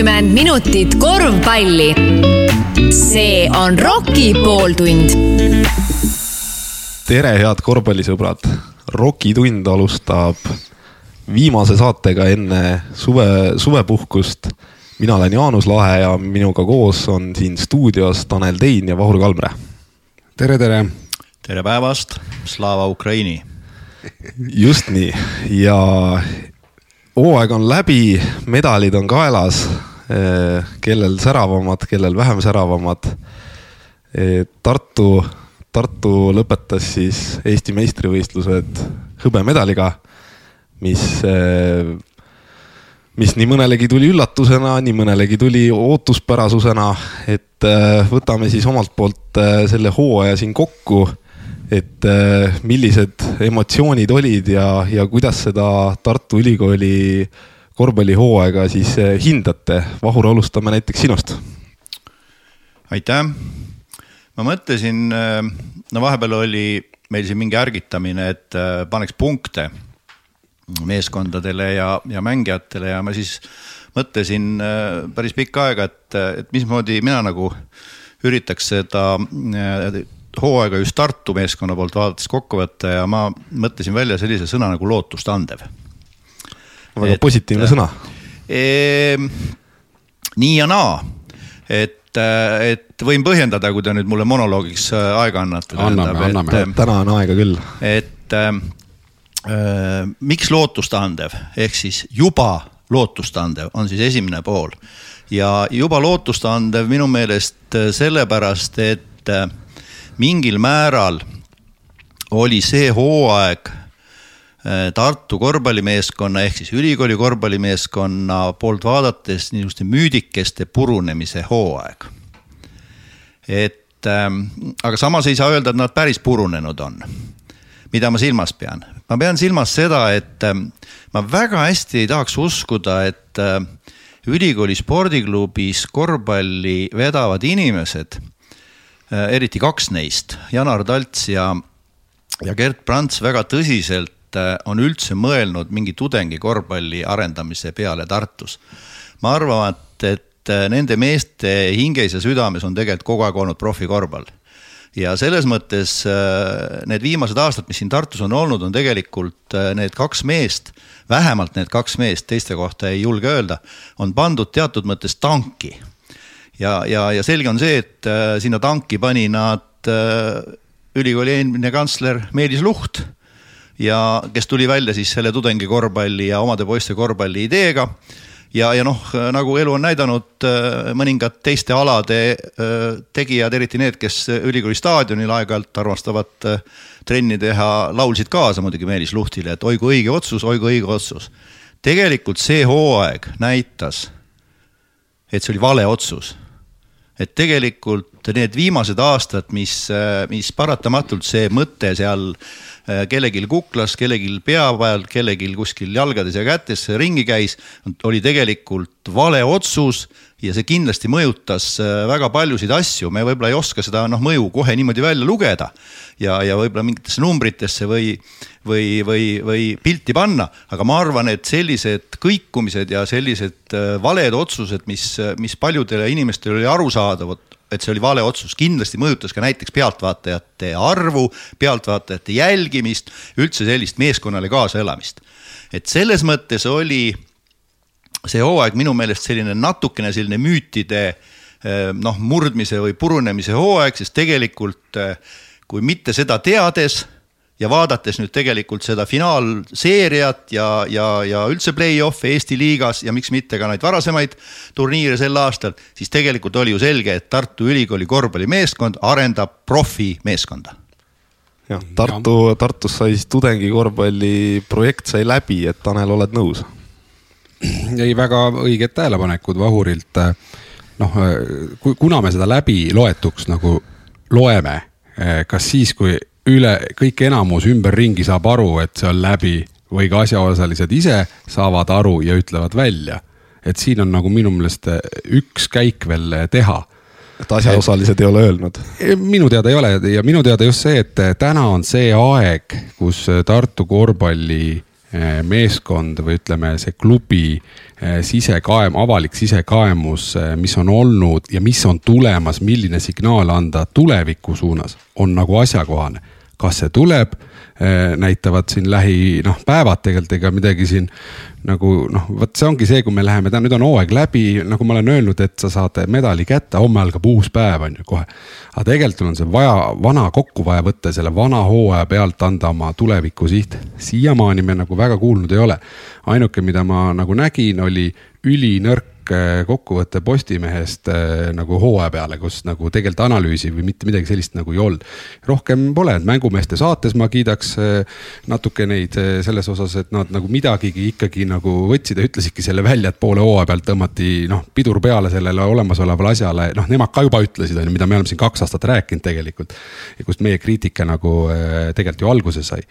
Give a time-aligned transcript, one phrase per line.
[0.00, 1.94] kuuskümmend minutit korvpalli.
[2.90, 5.10] see on Rocki pooltund.
[7.06, 8.46] tere, head korvpallisõbrad.
[8.96, 10.36] Rocki tund alustab
[11.34, 14.48] viimase saatega enne suve, suvepuhkust.
[14.98, 19.50] mina olen Jaanus Lahe ja minuga koos on siin stuudios Tanel Tein ja Vahur Kalmre.
[20.36, 20.86] tere, tere.
[21.46, 23.42] tere päevast, Slava Ukraini.
[24.48, 25.12] just nii
[25.50, 25.76] ja
[27.16, 29.68] hooaeg on läbi, medalid on kaelas,
[30.82, 33.06] kellel säravamad, kellel vähem säravamad.
[34.14, 35.24] Eh, Tartu,
[35.72, 38.80] Tartu lõpetas siis Eesti meistrivõistlused
[39.22, 39.92] hõbemedaliga,
[40.82, 41.94] mis, eh,
[43.20, 46.90] mis nii mõnelegi tuli üllatusena, nii mõnelegi tuli ootuspärasusena,
[47.30, 47.46] et
[48.10, 49.36] võtame siis omalt poolt
[49.68, 51.04] selle hooaja siin kokku
[51.70, 57.22] et äh, millised emotsioonid olid ja, ja kuidas seda Tartu Ülikooli
[57.78, 59.82] korvpallihooaega siis äh, hindate?
[60.02, 61.34] Vahur, alustame näiteks sinust.
[62.90, 63.24] aitäh.
[64.36, 65.42] ma mõtlesin, äh,
[65.92, 66.66] no vahepeal oli
[67.10, 68.54] meil siin mingi ärgitamine, et
[68.90, 69.70] paneks punkte
[70.86, 73.40] meeskondadele ja, ja mängijatele ja ma siis
[73.96, 74.62] mõtlesin
[75.16, 77.48] päris pikka aega, et, et mismoodi mina nagu
[78.22, 79.18] üritaks seda
[80.38, 84.88] hooaega just Tartu meeskonna poolt vaadates kokku võtta ja ma mõtlesin välja sellise sõna nagu
[84.88, 85.64] lootustandev.
[87.00, 87.88] Väga et, positiivne sõna
[88.48, 89.18] e,.
[90.40, 90.98] nii ja naa,
[91.68, 95.78] et, et võin põhjendada, kui te nüüd mulle monoloogiks äh, aega annate.
[95.78, 97.56] anname, anname, täna on aega küll.
[97.80, 98.52] et äh,
[100.20, 102.52] miks lootustandev ehk siis juba
[102.90, 104.74] lootustandev on siis esimene pool
[105.30, 109.46] ja juba lootustandev minu meelest äh, sellepärast, et äh,
[110.18, 111.20] mingil määral
[112.30, 113.79] oli see hooaeg äh,
[114.94, 122.04] Tartu korvpallimeeskonna ehk siis ülikooli korvpallimeeskonna poolt vaadates niisuguste müüdikeste purunemise hooaeg.
[123.48, 124.42] et ähm,
[124.82, 127.00] aga samas ei saa öelda, et nad päris purunenud on.
[127.92, 128.84] mida ma silmas pean?
[129.08, 130.68] ma pean silmas seda, et ähm,
[131.12, 133.64] ma väga hästi ei tahaks uskuda, et äh,
[134.26, 138.20] ülikooli spordiklubis korvpalli vedavad inimesed
[139.10, 141.48] Äh, eriti kaks neist, Janar Talts ja,
[142.46, 148.58] ja Gerd Prants väga tõsiselt äh, on üldse mõelnud mingi tudengi korvpalli arendamise peale Tartus.
[149.22, 153.58] ma arvan, et, et äh, nende meeste hinges ja südames on tegelikult kogu aeg olnud
[153.58, 154.28] profikorvpall
[154.96, 156.00] ja selles mõttes
[156.90, 160.72] need viimased aastad, mis siin Tartus on olnud, on tegelikult need kaks meest,
[161.08, 163.60] vähemalt need kaks meest, teiste kohta ei julge öelda,
[164.02, 165.76] on pandud teatud mõttes tanki
[166.60, 170.42] ja, ja, ja selge on see, et äh, sinna tanki pani nad äh,
[170.98, 173.02] ülikooli eelmine kantsler Meelis Luht
[173.80, 177.88] ja kes tuli välja siis selle tudengikorvpalli ja omade poiste korvpalli ideega.
[178.54, 178.98] ja, ja noh,
[179.32, 182.36] nagu elu on näidanud, äh, mõningad teiste alade
[183.12, 186.48] tegijad, eriti need, kes ülikooli staadionil aeg-ajalt armastavad
[187.06, 190.90] trenni teha, laulsid kaasa muidugi Meelis Luhtile, et oi kui õige otsus, oi kui õige
[190.90, 191.30] otsus.
[191.82, 194.10] tegelikult see hooaeg näitas,
[195.32, 196.36] et see oli vale otsus
[197.20, 199.90] et tegelikult need viimased aastad, mis,
[200.32, 202.69] mis paratamatult see mõte seal äh,
[203.10, 207.56] kellelgi kuklas, kellelgi pea peal, kellelgi kuskil jalgades ja kätes ringi käis,
[208.08, 210.06] oli tegelikult vale otsus
[210.44, 214.48] ja see kindlasti mõjutas äh, väga paljusid asju, me võib-olla ei oska seda noh, mõju
[214.54, 215.70] kohe niimoodi välja lugeda
[216.20, 218.14] ja, ja võib-olla mingitesse numbritesse või,
[218.66, 224.36] või, või, või pilti panna, aga ma arvan, et sellised kõikumised ja sellised äh, valed
[224.36, 229.42] otsused, mis, mis paljudele inimestele oli arusaadavad, et see oli vale otsus, kindlasti mõjutas ka
[229.44, 235.20] näiteks pealtvaatajate arvu, pealtvaatajate jälgimist, üldse sellist meeskonnale kaasaelamist.
[235.72, 237.14] et selles mõttes oli
[238.26, 244.14] see hooaeg minu meelest selline natukene selline müütide äh, noh, murdmise või purunemise hooaeg, sest
[244.14, 245.16] tegelikult äh,
[245.70, 247.04] kui mitte seda teades
[247.60, 253.30] ja vaadates nüüd tegelikult seda finaalseeriat ja, ja, ja üldse play-off'e Eesti liigas ja miks
[253.34, 254.36] mitte ka neid varasemaid
[254.74, 260.76] turniire sel aastal, siis tegelikult oli ju selge, et Tartu Ülikooli korvpallimeeskond arendab profimeeskonda
[261.70, 266.64] jah, Tartu, Tartus sai siis tudengikorvpalli projekt sai läbi, et Tanel, oled nõus?
[267.60, 270.22] ei, väga õiged tähelepanekud Vahurilt.
[270.98, 271.18] noh,
[271.98, 273.76] kuna me seda läbiloetuks nagu
[274.32, 274.80] loeme
[275.46, 276.14] kas siis, kui
[276.48, 279.58] üle, kõik enamus ümberringi saab aru, et see on läbi
[279.90, 283.20] või ka asjaosalised ise saavad aru ja ütlevad välja.
[283.66, 285.00] et siin on nagu minu meelest eh,
[285.36, 286.78] üks käik veel eh, teha.
[287.40, 288.78] et asjaosalised et, ei ole öelnud?
[289.16, 293.26] minu teada ei ole ja minu teada just see, et täna on see aeg, kus
[293.46, 294.89] Tartu korvpalli eh,
[295.42, 302.00] meeskond või ütleme, see klubi eh, sisekaem-, avalik sisekaemus, mis on olnud ja mis on
[302.00, 306.20] tulemas, milline signaal anda tuleviku suunas, on nagu asjakohane.
[306.60, 307.32] kas see tuleb
[308.20, 311.06] näitavad siin lähi noh, päevad tegelikult ega midagi siin
[311.64, 314.96] nagu noh, vot see ongi see, kui me läheme, nüüd on hooaeg läbi, nagu ma
[314.96, 318.24] olen öelnud, et sa saad medali kätte, homme algab uus päev, on ju kohe.
[318.74, 322.92] aga tegelikult on see vaja, vana kokku vaja võtta selle vana hooaja pealt anda oma
[322.96, 323.76] tuleviku siht.
[323.96, 325.78] siiamaani me nagu väga kuulnud ei ole.
[326.26, 328.08] ainuke, mida ma nagu nägin, oli
[328.44, 334.26] ülinõrk sihuke kokkuvõte Postimehest äh, nagu hooaja peale, kus nagu tegelikult analüüsi või mitte midagi
[334.26, 335.04] sellist nagu ei olnud.
[335.46, 338.04] rohkem pole, et mängumeeste saates ma kiidaks äh,
[338.46, 342.82] natuke neid äh, selles osas, et nad nagu midagigi ikkagi nagu võtsid ja ütlesidki selle
[342.82, 347.24] välja, et poole hooaja pealt tõmmati noh, pidur peale sellele olemasolevale asjale, noh, nemad ka
[347.26, 349.74] juba ütlesid, on ju, mida me oleme siin kaks aastat rääkinud tegelikult.
[350.18, 351.50] ja kust meie kriitika nagu
[351.94, 352.82] tegelikult ju alguse sai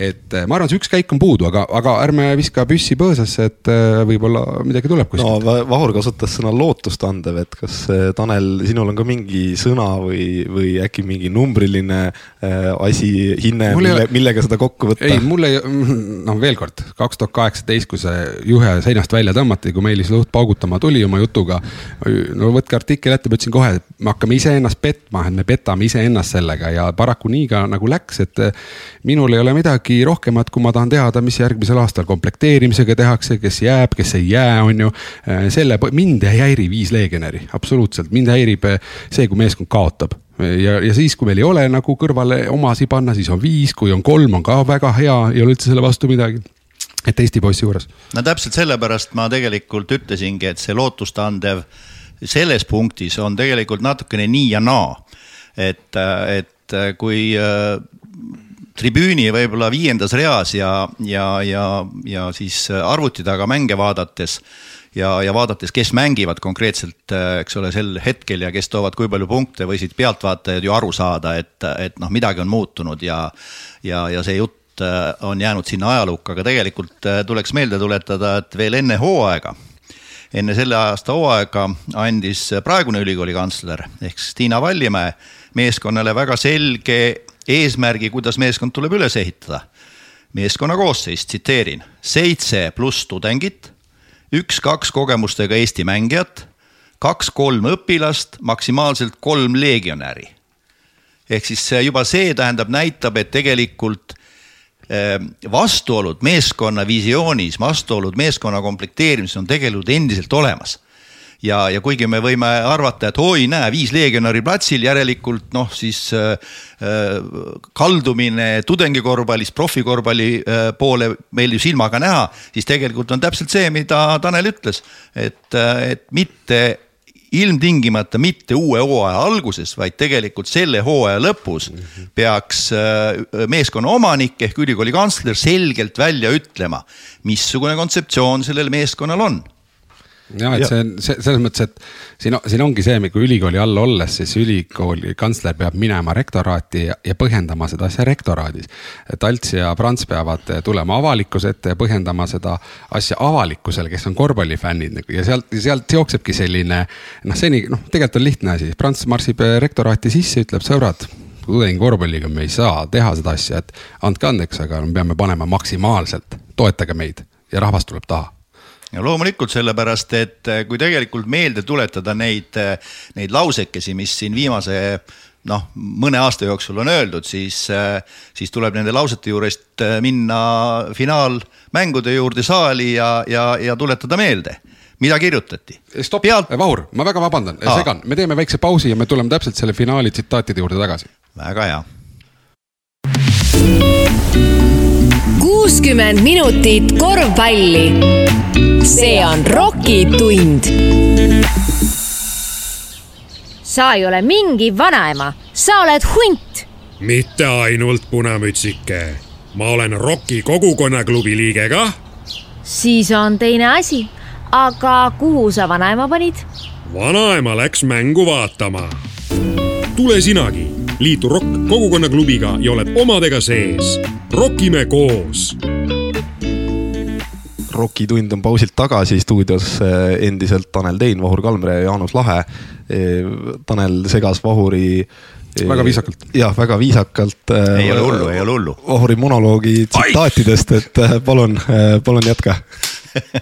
[0.00, 3.44] et eh, ma arvan, see üks käik on puudu, aga, aga ärme viska püssi põõsasse,
[3.50, 5.44] et eh, võib-olla midagi tuleb kuskilt.
[5.44, 10.46] no Vahur kasutas sõna lootustandev, et kas eh, Tanel, sinul on ka mingi sõna või,
[10.48, 12.00] või äkki mingi numbriline
[12.42, 13.10] asi,
[13.42, 15.06] hinne, mille, millega seda kokku võtta?
[15.06, 15.60] ei, mul ei,
[16.28, 18.16] noh veel kord, kaks tuhat kaheksateist, kui see
[18.48, 21.60] juhe seinast välja tõmmati, kui Meelis Luht paugutama tuli oma jutuga.
[22.32, 25.84] no võtke artikkel ette, ma ütlesin kohe, et me hakkame iseennast petma, et me petame
[25.84, 28.44] iseennast sellega ja paraku nii ka nagu läks, et
[29.04, 33.38] minul ei ole midagi midagi rohkemat, kui ma tahan teada, mis järgmisel aastal komplekteerimisega tehakse,
[33.38, 34.92] kes jääb, kes ei jää, on ju.
[35.28, 38.80] Äh, selle, mind ei häiri viis legionäri, absoluutselt, mind häirib äh,
[39.10, 43.14] see, kui meeskond kaotab ja, ja siis, kui meil ei ole nagu kõrvale omasi panna,
[43.14, 46.10] siis on viis, kui on kolm, on ka väga hea, ei ole üldse selle vastu
[46.10, 46.42] midagi
[47.06, 47.88] et Eesti poissi juures.
[48.14, 51.64] no täpselt sellepärast ma tegelikult ütlesingi, et see lootustandev
[52.22, 54.94] selles punktis on tegelikult natukene nii ja naa.
[55.56, 55.98] et,
[56.30, 57.34] et kui
[58.78, 61.64] tribüüni võib-olla viiendas reas ja, ja, ja,
[62.08, 64.38] ja siis arvuti taga mänge vaadates
[64.96, 69.28] ja, ja vaadates, kes mängivad konkreetselt, eks ole, sel hetkel ja kes toovad kui palju
[69.28, 73.24] punkte, võisid pealtvaatajad ju aru saada, et, et noh, midagi on muutunud ja,
[73.84, 74.82] ja, ja see jutt
[75.28, 79.54] on jäänud sinna ajalukku, aga tegelikult tuleks meelde tuletada, et veel enne hooaega
[80.32, 81.66] enne selle aasta hooaega
[82.00, 85.12] andis praegune ülikooli kantsler ehk siis Tiina Vallimäe
[85.60, 86.98] meeskonnale väga selge
[87.48, 89.60] eesmärgi, kuidas meeskond tuleb üles ehitada.
[90.32, 93.72] meeskonna koosseis, tsiteerin, seitse pluss tudengit,
[94.32, 96.46] üks-kaks kogemustega Eesti mängijat,
[96.98, 100.28] kaks-kolm õpilast, maksimaalselt kolm legionäri.
[101.30, 104.14] ehk siis juba see tähendab, näitab, et tegelikult
[104.88, 110.78] ehm, vastuolud meeskonna visioonis, vastuolud meeskonna komplekteerimises on tegelikult endiselt olemas
[111.42, 116.04] ja, ja kuigi me võime arvata, et oi, näe, viis legionäri platsil, järelikult noh, siis
[116.16, 116.36] äh,
[116.82, 117.18] äh,
[117.76, 124.04] kaldumine tudengikorvpallist profikorvpalli äh, poole meil ju silmaga näha, siis tegelikult on täpselt see, mida
[124.22, 124.82] Tanel ütles,
[125.14, 126.62] et, äh, et mitte
[127.32, 131.70] ilmtingimata mitte uue hooaja alguses, vaid tegelikult selle hooaja lõpus
[132.14, 136.82] peaks äh, meeskonna omanik ehk ülikooli kantsler selgelt välja ütlema,
[137.24, 139.40] missugune kontseptsioon sellel meeskonnal on
[140.40, 140.68] ja et ja.
[140.68, 144.34] see on see selles mõttes, et siin, siin ongi see, kui ülikooli all olles, siis
[144.40, 148.68] ülikooli kantsler peab minema rektoraati ja, ja põhjendama seda asja rektoraadis.
[149.20, 152.56] Talts ja Prants peavad tulema avalikkuse ette ja põhjendama seda
[152.94, 158.20] asja avalikkusele, kes on korvpallifännid nagu ja sealt, sealt jooksebki selline noh, seni noh, tegelikult
[158.20, 161.08] on lihtne asi, Prants marsib rektoraati sisse, ütleb sõbrad
[161.46, 163.72] tudengikorvpalliga me ei saa teha seda asja, et
[164.06, 168.30] andke andeks, aga me peame panema maksimaalselt, toetage meid ja rahvas tuleb taha
[168.92, 174.34] ja loomulikult sellepärast, et eh, kui tegelikult meelde tuletada neid, eh, neid lausekesi, mis siin
[174.36, 174.76] viimase
[175.48, 178.02] noh, mõne aasta jooksul on öeldud, siis, eh,
[178.36, 180.42] siis tuleb nende lausete juurest minna
[180.94, 184.60] finaalmängude juurde saali ja, ja, ja tuletada meelde
[185.02, 185.80] mida kirjutati.
[186.00, 189.58] stopp Pealt..., Vahur, ma väga vabandan, segan, me teeme väikse pausi ja me tuleme täpselt
[189.58, 191.10] selle finaali tsitaatide juurde tagasi.
[191.38, 191.82] väga hea
[195.52, 197.92] kuuskümmend minutit korvpalli.
[198.82, 200.64] see on Rocki tund.
[203.62, 206.66] sa ei ole mingi vanaema, sa oled hunt.
[207.00, 209.14] mitte ainult punamütsike,
[209.54, 211.92] ma olen Rocki kogukonnaklubi liige kah.
[212.62, 214.06] siis on teine asi,
[214.52, 216.34] aga kuhu sa vanaema panid?
[216.94, 218.88] vanaema läks mängu vaatama.
[219.96, 224.00] tule sinagi liitu Rock kogukonnaklubiga ja oled omadega sees.
[224.32, 225.56] rokime koos.
[227.72, 232.38] Rocki tund on pausilt tagasi stuudios eh, endiselt Tanel Tein, Vahur Kalmre ja Jaanus Lahe.
[232.90, 233.24] Eh,
[233.66, 235.08] Tanel segas Vahuri
[235.68, 236.26] väga viisakalt.
[236.34, 237.50] jah, väga viisakalt.
[237.78, 238.76] ei ole hullu, ei ole hullu.
[238.88, 240.94] Vahuri monoloogi tsitaatidest, et
[241.24, 241.60] palun,
[242.04, 242.54] palun jätka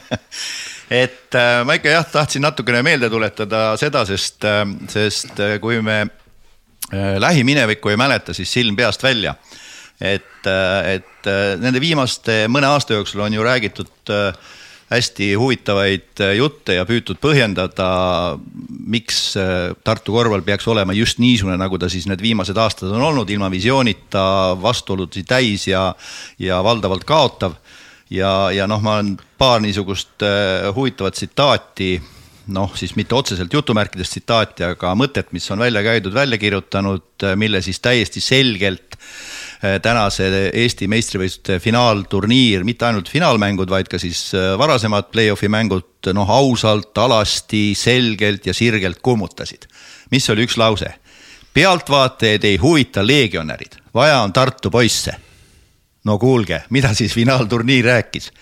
[1.03, 4.47] et ma ikka jah, tahtsin natukene meelde tuletada seda, sest,
[4.89, 6.07] sest kui me
[7.19, 9.35] lähiminevikku ei mäleta, siis silm peast välja.
[10.01, 10.47] et,
[10.87, 11.29] et
[11.61, 14.15] nende viimaste mõne aasta jooksul on ju räägitud
[14.91, 17.91] hästi huvitavaid jutte ja püütud põhjendada,
[18.91, 19.37] miks
[19.87, 23.51] Tartu korvpall peaks olema just niisugune, nagu ta siis need viimased aastad on olnud, ilma
[23.53, 24.25] visioonita,
[24.63, 25.93] vastuolusid täis ja,
[26.43, 27.55] ja valdavalt kaotav.
[28.11, 30.27] ja, ja noh, ma olen paar niisugust
[30.75, 31.93] huvitavat tsitaati
[32.55, 37.63] noh, siis mitte otseselt jutumärkides tsitaati, aga mõtet, mis on välja käidud, välja kirjutanud, mille
[37.63, 44.53] siis täiesti selgelt eh, tänase Eesti meistrivõistluste finaalturniir, mitte ainult finaalmängud, vaid ka siis eh,
[44.59, 49.69] varasemad play-off'i mängud noh, ausalt, alasti, selgelt ja sirgelt kummutasid.
[50.11, 50.95] mis oli üks lause?
[51.55, 55.17] pealtvaatajaid ei huvita legionärid, vaja on Tartu poisse.
[56.05, 58.33] no kuulge, mida siis finaalturniir rääkis?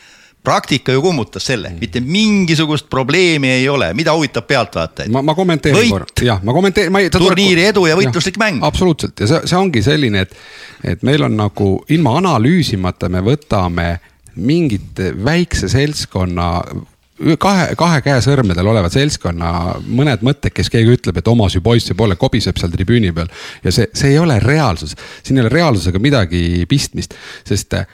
[0.48, 5.12] Praktika ju kummutas selle, mitte mingisugust probleemi ei ole, mida huvitab pealtvaatajaid.
[5.12, 7.00] ma, ma kommenteerin korra, jah, ma kommenteerin.
[7.12, 8.62] turniiri edu ja võitluslik mäng.
[8.64, 9.20] absoluutselt.
[9.20, 10.36] Ja see, see ongi selline, et,
[10.94, 13.90] et meil on nagu ilma analüüsimata me võtame
[14.38, 16.48] mingit väikse seltskonna
[17.40, 19.50] kahe, kahe käe sõrmedel olevat seltskonna
[19.86, 23.30] mõned mõtted, kes keegi ütleb, et oma süü poiss võib olla, kobiseb seal tribüüni peal.
[23.64, 27.16] ja see, see ei ole reaalsus, siin ei ole reaalsusega midagi pistmist,
[27.48, 27.86] sest äh,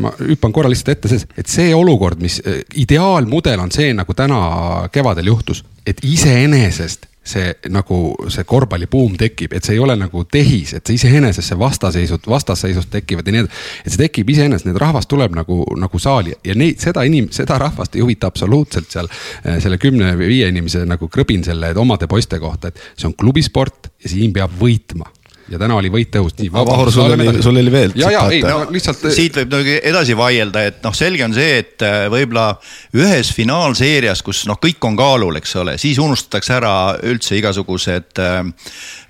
[0.00, 4.88] ma hüppan korra lihtsalt ette, et see olukord, mis äh, ideaalmudel on see, nagu täna
[4.92, 8.00] kevadel juhtus, et iseenesest see nagu
[8.32, 12.90] see korvpallibuum tekib, et see ei ole nagu tehis, et see iseenesest see vastaseisud, vastasseisud
[12.92, 13.62] tekivad ja nii edasi.
[13.84, 17.58] et see tekib iseenesest, need rahvas tuleb nagu, nagu saali ja neid, seda inim-, seda
[17.60, 22.10] rahvast ei huvita absoluutselt seal eh, selle kümne või viie inimese nagu krõbin selle omade
[22.10, 25.08] poiste kohta, et see on klubisport ja siin peab võitma
[25.50, 26.36] ja täna oli võit tõus.
[26.52, 27.94] Vahur, sul oli, sul oli veel.
[27.98, 29.02] ja, ja ei no, lihtsalt.
[29.14, 32.54] siit võib nagu edasi vaielda, et noh, selge on see, et äh, võib-olla
[32.96, 36.74] ühes finaalseerias, kus noh, kõik on kaalul, eks ole, siis unustatakse ära
[37.10, 38.40] üldse igasugused äh,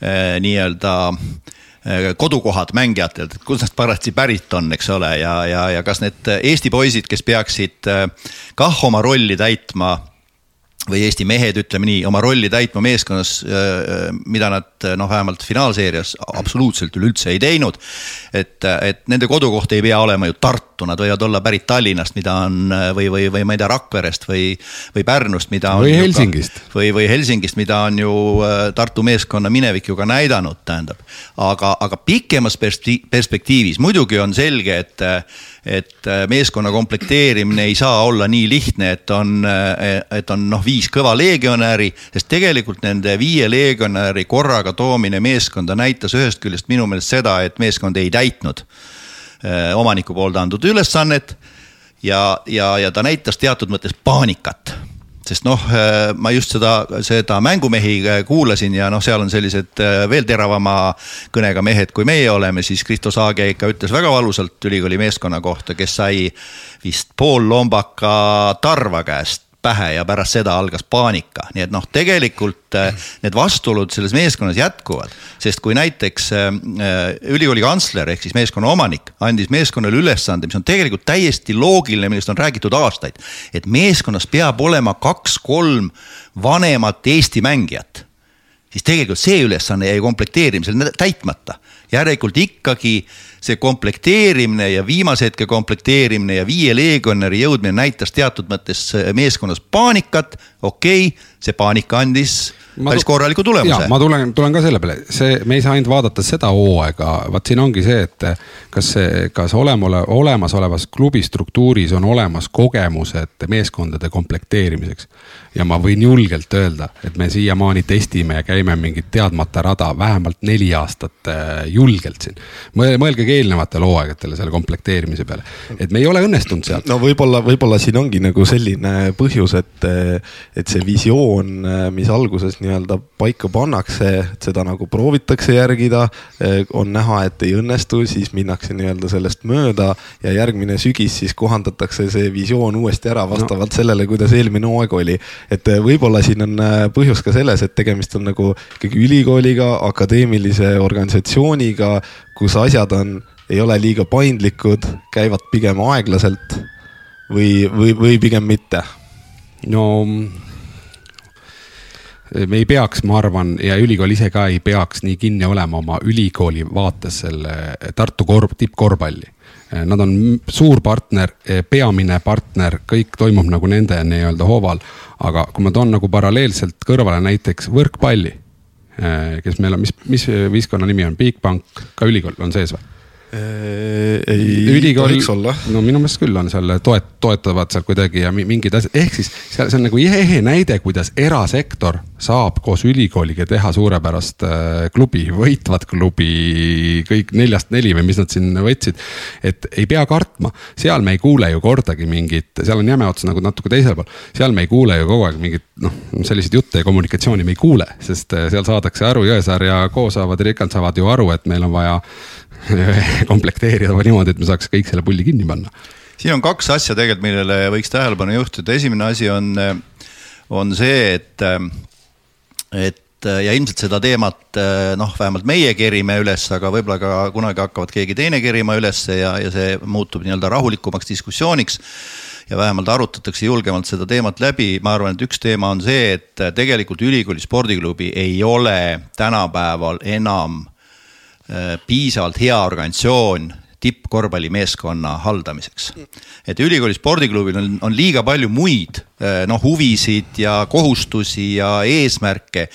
[0.01, 5.67] äh, nii-öelda äh, kodukohad mängijatelt, et kust nad parajasti pärit on, eks ole, ja, ja,
[5.77, 7.91] ja kas need Eesti poisid, kes peaksid
[8.57, 9.99] kah oma rolli täitma
[10.89, 15.45] või Eesti mehed, ütleme nii, oma rolli täitma meeskonnas, äh, äh, mida nad noh, vähemalt
[15.45, 17.77] finaalseerias absoluutselt üleüldse ei teinud.
[18.33, 22.35] et, et nende kodukoht ei pea olema ju Tartu, nad võivad olla pärit Tallinnast, mida
[22.47, 24.45] on või, või, või ma ei tea, Rakverest või,
[24.95, 25.85] või Pärnust, mida on.
[25.85, 26.63] või Helsingist.
[26.75, 28.15] või, või Helsingist, mida on ju
[28.47, 31.05] äh, Tartu meeskonna minevik ju ka näidanud, tähendab.
[31.37, 35.09] aga, aga pikemas perspektiivis muidugi on selge, et
[35.67, 40.63] et äh, meeskonna komplekteerimine ei saa olla nii lihtne, et on, äh, et on noh,
[40.65, 46.87] viis kõva legionäri, sest tegelikult nende viie legionäri korraga toomine meeskonda näitas ühest küljest minu
[46.89, 51.37] meelest seda, et meeskond ei täitnud äh, omaniku poolt antud ülesannet
[52.03, 54.75] ja, ja, ja ta näitas teatud mõttes paanikat
[55.31, 56.73] sest noh, äh, ma just seda,
[57.07, 60.95] seda mängumehi äh, kuulasin ja noh, seal on sellised äh, veel teravama
[61.35, 65.77] kõnega mehed, kui meie oleme, siis Kristo Saage ikka ütles väga valusalt ülikooli meeskonna kohta,
[65.79, 66.27] kes sai
[66.85, 72.77] vist pool lombaka Tarva käest pähe ja pärast seda algas paanika, nii et noh, tegelikult
[72.79, 72.91] äh,
[73.25, 75.13] need vastuolud selles meeskonnas jätkuvad.
[75.39, 76.51] sest kui näiteks äh,
[77.23, 82.33] ülikooli kantsler ehk siis meeskonna omanik andis meeskonnale ülesande, mis on tegelikult täiesti loogiline, millest
[82.33, 83.19] on räägitud aastaid.
[83.55, 85.91] et meeskonnas peab olema kaks-kolm
[86.43, 88.07] vanemat Eesti mängijat
[88.71, 91.59] siis tegelikult see ülesanne jäi komplekteerimisel täitmata.
[91.93, 93.07] järelikult ikkagi
[93.41, 100.37] see komplekteerimine ja viimase hetke komplekteerimine ja viie legionäri jõudmine näitas teatud mõttes meeskonnas paanikat,
[100.63, 102.41] okei okay,, see paanika andis
[102.77, 103.89] ma päris korraliku tulemuse.
[103.89, 107.51] ma tulen, tulen ka selle peale, see, me ei saa ainult vaadata seda hooaega, vaat
[107.51, 108.27] siin ongi see, et
[108.71, 115.09] kas see, kas olema, olemasolevas klubi struktuuris on olemas kogemused meeskondade komplekteerimiseks.
[115.55, 120.39] ja ma võin julgelt öelda, et me siiamaani testime ja käime mingit teadmata rada vähemalt
[120.47, 122.37] neli aastat äh, julgelt siin.
[123.31, 125.45] Mõelgegi eelnevatele hooaegadele selle komplekteerimise peale,
[125.79, 126.83] et me ei ole õnnestunud seal.
[126.89, 129.87] no võib-olla, võib-olla siin ongi nagu selline põhjus, et,
[130.57, 136.09] et see visioon, mis alguses nii-öelda paika pannakse, et seda nagu proovitakse järgida.
[136.75, 142.09] on näha, et ei õnnestu, siis minnakse nii-öelda sellest mööda ja järgmine sügis siis kohandatakse
[142.11, 143.77] see visioon uuesti ära vastavalt no.
[143.77, 145.19] sellele, kuidas eelmine hooaeg oli.
[145.51, 146.57] et võib-olla siin on
[146.95, 152.01] põhjus ka selles, et tegemist on nagu ikkagi ülikooliga, akadeemilise organisatsiooniga,
[152.41, 153.19] kus asjad on,
[153.51, 156.57] ei ole liiga paindlikud, käivad pigem aeglaselt
[157.29, 158.81] või, või, või pigem mitte?
[159.69, 159.83] no
[162.47, 165.99] me ei peaks, ma arvan, ja ülikool ise ka ei peaks nii kinni olema oma
[166.07, 167.57] ülikooli vaates selle
[167.97, 169.29] Tartu korv, tippkorvpalli.
[169.87, 170.15] Nad on
[170.49, 171.35] suur partner,
[171.71, 174.81] peamine partner, kõik toimub nagu nende nii-öelda hooval.
[175.21, 178.33] aga kui ma toon nagu paralleelselt kõrvale näiteks võrkpalli,
[179.45, 182.83] kes meil on, mis, mis võistkonna nimi on, Bigbank, ka ülikool on sees või?
[183.33, 185.55] Ei ülikool, tohiks olla.
[185.71, 189.31] no minu meelest küll on seal toet-, toetavad seal kuidagi ja mingid asjad, ehk siis
[189.31, 195.29] seal, see on nagu ehe näide, kuidas erasektor saab koos ülikooliga teha suurepärast äh, klubi,
[195.35, 198.99] võitvat klubi, kõik neljast neli või mis nad siin võtsid.
[199.47, 203.29] et ei pea kartma, seal me ei kuule ju kordagi mingit, seal on jäme ots
[203.29, 205.95] nagu natuke teisel pool, seal me ei kuule ju kogu aeg mingit noh,
[206.27, 210.11] selliseid jutte ja kommunikatsiooni me ei kuule, sest äh, seal saadakse aru, Jõesaar ja Koo
[210.11, 211.99] saavad ja Rikand saavad ju aru, et meil on vaja
[213.31, 215.73] komplekteerida niimoodi, et me saaks kõik selle pulli kinni panna.
[216.21, 219.53] siin on kaks asja tegelikult, millele võiks tähelepanu juhtida, esimene asi on,
[220.53, 221.47] on see, et,
[222.77, 224.59] et ja ilmselt seda teemat
[225.01, 229.35] noh, vähemalt meie kerime üles, aga võib-olla ka kunagi hakkavad keegi teine kerima ülesse ja,
[229.43, 231.81] ja see muutub nii-öelda rahulikumaks diskussiooniks
[232.51, 236.45] ja vähemalt arutatakse julgemalt seda teemat läbi, ma arvan, et üks teema on see, et
[236.57, 240.73] tegelikult ülikooli spordiklubi ei ole tänapäeval enam Äh,
[241.87, 243.49] piisavalt hea organisatsioon
[243.81, 245.93] tippkorvpallimeeskonna haldamiseks.
[246.47, 252.69] et ülikooli spordiklubil on, on liiga palju muid äh, noh, huvisid ja kohustusi ja eesmärke.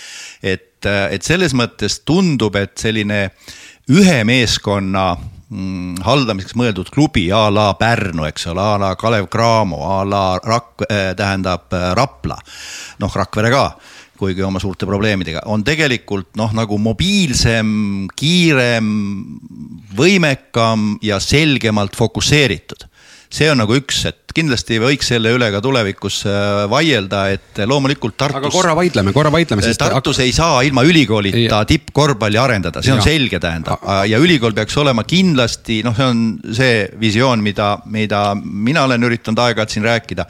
[0.44, 3.30] et, äh, et selles mõttes tundub, et selline
[3.90, 5.12] ühe meeskonna
[5.50, 10.26] mm, haldamiseks mõeldud klubi a la Pärnu, eks ole, a la Kalev Cramo, a la
[10.42, 12.40] Rak- äh,, tähendab Rapla,
[13.00, 13.68] noh Rakvere ka
[14.20, 18.90] kuigi oma suurte probleemidega, on tegelikult noh, nagu mobiilsem, kiirem,
[19.96, 22.88] võimekam ja selgemalt fokusseeritud
[23.36, 28.18] see on nagu üks, et kindlasti võiks selle üle ka tulevikus äh, vaielda, et loomulikult
[28.20, 28.40] Tartus.
[28.42, 29.64] aga korra vaidleme, korra vaidleme.
[29.80, 30.26] Tartus te...
[30.28, 33.08] ei saa ilma ülikoolita tippkorvpalli arendada, see on ja.
[33.08, 33.84] selge, tähendab.
[34.10, 36.24] ja ülikool peaks olema kindlasti, noh, see on
[36.56, 40.28] see visioon, mida, mida mina olen üritanud aeg-ajalt siin rääkida.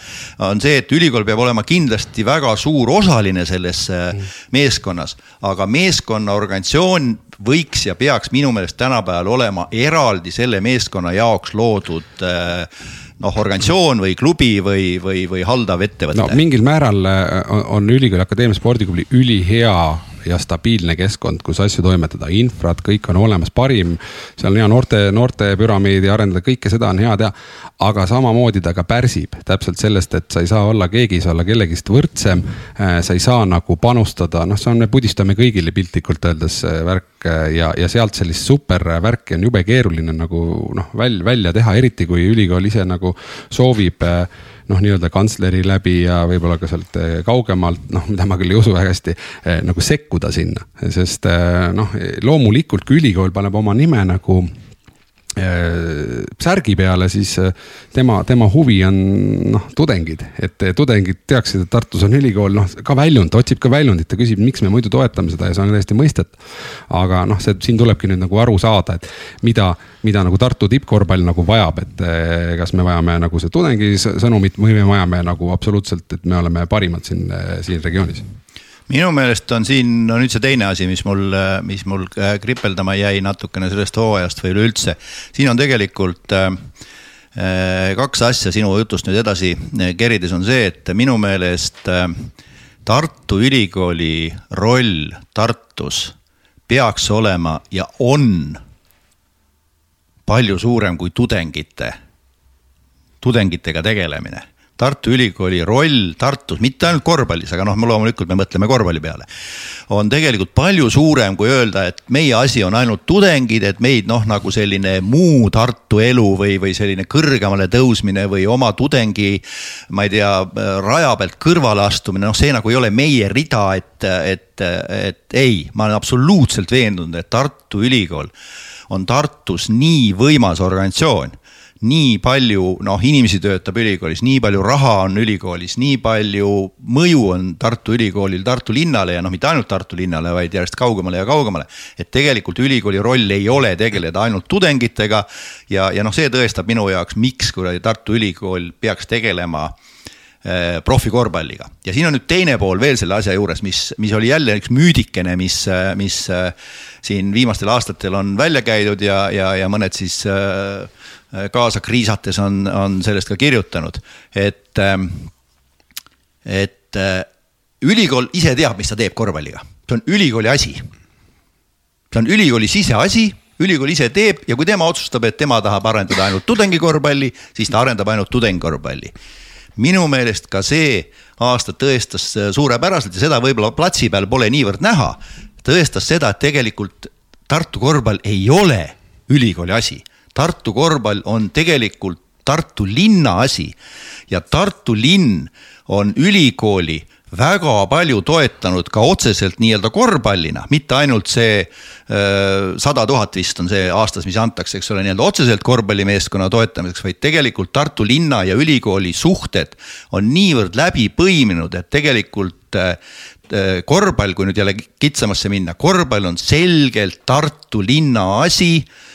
[0.50, 4.34] on see, et ülikool peab olema kindlasti väga suur osaline selles äh, mm.
[4.54, 11.54] meeskonnas, aga meeskonna organisatsioon võiks ja peaks minu meelest tänapäeval olema eraldi selle meeskonna jaoks
[11.58, 12.66] loodud äh,
[13.20, 16.22] noh, organisatsioon või klubi või, või, või haldav ettevõte.
[16.22, 19.76] no mingil määral äh, on, on Ülikooli Akadeemia spordiklubi ülihea
[20.26, 23.96] ja stabiilne keskkond, kus asju toimetada, infrad, kõik on olemas, parim.
[24.40, 27.32] seal on hea noorte, noortepüramiidi arendada, kõike seda on hea teha.
[27.86, 31.44] aga samamoodi ta ka pärsib täpselt sellest, et sa ei saa olla keegi, sa olla
[31.44, 32.44] kellegist võrdsem.
[32.80, 36.80] Äh, sa ei saa nagu panustada, noh, see on, me pudistame kõigile piltlikult öeldes äh,
[36.86, 41.76] värk äh, ja, ja sealt sellist supervärki on jube keeruline nagu noh, välja, välja teha,
[41.76, 43.16] eriti kui ülikool ise nagu
[43.50, 44.04] soovib
[44.72, 48.60] noh, nii-öelda kantsleri läbi ja võib-olla ka sealt eh, kaugemalt, noh, mida ma küll ei
[48.60, 50.66] usu väga hästi, eh, nagu sekkuda sinna.
[50.90, 54.42] sest eh, noh, loomulikult kui ülikool paneb oma nime nagu
[55.36, 57.52] särgi peale, siis äh,
[57.94, 59.00] tema, tema huvi on
[59.52, 63.72] noh, tudengid, et tudengid teaksid, et Tartus on ülikool, noh ka väljund, ta otsib ka
[63.72, 66.54] väljundit, ta küsib, miks me muidu toetame seda ja see on täiesti mõistetav.
[67.02, 69.10] aga noh, see siin tulebki nüüd nagu aru saada, et
[69.44, 69.74] mida,
[70.08, 74.60] mida nagu Tartu tippkorvpall nagu vajab, et äh, kas me vajame nagu see tudengi sõnumit
[74.62, 77.28] või me vajame nagu absoluutselt, et me oleme parimad siin,
[77.66, 78.24] siin regioonis
[78.92, 81.34] minu meelest on siin, no nüüd see teine asi, mis mul,
[81.66, 84.96] mis mul äh, kripeldama jäi natukene sellest hooajast või üleüldse.
[85.34, 86.48] siin on tegelikult äh,
[87.38, 89.56] äh, kaks asja sinu jutust nüüd edasi
[89.98, 91.86] kerides on see, et minu meelest
[92.86, 96.12] Tartu Ülikooli roll Tartus
[96.68, 98.54] peaks olema ja on
[100.26, 101.94] palju suurem kui tudengite,
[103.22, 109.00] tudengitega tegelemine Tartu Ülikooli roll Tartus, mitte ainult korvpallis, aga noh, loomulikult me mõtleme korvpalli
[109.00, 109.24] peale.
[109.96, 114.26] on tegelikult palju suurem, kui öelda, et meie asi on ainult tudengid, et meid noh,
[114.28, 119.40] nagu selline muu Tartu elu või, või selline kõrgemale tõusmine või oma tudengi.
[119.90, 120.34] ma ei tea,
[120.84, 125.70] raja pealt kõrvale astumine, noh, see nagu ei ole meie rida, et, et, et ei,
[125.74, 128.28] ma olen absoluutselt veendunud, et Tartu Ülikool
[128.90, 131.32] on Tartus nii võimas organisatsioon
[131.86, 136.50] nii palju noh, inimesi töötab ülikoolis, nii palju raha on ülikoolis, nii palju
[136.98, 141.22] mõju on Tartu Ülikoolil Tartu linnale ja noh, mitte ainult Tartu linnale, vaid järjest kaugemale
[141.22, 141.68] ja kaugemale.
[142.00, 145.24] et tegelikult ülikooli roll ei ole tegeleda ainult tudengitega
[145.70, 151.70] ja, ja noh, see tõestab minu jaoks, miks kuradi Tartu Ülikool peaks tegelema äh, profikorvpalliga
[151.86, 154.74] ja siin on nüüd teine pool veel selle asja juures, mis, mis oli jälle üks
[154.74, 155.66] müüdikene, mis,
[156.00, 156.54] mis äh,
[157.06, 161.05] siin viimastel aastatel on välja käidud ja, ja, ja mõned siis äh, Äh,
[161.52, 163.98] kaasa kriisates on, on sellest ka kirjutanud,
[164.36, 165.08] et, ähm,
[166.46, 167.24] et äh,
[167.86, 170.76] ülikool ise teab, mis ta teeb korvpalliga, see on ülikooli asi.
[172.14, 173.26] see on ülikooli siseasi,
[173.60, 177.82] ülikool ise teeb ja kui tema otsustab, et tema tahab arendada ainult tudengikorvpalli, siis ta
[177.82, 179.12] arendab ainult tudengikorvpalli.
[179.76, 181.04] minu meelest ka see
[181.44, 185.18] aasta tõestas suurepäraselt ja seda võib-olla platsi peal pole niivõrd näha,
[185.64, 187.12] tõestas seda, et tegelikult
[187.48, 188.80] Tartu korvpall ei ole
[189.30, 190.00] ülikooli asi.
[190.36, 193.72] Tartu korvpall on tegelikult Tartu linna asi
[194.30, 195.48] ja Tartu linn
[195.90, 197.00] on ülikooli
[197.36, 201.64] väga palju toetanud ka otseselt nii-öelda korvpallina, mitte ainult see
[202.78, 207.20] sada tuhat vist on see aastas, mis antakse, eks ole, nii-öelda otseselt korvpallimeeskonna toetamiseks, vaid
[207.24, 209.74] tegelikult Tartu linna ja ülikooli suhted
[210.14, 212.78] on niivõrd läbi põiminud, et tegelikult
[213.90, 219.15] korvpall, kui nüüd jälle kitsamasse minna, korvpall on selgelt Tartu linna asi Äh,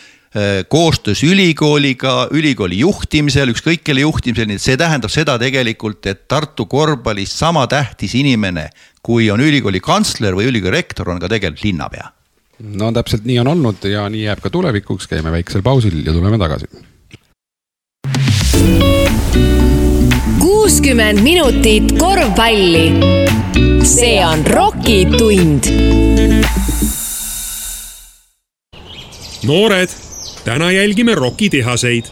[0.68, 6.68] koostöös ülikooliga, ülikooli juhtimisel, ükskõik kelle juhtimisel, nii et see tähendab seda tegelikult, et Tartu
[6.70, 8.68] korvpallis sama tähtis inimene,
[9.02, 12.12] kui on ülikooli kantsler või ülikooli rektor, on ka tegelikult linnapea.
[12.60, 16.38] no täpselt nii on olnud ja nii jääb ka tulevikuks, käime väiksel pausil ja tuleme
[16.38, 16.66] tagasi.
[20.38, 22.92] kuuskümmend minutit korvpalli.
[23.82, 25.66] see on Rocki tund.
[29.42, 30.10] noored
[30.44, 32.05] täna jälgime Rocki tehaseid.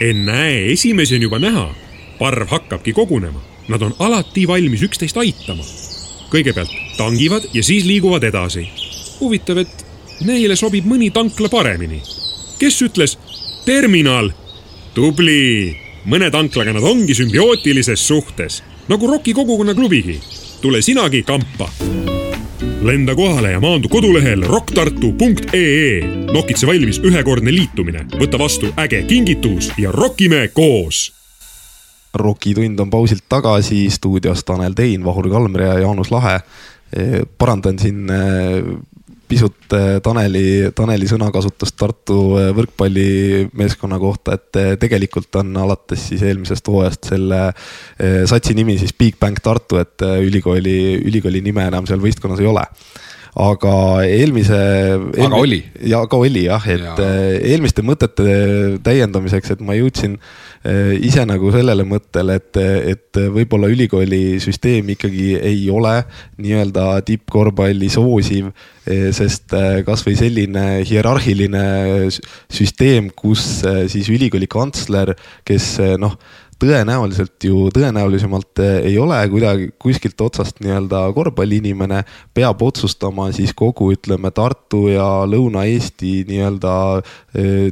[0.00, 1.74] ennäe, esimesi on juba näha.
[2.18, 5.64] parv hakkabki kogunema, nad on alati valmis üksteist aitama.
[6.30, 8.68] kõigepealt tangivad ja siis liiguvad edasi.
[9.20, 9.86] huvitav, et
[10.20, 12.02] neile sobib mõni tankla paremini.
[12.58, 13.18] kes ütles
[13.64, 14.32] terminal?
[14.94, 20.20] tubli, mõne tanklaga nad ongi sümbiootilises suhtes, nagu Rocki kogukonna klubigi.
[20.60, 21.70] tule sinagi kampa
[22.82, 26.00] lenda kohale ja maandu kodulehel rocktartu.ee.
[26.32, 31.12] nokitse valmis ühekordne liitumine, võta vastu äge kingitus ja rokime koos.
[32.14, 36.40] rokitund on pausilt tagasi, stuudios Tanel Tein, Vahur Kalmer ja Jaanus Lahe.
[37.38, 38.08] parandan siin
[39.30, 46.24] pisut äh, Taneli, Taneli sõnakasutust Tartu äh, võrkpallimeeskonna kohta, et äh, tegelikult on alates siis
[46.26, 47.40] eelmisest hooajast selle
[48.30, 50.74] satsi nimi siis Bigbank Tartu, et ülikooli,
[51.06, 52.64] ülikooli nime enam seal võistkonnas ei ole
[53.38, 53.74] aga
[54.06, 54.58] eelmise.
[54.58, 55.60] aga eelmi, oli.
[55.86, 57.10] ja aga oli jah, et ja.
[57.52, 60.18] eelmiste mõtete täiendamiseks, et ma jõudsin
[61.00, 62.58] ise nagu sellele mõttele, et,
[62.92, 65.94] et võib-olla ülikooli süsteem ikkagi ei ole
[66.36, 68.50] nii-öelda tippkorvpalli soosiv
[68.90, 71.64] Eh, sest eh, kasvõi selline hierarhiline
[72.50, 73.60] süsteem, kus
[73.92, 75.12] siis ülikooli kantsler,
[75.46, 76.16] kes noh,
[76.60, 82.02] tõenäoliselt ju tõenäolisemalt ei ole kuidagi kuskilt otsast nii-öelda korvpalliinimene,
[82.36, 86.74] peab otsustama siis kogu, ütleme, Tartu ja Lõuna-Eesti nii-öelda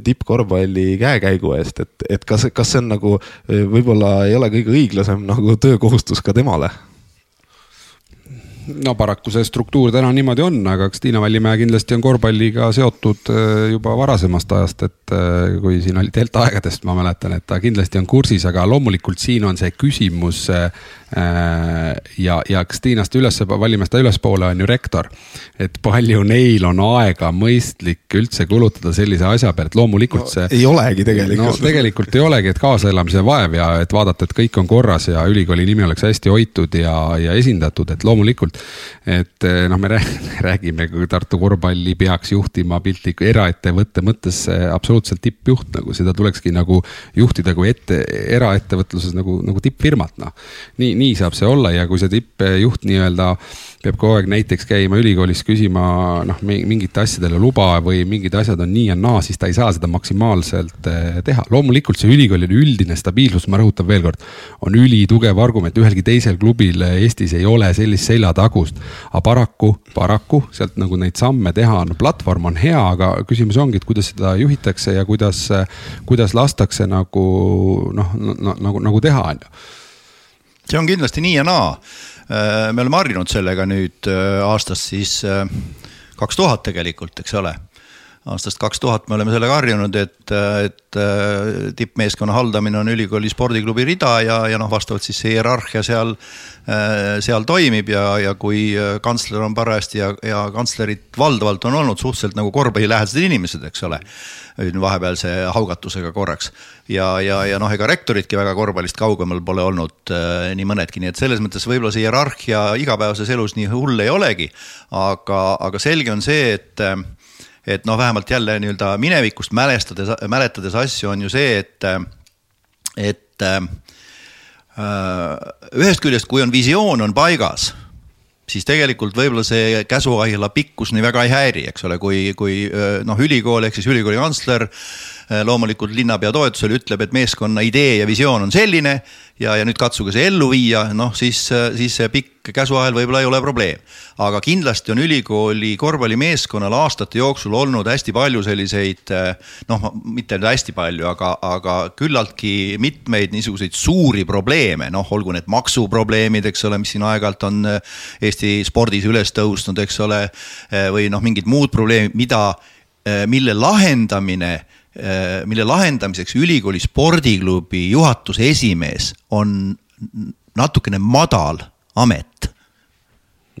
[0.03, 3.15] tippkorvpalli käekäigu eest, et, et kas, kas see on nagu
[3.47, 6.71] võib-olla ei ole kõige õiglasem nagu töökohustus ka temale
[8.85, 13.31] no paraku see struktuur täna niimoodi on, aga eks Tiina Vallimäe kindlasti on korvpalliga seotud
[13.33, 17.59] äh, juba varasemast ajast, et äh, kui siin oli delta aegadest, ma mäletan, et ta
[17.63, 20.45] kindlasti on kursis, aga loomulikult siin on see küsimus.
[21.17, 25.07] Äh, ja, ja eks Tiinast üles, Vallimäest ülespoole on ju rektor.
[25.59, 30.45] et palju neil on aega mõistlik üldse kulutada sellise asja peale, et loomulikult no, see.
[30.59, 31.47] ei olegi tegelikult.
[31.47, 35.25] no tegelikult ei olegi, et kaasaelamise vaev ja et vaadata, et kõik on korras ja
[35.27, 38.61] ülikooli nimi oleks hästi hoitud ja, ja esindatud, et loomulikult
[39.09, 39.91] et eh, noh, me
[40.47, 46.83] räägime, kui Tartu korvpalli peaks juhtima piltliku eraettevõtte mõttes absoluutselt tippjuht, nagu seda tulekski nagu
[47.17, 48.03] juhtida kui ette,
[48.37, 50.33] eraettevõtluses nagu, nagu tippfirmat, noh.
[50.77, 53.33] nii, nii saab see olla ja kui see tippjuht nii-öelda
[53.79, 55.81] peab kogu aeg näiteks käima ülikoolis küsima
[56.27, 59.69] noh, mingite asjadele luba või mingid asjad on nii ja naa, siis ta ei saa
[59.75, 61.45] seda maksimaalselt eh, teha.
[61.53, 64.25] loomulikult see ülikooli üldine stabiilsus, ma rõhutan veel kord,
[64.67, 68.83] on ülitugev argument, ühelgi teisel klubil Eestis ei ole sellist seljatagust.
[69.13, 73.79] aga paraku, paraku sealt nagu neid samme teha, no platvorm on hea, aga küsimus ongi,
[73.79, 75.45] et kuidas seda juhitakse ja kuidas,
[76.09, 77.27] kuidas lastakse nagu
[77.95, 79.53] noh no, nagu, nagu teha, on ju
[80.69, 81.71] see on kindlasti nii ja naa.
[82.29, 85.45] Äh, me oleme harjunud sellega nüüd äh, aastast siis äh,
[86.19, 87.55] kaks tuhat tegelikult, eks ole
[88.27, 90.33] aastast kaks tuhat me oleme sellega harjunud, et,
[90.65, 90.97] et
[91.79, 96.15] tippmeeskonna haldamine on ülikooli spordiklubi rida ja, ja noh, vastavalt siis see hierarhia seal,
[97.23, 98.73] seal toimib ja, ja kui
[99.05, 104.01] kantsler on parajasti ja, ja kantslerid valdavalt on olnud suhteliselt nagu korvpallilähedased inimesed, eks ole
[104.59, 106.51] vahepealse haugatusega korraks.
[106.89, 111.13] ja, ja, ja noh, ega rektoritki väga korvpallist kaugemal pole olnud äh, nii mõnedki, nii
[111.13, 114.49] et selles mõttes võib-olla see hierarhia igapäevases elus nii hull ei olegi.
[114.91, 116.83] aga, aga selge on see, et
[117.69, 121.85] et noh, vähemalt jälle nii-öelda minevikust mälestades, mäletades asju on ju see, et,
[122.97, 123.61] et äh,
[125.75, 127.73] ühest küljest, kui on visioon on paigas
[128.49, 132.63] siis tegelikult võib-olla see käsuahela pikkus nii väga ei häiri, eks ole, kui, kui
[133.05, 134.65] noh, ülikool ehk siis ülikooli kantsler
[135.29, 138.95] loomulikult linnapea toetusel ütleb, et meeskonna idee ja visioon on selline
[139.39, 141.41] ja, ja nüüd katsuge see ellu viia, noh siis,
[141.77, 143.81] siis see pikk käsuahel võib-olla ei ole probleem.
[144.19, 149.13] aga kindlasti on ülikooli korvpallimeeskonnal aastate jooksul olnud hästi palju selliseid
[149.69, 155.47] noh, mitte nüüd hästi palju, aga, aga küllaltki mitmeid niisuguseid suuri probleeme, noh, olgu need
[155.51, 160.25] maksuprobleemid, eks ole, mis siin aeg-ajalt on Eesti spordis üles tõusnud, eks ole,
[160.93, 162.51] või noh, mingid muud probleemid, mida,
[163.29, 164.57] mille lahendamine
[165.45, 169.75] mille lahendamiseks ülikooli spordiklubi juhatuse esimees on
[170.57, 171.61] natukene madal
[171.95, 172.49] amet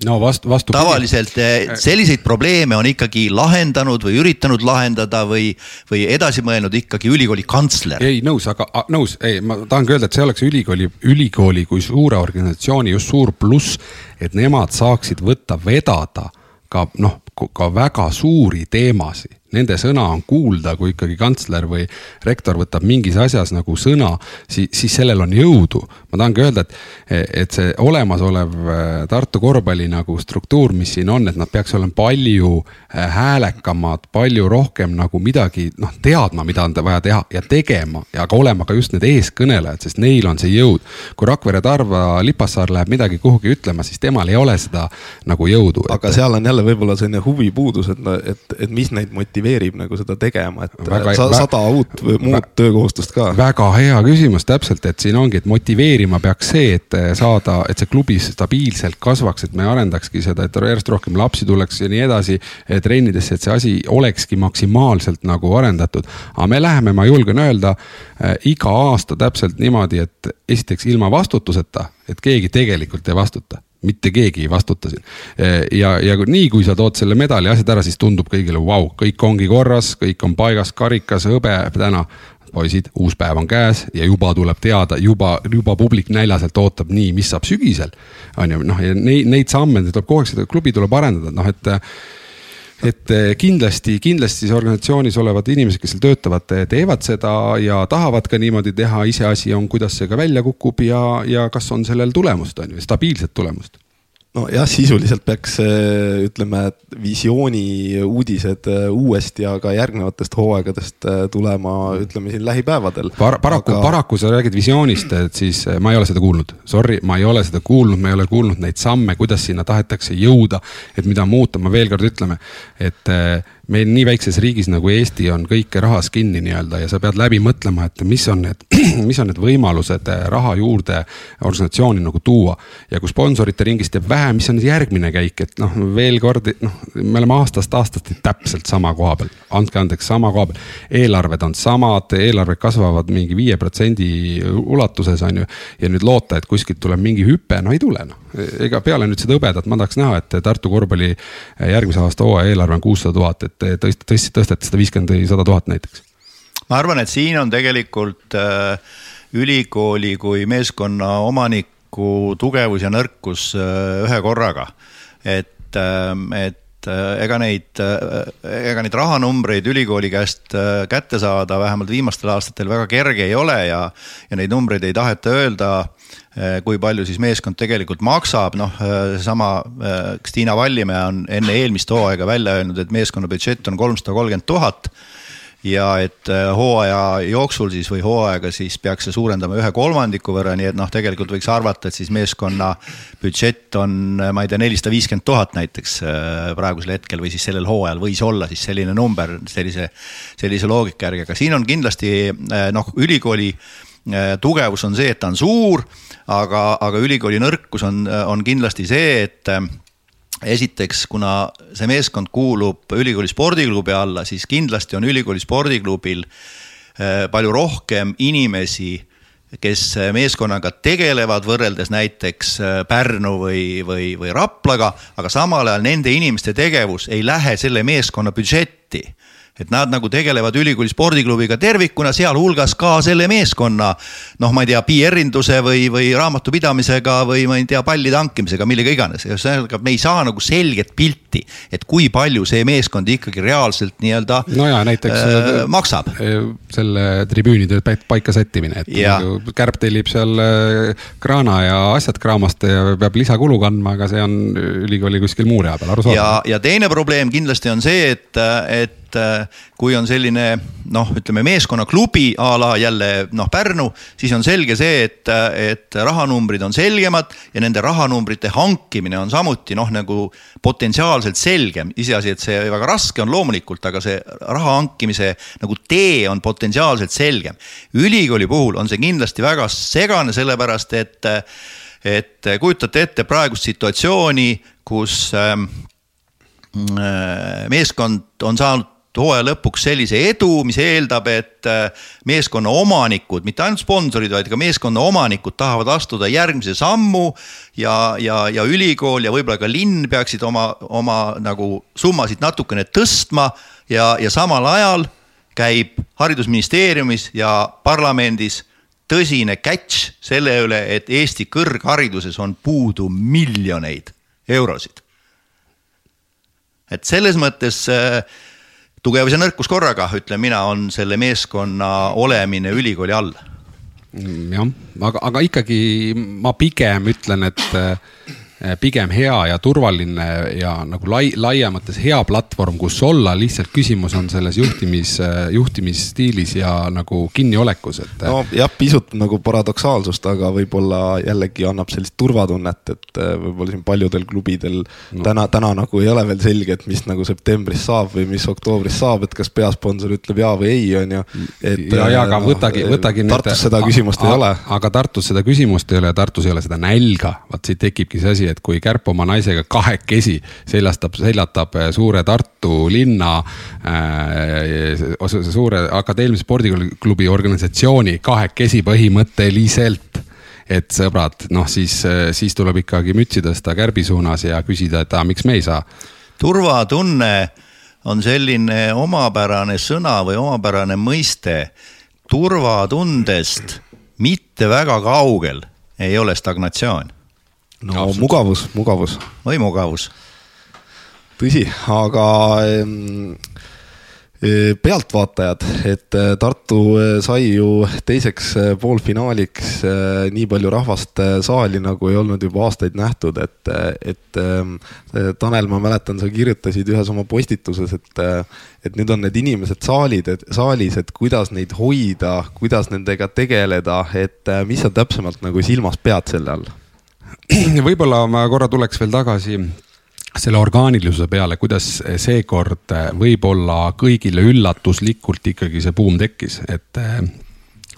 [0.05, 0.73] no vastu, vastu.
[0.73, 1.33] tavaliselt
[1.79, 5.51] selliseid probleeme on ikkagi lahendanud või üritanud lahendada või,
[5.91, 8.03] või edasi mõelnud ikkagi ülikooli kantsler.
[8.03, 12.19] ei nõus, aga nõus, ei, ma tahangi öelda, et see oleks ülikooli, ülikooli kui suure
[12.19, 13.79] organisatsiooni just suur pluss,
[14.21, 16.29] et nemad saaksid võtta vedada
[16.69, 21.85] ka noh, ka väga suuri teemasid nende sõna on kuulda, kui ikkagi kantsler või
[22.25, 24.15] rektor võtab mingis asjas nagu sõna,
[24.47, 25.83] siis, siis sellel on jõudu.
[26.11, 26.73] Ma tahangi öelda, et,
[27.43, 31.93] et see olemasolev äh, Tartu korvpalli nagu struktuur, mis siin on, et nad peaks olema
[31.95, 38.01] palju äh, häälekamad, palju rohkem nagu midagi noh, teadma, mida on vaja teha ja tegema
[38.13, 40.81] ja ka olema ka just need eeskõnelejad, sest neil on see jõud.
[41.15, 44.87] kui Rakvere Tarva Lipassaar läheb midagi kuhugi ütlema, siis temal ei ole seda
[45.29, 45.85] nagu jõudu.
[45.89, 46.17] aga et...
[46.17, 48.01] seal on jälle võib-olla selline huvipuudus, et,
[48.33, 52.49] et, et mis neid motiveerib nagu seda tegema, et väga, sa, sada uut või muud
[52.57, 53.29] töökohustust ka?
[53.37, 55.45] väga hea küsimus, täpselt, et siin ongi, et
[55.99, 60.55] motiveerima peaks see, et saada, et see klubi stabiilselt kasvaks, et me arendakski seda, et
[60.55, 62.39] järjest rohkem lapsi tuleks ja nii edasi
[62.83, 66.07] trennidesse, et see asi olekski maksimaalselt nagu arendatud.
[66.35, 71.89] aga me läheme, ma julgen öelda äh, iga aasta täpselt niimoodi, et esiteks ilma vastutuseta,
[72.07, 75.03] et keegi tegelikult ei vastuta mitte keegi ei vastuta siin.
[75.71, 79.23] ja, ja nii, kui sa tood selle medali asjad ära, siis tundub kõigile, vau, kõik
[79.23, 82.03] ongi korras, kõik on paigas, karikas, hõbe täna.
[82.53, 87.11] Poisid, uus päev on käes ja juba tuleb teada, juba, juba publik näljaselt ootab nii,
[87.17, 87.91] mis saab sügisel.
[88.37, 91.49] on ju, noh ja neid, neid samme tuleb kogu aeg, seda klubi tuleb arendada, noh
[91.49, 91.75] et
[92.79, 98.39] et kindlasti, kindlasti siis organisatsioonis olevad inimesed, kes seal töötavad, teevad seda ja tahavad ka
[98.39, 102.59] niimoodi teha, iseasi on, kuidas see ka välja kukub ja, ja kas on sellel tulemust,
[102.63, 103.81] on ju, stabiilset tulemust
[104.37, 105.57] nojah, sisuliselt peaks
[106.25, 106.61] ütleme,
[107.01, 113.39] visiooni uudised äh, uuesti ja ka järgnevatest hooaegadest äh, tulema, ütleme siin lähipäevadel Par.
[113.41, 116.53] paraku aga..., paraku sa räägid visioonist, et siis ma ei ole seda kuulnud.
[116.69, 120.17] Sorry, ma ei ole seda kuulnud, ma ei ole kuulnud neid samme, kuidas sinna tahetakse
[120.17, 120.61] jõuda,
[120.97, 122.37] et mida muuta, ma veel kord ütleme,
[122.79, 123.15] et
[123.69, 127.39] meil nii väikses riigis nagu Eesti on kõike rahas kinni nii-öelda ja sa pead läbi
[127.43, 128.65] mõtlema, et mis on need,
[129.09, 131.03] mis on need võimalused eh, raha juurde
[131.43, 132.57] organisatsiooni nagu tuua.
[132.91, 136.79] ja kui sponsorite ringist jääb vähe, mis on järgmine käik, et noh, veel kord, noh,
[136.95, 140.63] me oleme aastast aastast täpselt sama koha peal, andke andeks, sama koha peal.
[141.03, 144.09] eelarved on samad, eelarved kasvavad mingi viie protsendi
[144.49, 145.51] ulatuses on ju.
[145.81, 148.29] ja nüüd loota, et kuskilt tuleb mingi hüpe, no ei tule noh
[148.59, 151.09] ega peale nüüd seda hõbedat ma tahaks näha, et Tartu korvpalli
[151.71, 155.27] järgmise aasta hooaja eelarve on kuussada tuhat, et te tõst-, tõst-, tõstate seda viiskümmend või
[155.29, 156.03] sada tuhat näiteks?
[156.69, 158.79] ma arvan, et siin on tegelikult äh,
[159.33, 164.69] ülikooli kui meeskonna omaniku tugevus ja nõrkus äh, ühe korraga.
[165.23, 168.29] et äh,, et ega neid, äh,
[168.71, 173.57] ega neid rahanumbreid ülikooli käest äh, kätte saada vähemalt viimastel aastatel väga kerge ei ole
[173.67, 173.81] ja,
[174.29, 175.71] ja neid numbreid ei taheta öelda
[176.63, 179.59] kui palju siis meeskond tegelikult maksab, noh eh, seesama
[180.23, 184.47] Kristiina eh, Vallimäe on enne eelmist hooaega välja öelnud, et meeskonna budžett on kolmsada kolmkümmend
[184.49, 184.91] tuhat
[185.65, 190.69] ja et hooaja jooksul siis või hooaega siis peaks see suurendama ühe kolmandiku võrra, nii
[190.69, 192.69] et noh, tegelikult võiks arvata, et siis meeskonna
[193.19, 195.97] budžett on, ma ei tea, nelisada viiskümmend tuhat näiteks
[196.55, 199.89] praegusel hetkel või siis sellel hooajal võis olla siis selline number sellise,
[200.39, 202.15] sellise loogika järgi, aga siin on kindlasti
[202.71, 203.51] noh, ülikooli
[204.41, 205.83] tugevus on see, et ta on suur
[206.29, 209.65] aga, aga ülikooli nõrkus on, on kindlasti see, et äh,
[210.55, 217.53] esiteks, kuna see meeskond kuulub ülikooli spordiklubi alla, siis kindlasti on ülikooli spordiklubil äh, palju
[217.55, 218.97] rohkem inimesi,
[219.57, 219.81] kes
[220.13, 226.53] meeskonnaga tegelevad, võrreldes näiteks äh, Pärnu või, või, või Raplaga, aga samal ajal nende inimeste
[226.53, 229.01] tegevus ei lähe selle meeskonna budžetti
[229.59, 233.93] et nad nagu tegelevad ülikooli spordiklubiga tervikuna, sealhulgas ka selle meeskonna.
[234.39, 238.93] noh, ma ei tea, PR-induse või, või raamatupidamisega või ma ei tea, pallide hankimisega, millega
[238.93, 241.41] iganes, ühesõnaga me ei saa nagu selget pilti,
[241.71, 244.43] et kui palju see meeskond ikkagi reaalselt nii-öelda.
[244.55, 246.11] no ja näiteks äh, maksab.
[246.15, 246.37] Äh,
[246.73, 249.19] selle tribüünide paika sättimine, et ja.
[249.55, 254.39] Kärp tellib seal äh, kraana ja asjad kraamast ja peab lisakulu kandma, aga see on
[254.87, 256.15] ülikooli kuskil muu rea peal, arusaadav.
[256.15, 260.45] ja, ja teine probleem kindlasti on see, et, et et äh, kui on selline
[260.93, 266.61] noh, ütleme meeskonnaklubi a la jälle noh, Pärnu, siis on selge see, et, et rahanumbrid
[266.65, 270.27] on selgemad ja nende rahanumbrite hankimine on samuti noh, nagu
[270.61, 271.93] potentsiaalselt selgem.
[271.97, 277.11] iseasi, et see väga raske on loomulikult, aga see raha hankimise nagu tee on potentsiaalselt
[277.11, 277.57] selgem.
[277.93, 281.31] ülikooli puhul on see kindlasti väga segane, sellepärast et
[281.99, 284.53] et kujutate ette praegust situatsiooni,
[284.87, 285.65] kus ähm,
[286.95, 291.89] äh, meeskond on saanud hooaja lõpuks sellise edu, mis eeldab, et äh,
[292.29, 297.33] meeskonna omanikud, mitte ainult sponsorid, vaid ka meeskonna omanikud tahavad astuda järgmise sammu.
[297.77, 303.49] ja, ja, ja ülikool ja võib-olla ka linn peaksid oma, oma nagu summasid natukene tõstma
[303.89, 305.07] ja, ja samal ajal
[305.57, 308.63] käib haridusministeeriumis ja parlamendis
[309.09, 314.13] tõsine catch selle üle, et Eesti kõrghariduses on puudu miljoneid
[314.47, 315.01] eurosid.
[316.89, 318.23] et selles mõttes äh,
[319.03, 323.33] tugevus ja nõrkus korraga, ütlen mina, on selle meeskonna olemine ülikooli all.
[324.17, 324.69] Mm, jah,
[325.09, 325.79] aga, aga ikkagi
[326.17, 327.65] ma pigem ütlen, et
[328.79, 330.25] pigem hea ja turvaline
[330.59, 336.55] ja nagu lai, laiemates hea platvorm, kus olla, lihtsalt küsimus on selles juhtimis, eh, juhtimisstiilis
[336.59, 338.25] ja nagu kinniolekus, et.
[338.25, 343.85] no jah, pisut nagu paradoksaalsust, aga võib-olla jällegi annab sellist turvatunnet, et eh, võib-olla siin
[343.87, 345.23] paljudel klubidel no.
[345.23, 348.99] täna, täna nagu ei ole veel selge, et mis nagu septembris saab või mis oktoobris
[348.99, 351.23] saab, et kas peasponsor ütleb jaa või ei, on ju.
[351.63, 353.27] ja, ja aga võtagi, võtagi.
[353.29, 354.51] Tartus seda küsimust ei ole.
[354.77, 358.21] aga Tartus seda küsimust ei ole ja Tartus ei ole seda nälga, vaat siit tekibki
[358.21, 365.05] see asi, et kui Kärp oma naisega kahekesi seljastab, seljatab eh, suure Tartu linna äh,,
[365.51, 370.23] suure akadeemilise spordiklubi organisatsiooni kahekesi põhimõtteliselt
[370.69, 371.95] et sõbrad, noh siis,
[372.37, 375.81] siis tuleb ikkagi mütsi tõsta Kärbi suunas ja küsida, et aga miks me ei saa.
[376.37, 377.49] turvatunne
[378.05, 381.69] on selline omapärane sõna või omapärane mõiste.
[382.29, 383.79] turvatundest
[384.19, 385.61] mitte väga kaugel
[385.99, 387.18] ei ole stagnatsioon
[387.83, 388.19] no Absolut.
[388.19, 389.19] mugavus, mugavus.
[389.45, 390.09] või mugavus.
[391.39, 392.25] tõsi, aga
[392.67, 392.83] e,
[394.83, 398.49] pealtvaatajad, et e, Tartu e, sai ju teiseks
[398.81, 399.85] poolfinaaliks
[400.35, 403.71] nii palju rahvast saali, nagu ei olnud juba aastaid nähtud, et,
[404.03, 404.31] et
[405.39, 408.11] Tanel, ma mäletan, sa kirjutasid ühes oma postituses, et,
[408.83, 414.03] et nüüd on need inimesed saalid, et saalis, et kuidas neid hoida, kuidas nendega tegeleda,
[414.19, 416.67] et mis sa täpsemalt nagu silmas pead selle all?
[417.87, 419.59] võib-olla ma korra tuleks veel tagasi
[420.39, 421.85] selle orgaanilisuse peale, kuidas
[422.21, 427.23] seekord võib-olla kõigile üllatuslikult ikkagi see buum tekkis, et eh,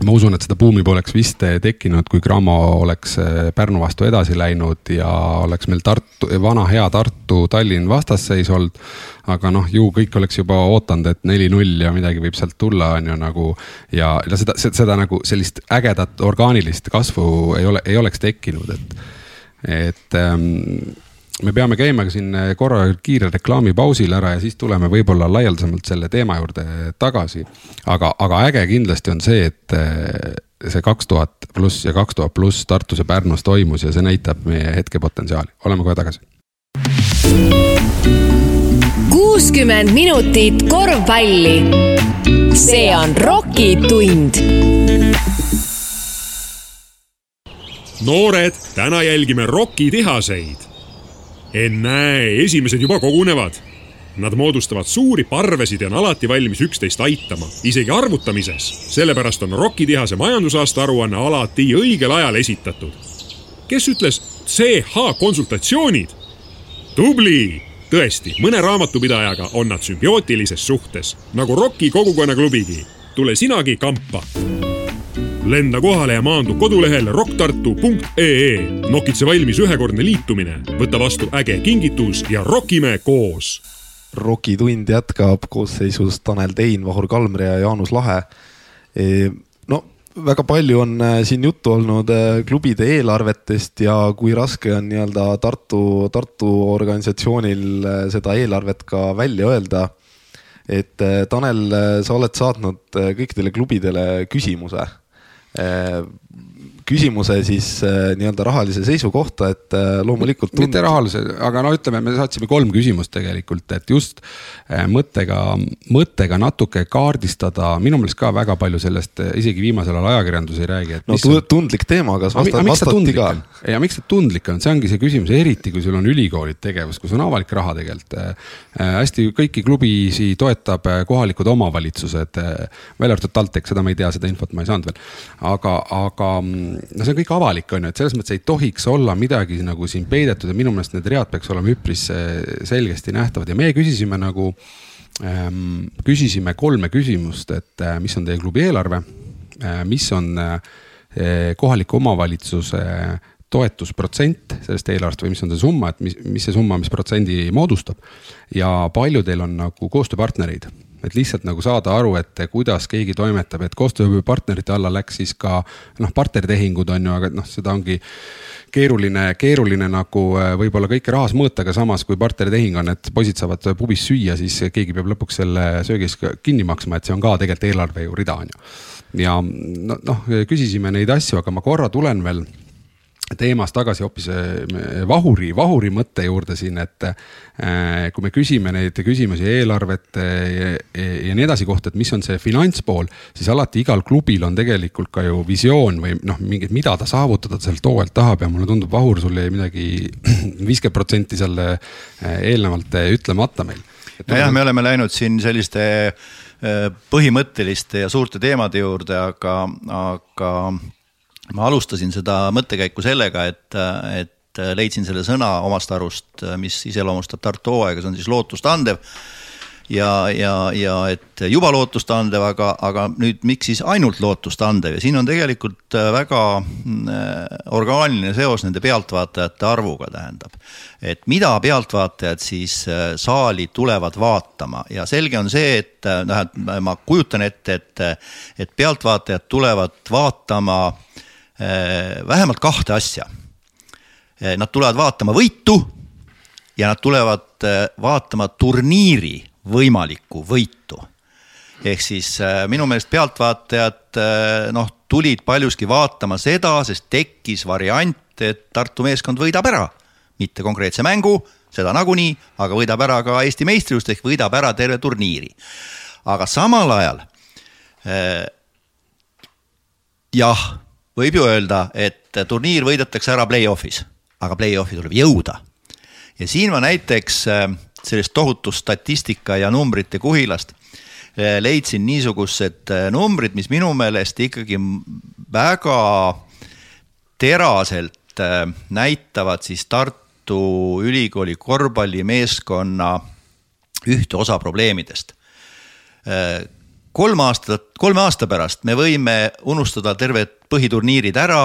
[0.05, 3.17] ma usun, et seda buumi poleks vist tekkinud, kui Cramo oleks
[3.55, 5.09] Pärnu vastu edasi läinud ja
[5.43, 8.79] oleks meil Tartu, vana hea Tartu-Tallinn vastasseis olnud.
[9.27, 13.11] aga noh, ju kõik oleks juba ootanud, et neli-null ja midagi võib sealt tulla, on
[13.11, 13.55] ju nagu.
[13.91, 19.01] ja, ja seda, seda nagu sellist ägedat orgaanilist kasvu ei ole, ei oleks tekkinud, et
[19.67, 20.95] et ähm,
[21.43, 26.37] me peame käima siin korra kiirel reklaamipausil ära ja siis tuleme võib-olla laialdasemalt selle teema
[26.37, 26.65] juurde
[26.99, 27.45] tagasi.
[27.85, 30.33] aga, aga äge kindlasti on see, et äh,
[30.69, 34.45] see kaks tuhat pluss ja kaks tuhat pluss Tartus ja Pärnus toimus ja see näitab
[34.45, 36.19] meie hetkepotentsiaali, oleme kohe tagasi.
[39.09, 41.63] kuuskümmend minutit korvpalli.
[42.53, 44.37] see on Rocki tund
[48.01, 50.57] noored, täna jälgime Rocki tehaseid.
[51.53, 53.53] ennäe, esimesed juba kogunevad.
[54.17, 58.93] Nad moodustavad suuri parvesid ja on alati valmis üksteist aitama, isegi arvutamises.
[58.95, 62.91] sellepärast on Rocki tehase majandusaasta aruanne alati õigel ajal esitatud.
[63.67, 66.09] kes ütles CH konsultatsioonid?
[66.95, 67.61] tubli
[67.91, 72.85] tõesti, mõne raamatupidajaga on nad sümbiootilises suhtes, nagu Rocki kogukonnaklubigi.
[73.15, 74.23] tule sinagi kampa
[75.45, 78.57] lenda kohale ja maandu kodulehel rocktartu.ee.
[78.91, 83.61] nokitse valmis ühekordne liitumine, võta vastu äge kingitus ja rokime koos.
[84.13, 88.21] rokitund jätkab koosseisus Tanel Tein, Vahur Kalmre ja Jaanus Lahe.
[88.95, 89.29] E,
[89.71, 89.83] no
[90.15, 95.37] väga palju on äh, siin juttu olnud äh, klubide eelarvetest ja kui raske on nii-öelda
[95.41, 99.87] Tartu, Tartu organisatsioonil äh, seda eelarvet ka välja öelda
[100.69, 101.71] et Tanel,
[102.05, 104.85] sa oled saatnud kõikidele klubidele küsimuse
[105.57, 106.05] Uh,
[106.91, 112.01] küsimuse siis äh, nii-öelda rahalise seisu kohta, et äh, loomulikult mitte rahalise, aga no ütleme,
[112.03, 115.39] me saatsime kolm küsimust tegelikult, et just äh, mõttega,
[115.93, 121.01] mõttega natuke kaardistada, minu meelest ka väga palju sellest isegi viimasel ajal ajakirjandus ei räägi.
[121.07, 121.43] no on...
[121.49, 123.29] tundlik teema, kas vasta, vastati ka?
[123.71, 126.99] ja miks ta tundlik on, see ongi see küsimus, eriti kui sul on ülikoolid tegevus,
[127.01, 128.51] kus on avalik raha tegelikult äh,.
[129.01, 134.29] hästi kõiki klubisi toetab kohalikud omavalitsused äh,, välja arvatud TalTech, seda ma ei tea, seda
[134.31, 135.01] infot ma ei saanud veel.
[135.51, 138.87] aga, aga mm, no see on kõik avalik, on ju, et selles mõttes ei tohiks
[138.91, 143.13] olla midagi nagu siin peidetud ja minu meelest need read peaks olema üpris äh, selgesti
[143.15, 143.49] nähtavad.
[143.51, 144.51] Ja meie küsisime nagu
[145.23, 150.77] ähm,, küsisime kolme küsimust, et äh, mis on teie klubi eelarve äh,, mis on äh,
[151.59, 152.81] kohaliku omavalitsuse
[153.51, 157.49] toetusprotsent sellest eelarvest või mis on see summa, et mis, mis see summa, mis protsendi
[157.51, 157.99] moodustab.
[158.55, 160.69] Ja palju teil on nagu koostööpartnereid
[161.03, 165.61] et lihtsalt nagu saada aru, et kuidas keegi toimetab, et koostööpartnerite alla läks siis ka
[165.99, 167.99] noh, partneritehingud on ju, aga noh, seda ongi
[168.71, 173.39] keeruline, keeruline nagu äh, võib-olla kõike rahas mõõta, aga samas kui partneritehing on, et poisid
[173.41, 177.35] saavad pubis süüa, siis keegi peab lõpuks selle söögis kinni maksma, et see on ka
[177.41, 178.65] tegelikult eelarve ju rida on ju.
[179.25, 182.45] ja noh no,, küsisime neid asju, aga ma korra tulen veel
[183.37, 188.97] teemas tagasi hoopis äh, vahuri, vahuri mõtte juurde siin, et äh, kui me küsime neid
[189.05, 190.71] küsimusi eelarvete ja,
[191.27, 195.11] ja nii edasi kohta, et mis on see finantspool, siis alati igal klubil on tegelikult
[195.15, 198.91] ka ju visioon või noh, mingid, mida ta saavutada sealt hooajalt tahab ja mulle tundub,
[198.91, 199.87] Vahur, sul jäi midagi
[200.67, 203.79] viiskümmend protsenti seal eelnevalt ütlemata meil.
[204.27, 205.83] nojah, me oleme läinud siin selliste
[207.11, 209.55] põhimõtteliste ja suurte teemade juurde, aga,
[209.97, 210.49] aga
[211.55, 213.77] ma alustasin seda mõttekäiku sellega, et,
[214.15, 218.99] et leidsin selle sõna omast arust, mis iseloomustab Tartu hooaega, see on siis lootustandev
[219.91, 225.17] ja, ja, ja et juba lootustandev, aga, aga nüüd miks siis ainult lootustandev ja siin
[225.19, 227.11] on tegelikult väga mm,
[227.75, 230.55] orgaaniline seos nende pealtvaatajate arvuga, tähendab.
[231.01, 234.85] et mida pealtvaatajad siis äh, saali tulevad vaatama?
[234.89, 238.05] Ja selge on see, et noh, et ma kujutan ette, et,
[238.59, 241.10] et pealtvaatajad tulevad vaatama äh, Äh,
[242.27, 243.25] vähemalt kahte asja.
[244.41, 245.77] Äh, nad tulevad vaatama võitu
[246.77, 249.37] ja nad tulevad äh, vaatama turniiri
[249.69, 250.97] võimalikku võitu.
[251.85, 252.35] ehk siis
[252.69, 254.17] minu meelest pealtvaatajad
[254.73, 259.87] noh, tulid paljuski vaatama seda, sest tekkis variant, et Tartu meeskond võidab ära,
[260.37, 261.39] mitte konkreetse mängu,
[261.73, 265.49] seda nagunii, aga võidab ära ka Eesti meistrivõistlust ehk võidab ära terve turniiri.
[266.25, 267.25] aga samal ajal
[270.33, 270.61] jah
[271.21, 274.01] võib ju öelda, et turniir võidetakse ära play-off'is,
[274.41, 275.59] aga play-off'i tuleb jõuda.
[276.39, 277.65] ja siin ma näiteks äh,
[278.03, 284.79] sellest tohutust statistika ja numbrite kuhilast äh, leidsin niisugused äh, numbrid, mis minu meelest ikkagi
[285.53, 285.99] väga
[287.37, 288.17] teraselt
[288.89, 293.09] näitavad siis Tartu Ülikooli korvpallimeeskonna
[294.07, 295.33] ühte osa probleemidest
[297.11, 301.63] kolm aastat, kolme aasta pärast me võime unustada terved põhiturniirid ära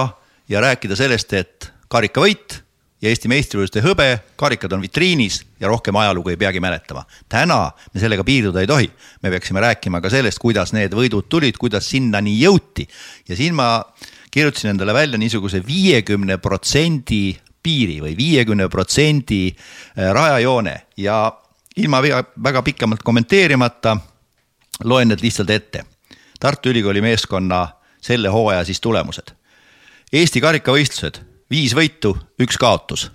[0.49, 2.61] ja rääkida sellest, et karikavõit
[3.01, 4.07] ja Eesti meistrivõistluste hõbe,
[4.39, 7.05] karikad on vitriinis ja rohkem ajalugu ei peagi mäletama.
[7.29, 8.89] täna me sellega piirduda ei tohi,
[9.23, 12.87] me peaksime rääkima ka sellest, kuidas need võidud tulid, kuidas sinnani jõuti.
[13.29, 13.85] Ja siin ma
[14.31, 20.75] kirjutasin endale välja niisuguse viiekümne protsendi piiri või viiekümne protsendi äh, rajajoone.
[20.97, 21.31] Ja
[21.77, 23.97] ilma väga pikemalt kommenteerimata
[24.83, 25.85] loen need lihtsalt ette.
[26.39, 27.67] Tartu Ülikooli meeskonna
[28.01, 29.33] selle hooaja siis tulemused.
[30.13, 31.19] Eesti karikavõistlused,
[31.49, 33.11] viis võitu, üks kaotus.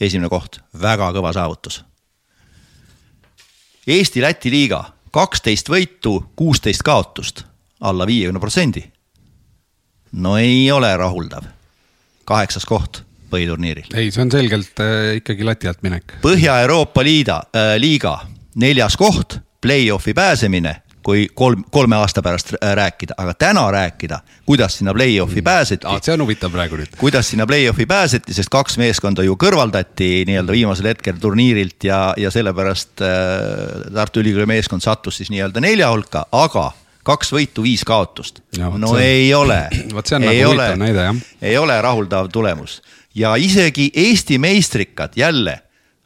[0.00, 1.84] esimene koht, väga kõva saavutus.
[3.86, 7.44] Eesti-Läti liiga, kaksteist võitu, kuusteist kaotust,
[7.80, 8.90] alla viiekümne protsendi.
[10.12, 11.44] no ei ole rahuldav.
[12.24, 13.86] kaheksas koht põhiturniiril.
[13.94, 16.12] ei, see on selgelt äh, ikkagi lati alt minek.
[16.22, 18.20] Põhja-Euroopa liida äh,, liiga
[18.54, 24.94] neljas koht, play-off'i pääsemine kui kolm, kolme aasta pärast rääkida, aga täna rääkida, kuidas sinna
[24.94, 25.44] play-off'i mm.
[25.44, 26.00] pääseti ah,.
[26.02, 26.92] see on huvitav praegu nüüd.
[27.00, 32.30] kuidas sinna play-off'i pääseti, sest kaks meeskonda ju kõrvaldati nii-öelda viimasel hetkel turniirilt ja, ja
[32.30, 36.70] sellepärast äh, Tartu Ülikooli meeskond sattus siis nii-öelda nelja hulka, aga
[37.06, 38.42] kaks võitu, viis kaotust.
[38.58, 39.62] no see, ei ole.
[39.96, 41.22] vot see on nagu huvitav näide jah.
[41.42, 42.80] ei ole rahuldav tulemus
[43.14, 45.60] ja isegi Eesti meistrikad jälle,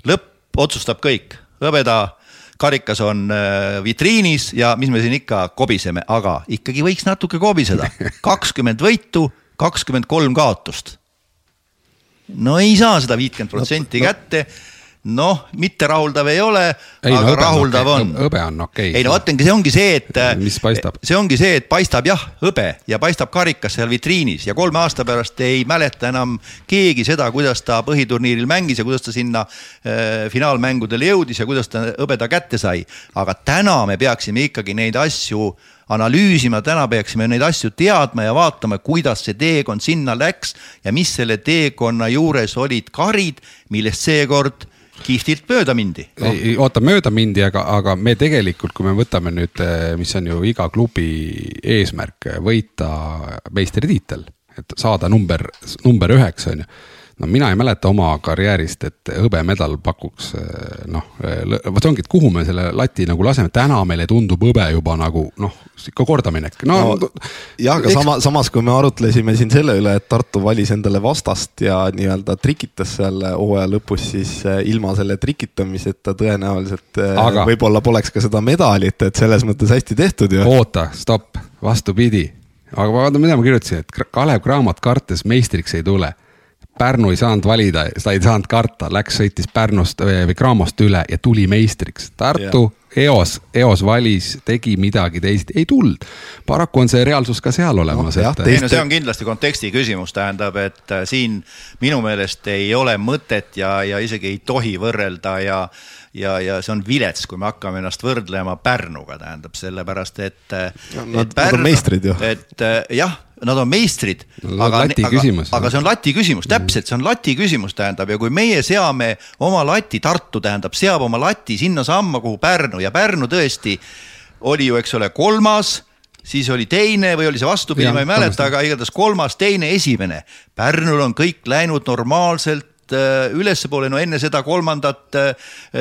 [0.07, 2.15] lõpp otsustab kõik, hõbeda
[2.61, 7.89] karikas on äh, vitriinis ja mis me siin ikka kobiseme, aga ikkagi võiks natuke kobiseda.
[8.31, 9.27] kakskümmend võitu,
[9.61, 10.97] kakskümmend kolm kaotust.
[12.35, 14.47] no ei saa seda viitkümmet protsenti kätte
[15.05, 16.63] noh, mitte rahuldav ei ole,
[17.05, 18.13] Ei, no aga hõbe on rahuldav okei, on.
[18.25, 18.93] hõbe on okei.
[18.97, 20.21] ei no vaatangi, see ongi see, et.
[20.41, 20.97] Mis paistab?
[21.05, 25.05] see ongi see, et paistab jah, hõbe ja paistab karikas seal vitriinis ja kolme aasta
[25.05, 26.39] pärast ei mäleta enam
[26.71, 31.69] keegi seda, kuidas ta põhiturniiril mängis ja kuidas ta sinna äh, finaalmängudele jõudis ja kuidas
[31.69, 32.87] ta hõbeda kätte sai.
[33.15, 35.53] aga täna me peaksime ikkagi neid asju
[35.93, 41.13] analüüsima, täna peaksime neid asju teadma ja vaatama, kuidas see teekond sinna läks ja mis
[41.13, 44.65] selle teekonna juures olid karid, millest seekord
[45.03, 46.07] kihvtilt mööda mindi.
[46.23, 49.63] ei, oota mööda mindi, aga, aga me tegelikult, kui me võtame nüüd,
[50.01, 51.09] mis on ju iga klubi
[51.61, 52.91] eesmärk, võita
[53.55, 54.27] meistritiitel,
[54.59, 55.49] et saada number,
[55.85, 56.69] number üheksa on ju
[57.21, 60.33] no mina ei mäleta oma karjäärist, et hõbemedal pakuks
[60.91, 61.13] noh,
[61.71, 65.29] vot ongi, et kuhu me selle lati nagu laseme, täna meile tundub hõbe juba nagu
[65.41, 67.11] noh, ikka kordaminek, no, no
[67.59, 71.65] jah, aga sama, samas kui me arutlesime siin selle üle, et Tartu valis endale vastast
[71.65, 77.83] ja nii-öelda trikitas seal hooaja lõpus, siis eh, ilma selle trikitamiseta tõenäoliselt eh, Aga- võib-olla
[77.85, 80.43] poleks ka seda medalit, et selles mõttes hästi tehtud ju.
[80.47, 82.27] oota, stopp, vastupidi.
[82.75, 86.13] aga vaata, mida ma kirjutasin, et Kalev Cramot kartes meistriks ei tule.
[86.79, 91.05] Pärnu ei saanud valida, ta ei saanud karta, läks, sõitis Pärnust äh, või Cramost üle
[91.09, 92.11] ja tuli meistriks.
[92.17, 92.67] Tartu
[92.97, 96.05] eos, eos valis, tegi midagi teisiti, ei tulnud.
[96.47, 100.13] paraku on see reaalsus ka seal olemas teist- ei no see on kindlasti konteksti küsimus,
[100.13, 101.43] tähendab, et äh, siin
[101.81, 105.69] minu meelest ei ole mõtet ja, ja isegi ei tohi võrrelda ja
[106.15, 110.43] ja, ja see on vilets, kui me hakkame ennast võrdlema Pärnuga, tähendab sellepärast, et.
[110.55, 112.15] nad- nad on meistrid ju.
[112.23, 114.23] et äh, jah, nad on meistrid.
[114.43, 115.23] No, aga aga,
[115.59, 119.15] aga see on lati küsimus, täpselt, see on lati küsimus, tähendab ja kui meie seame
[119.43, 123.79] oma lati, Tartu tähendab, seab oma lati sinnasamma, kuhu Pärnu ja Pärnu tõesti
[124.51, 125.79] oli ju, eks ole, kolmas
[126.25, 130.23] siis oli teine või oli see vastupidi, ma ei mäleta, aga igatahes kolmas, teine, esimene.
[130.57, 135.05] Pärnul on kõik läinud normaalselt äh, ülespoole, no enne seda kolmandat,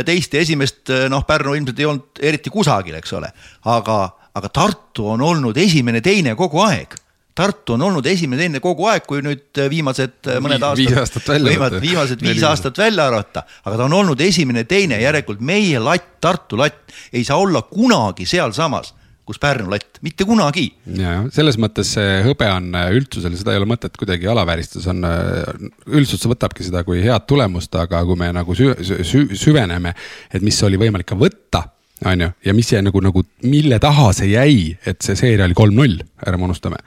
[0.06, 3.32] teist ja esimest, noh, Pärnu ilmselt ei olnud eriti kusagil, eks ole,
[3.72, 4.01] aga,
[4.36, 6.99] aga Tartu on olnud esimene-teine kogu aeg
[7.34, 10.77] Tartu on olnud esimene-teine kogu aeg, kui nüüd viimased mõned Vi- aastad.
[10.84, 11.79] viis aastat välja võtta.
[11.81, 16.57] viimased viis Neli aastat välja arvata, aga ta on olnud esimene-teine, järelikult meie latt, Tartu
[16.61, 18.93] latt ei saa olla kunagi sealsamas,
[19.25, 20.67] kus Pärnu latt, mitte kunagi
[20.99, 24.93] ja, selles mõttes see hõbe on äh, üldsusele, seda ei ole mõtet kuidagi alavääristada, see
[24.93, 29.95] on, üldsus võtabki seda kui head tulemust, aga kui me nagu sü, sü, süveneme,
[30.31, 31.63] et mis oli võimalik ka võtta,
[32.05, 35.55] on ju, ja mis jäi nagu, nagu, mille taha see jäi, et see seeria oli
[35.57, 36.77] kolm-null, ärme unustame.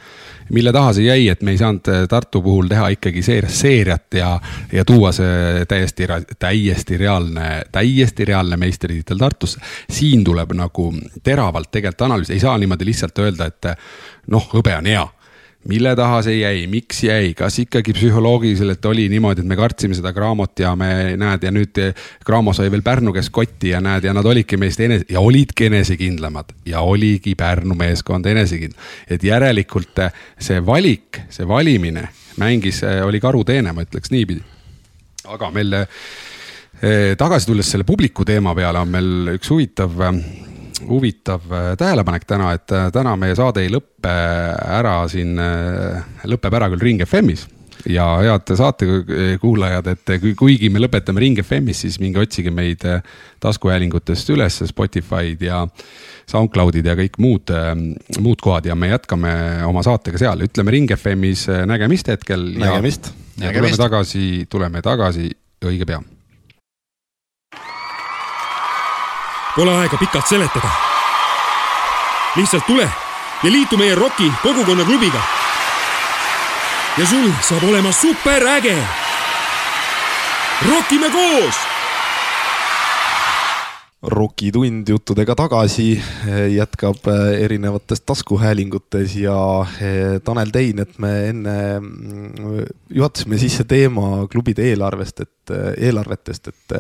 [0.51, 4.30] Mille taha see jäi, et me ei saanud äh, Tartu puhul teha ikkagi seeriat ja,
[4.72, 9.61] ja tuua see täiesti, täiesti reaalne, täiesti reaalne meistritiitel Tartusse.
[9.90, 10.92] siin tuleb nagu
[11.22, 13.72] teravalt tegelikult analüüsida, ei saa niimoodi lihtsalt öelda, et
[14.30, 15.07] noh, hõbe on hea
[15.69, 20.12] mille taha see jäi, miks jäi, kas ikkagi psühholoogiliselt oli niimoodi, et me kartsime seda
[20.14, 21.81] Cramot ja me näed ja nüüd
[22.27, 25.71] Cramo sai veel Pärnu käest kotti ja näed ja nad olidki meist enese ja olidki
[25.71, 28.81] enesekindlamad ja oligi Pärnu meeskond enesekindlam.
[29.11, 30.03] et järelikult
[30.39, 34.43] see valik, see valimine mängis, oli karuteene, ma ütleks niipidi.
[35.27, 39.97] aga meil eh, tagasi tulles selle publiku teema peale on meil üks huvitav
[40.89, 44.12] huvitav äh, tähelepanek täna, et äh, täna meie saade ei lõppe
[44.79, 45.37] ära siin,
[46.29, 47.47] lõpeb ära küll Ring FM-is
[47.91, 53.03] ja head saatekuulajad, et kui- kuigi me lõpetame Ring FM-is, siis minge otsige meid äh,
[53.43, 55.64] taskuhäälingutest üles, Spotify'd ja
[56.27, 57.53] SoundCloud'id ja kõik muud,
[58.18, 59.31] muud kohad ja me jätkame
[59.68, 62.49] oma saatega seal, ütleme Ring FM-is äh, nägemist hetkel.
[62.59, 63.12] Nägemist.
[63.39, 65.31] ja tuleme tagasi, tuleme tagasi
[65.66, 66.03] õige pea
[69.57, 70.70] Pole aega pikalt seletada.
[72.36, 72.90] lihtsalt tule
[73.42, 75.22] ja liitu meie ROK-i kogukonnaklubiga.
[76.98, 78.76] ja sul saab olema superäge.
[80.68, 81.57] rokime koos
[84.02, 85.96] rokitund juttudega tagasi
[86.54, 89.38] jätkab eh, erinevates taskuhäälingutes ja
[89.80, 96.51] eh, Tanel Tein, et me enne mm, juhatasime sisse teema klubide eelarvest, et eh, eelarvetest,
[96.53, 96.76] et,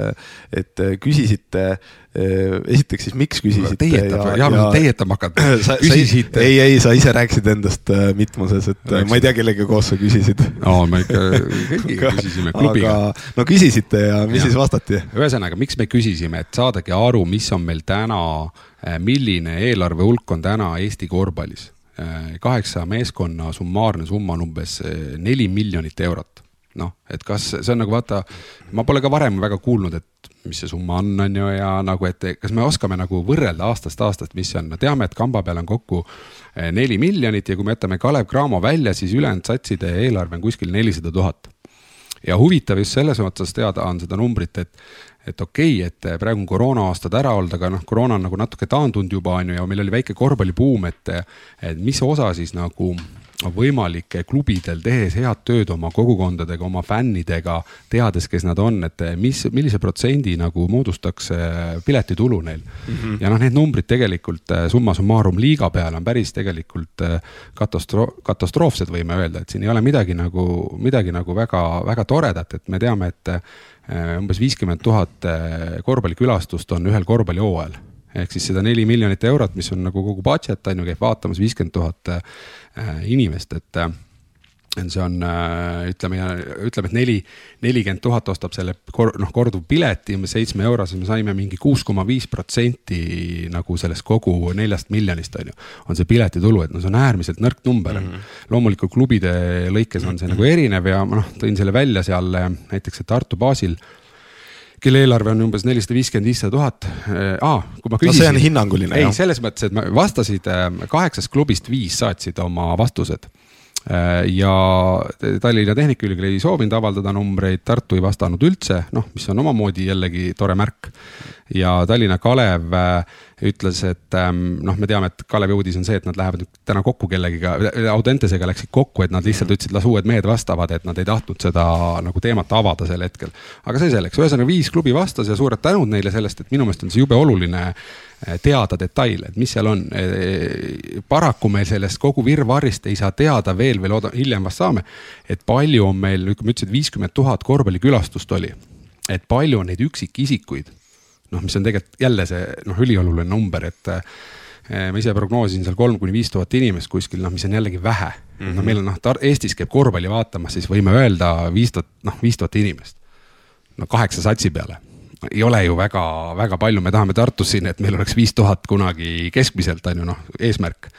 [0.62, 1.64] et küsisite,
[2.16, 3.76] esiteks siis miks küsisite.
[4.72, 5.42] teietab, hakata.
[5.42, 6.40] sa, sa, küsisite.
[6.40, 9.90] ei, ei, sa ise rääkisid endast äh, mitmuses, et äh, ma ei tea, kellega koos
[9.92, 10.40] sa küsisid.
[10.62, 11.24] no me ikka
[11.72, 12.94] kõigiga küsisime klubiga.
[13.36, 14.48] no küsisite ja mis Jah.
[14.48, 15.00] siis vastati?
[15.16, 18.20] ühesõnaga, miks me küsisime, et saadagi aru, mis on meil täna,
[19.02, 21.70] milline eelarve hulk on täna Eesti korvpallis.
[22.40, 24.80] kaheksa meeskonna summaarne summa on umbes
[25.18, 26.45] neli miljonit eurot.
[26.76, 28.22] noh, et kas see on nagu vaata,
[28.76, 32.06] ma pole ka varem väga kuulnud, et mis see summa on, on ju, ja nagu,
[32.08, 35.60] et kas me oskame nagu võrrelda aastast aastast, mis see on, teame, et kamba peal
[35.62, 39.92] on kokku eh, neli miljonit ja kui me jätame Kalev Cramo välja, siis ülejäänud satside
[40.04, 41.50] eelarve on kuskil nelisada tuhat.
[42.26, 44.72] Ja huvitav just selles mõttes teada on seda numbrit, et
[45.26, 48.68] et okei okay,, et praegu on koroona-aastad ära olnud, aga noh, koroona on nagu natuke
[48.70, 51.10] taandunud juba on ju ja meil oli väike korvpallibuum, et,
[51.66, 52.92] et mis osa siis nagu
[53.56, 57.58] võimalik klubidel, tehes head tööd oma kogukondadega, oma fännidega,
[57.92, 61.30] teades, kes nad on, et mis, millise protsendi nagu moodustaks
[61.84, 62.96] piletitulu neil mm.
[62.96, 63.20] -hmm.
[63.20, 67.04] ja noh, need numbrid tegelikult summa summarum liiga peale on päris tegelikult
[67.54, 72.54] katastro-, katastroofsed, võime öelda, et siin ei ole midagi nagu, midagi nagu väga, väga toredat,
[72.54, 73.36] et me teame, et
[73.86, 77.76] Äh, umbes viiskümmend tuhat äh, korvpallikülastust on ühel korvpallihooajal
[78.16, 81.40] ehk siis seda neli miljonit eurot, mis on nagu kogu budget on ju, käib vaatamas
[81.42, 82.20] viiskümmend tuhat äh,
[83.12, 83.86] inimest, et
[84.84, 85.16] see on
[85.88, 86.18] ütleme,
[86.66, 87.16] ütleme, et neli,
[87.64, 92.28] nelikümmend tuhat ostab selle kor, noh, korduvpileti seitsme eurose, me saime mingi kuus koma viis
[92.28, 95.56] protsenti nagu sellest kogu neljast miljonist on ju.
[95.88, 98.08] on see piletitulu, et no see on äärmiselt nõrk number mm.
[98.08, 98.32] -hmm.
[98.52, 99.32] loomulikult klubide
[99.72, 102.36] lõikes on see nagu erinev ja ma noh, tõin selle välja seal
[102.72, 103.76] näiteks Tartu baasil
[104.82, 106.88] kelle eelarve on umbes nelisada viiskümmend, viissada tuhat.
[107.40, 108.12] aa, kui ma küsisin.
[108.12, 109.00] no see on hinnanguline.
[109.00, 110.48] ei, selles mõttes, et vastasid
[110.92, 113.45] kaheksast klubist viis saatsid oma vastused Äh,
[114.32, 114.52] ja
[115.40, 120.32] Tallinna Tehnikaülikool ei soovinud avaldada numbreid, Tartu ei vastanud üldse, noh, mis on omamoodi jällegi
[120.38, 120.90] tore märk.
[121.54, 123.04] ja Tallinna Kalev äh,
[123.44, 126.60] ütles, et ähm, noh, me teame, et Kalevi uudis on see, et nad lähevad nüüd
[126.64, 127.52] täna kokku kellegiga,
[127.92, 131.44] Audentesega läksid kokku, et nad lihtsalt ütlesid, las uued mehed vastavad, et nad ei tahtnud
[131.44, 131.66] seda
[132.06, 133.34] nagu teemat avada sel hetkel.
[133.68, 136.86] aga see selleks, ühesõnaga viis klubi vastas ja suured tänud neile sellest, et minu meelest
[136.86, 137.66] on see jube oluline
[138.42, 139.82] teada detaile, et mis seal on.
[139.92, 144.86] Eh, paraku meil sellest kogu virvarrist ei saa teada veel või loodan, hiljem vast saame,
[145.28, 148.52] et palju on meil, kui ma ütlesin, et viiskümmend tuhat korvpallikülastust oli,
[149.12, 150.72] et palju on neid üksikisikuid.
[151.30, 155.76] noh, mis on tegelikult jälle see noh, ülioluline number, et eh, ma ise prognoosisin seal
[155.76, 158.46] kolm kuni viis tuhat inimest kuskil, noh, mis on jällegi vähe mm.
[158.46, 158.54] -hmm.
[158.54, 162.36] no meil on noh, Eestis käib korvpalli vaatamas, siis võime öelda viis tuhat, noh, viis
[162.36, 162.96] tuhat inimest.
[163.76, 164.78] no kaheksa satsi peale
[165.30, 166.02] ei ole ju väga,
[166.38, 170.08] väga palju, me tahame Tartus siin, et meil oleks viis tuhat kunagi keskmiselt on ju
[170.08, 170.90] noh, eesmärk.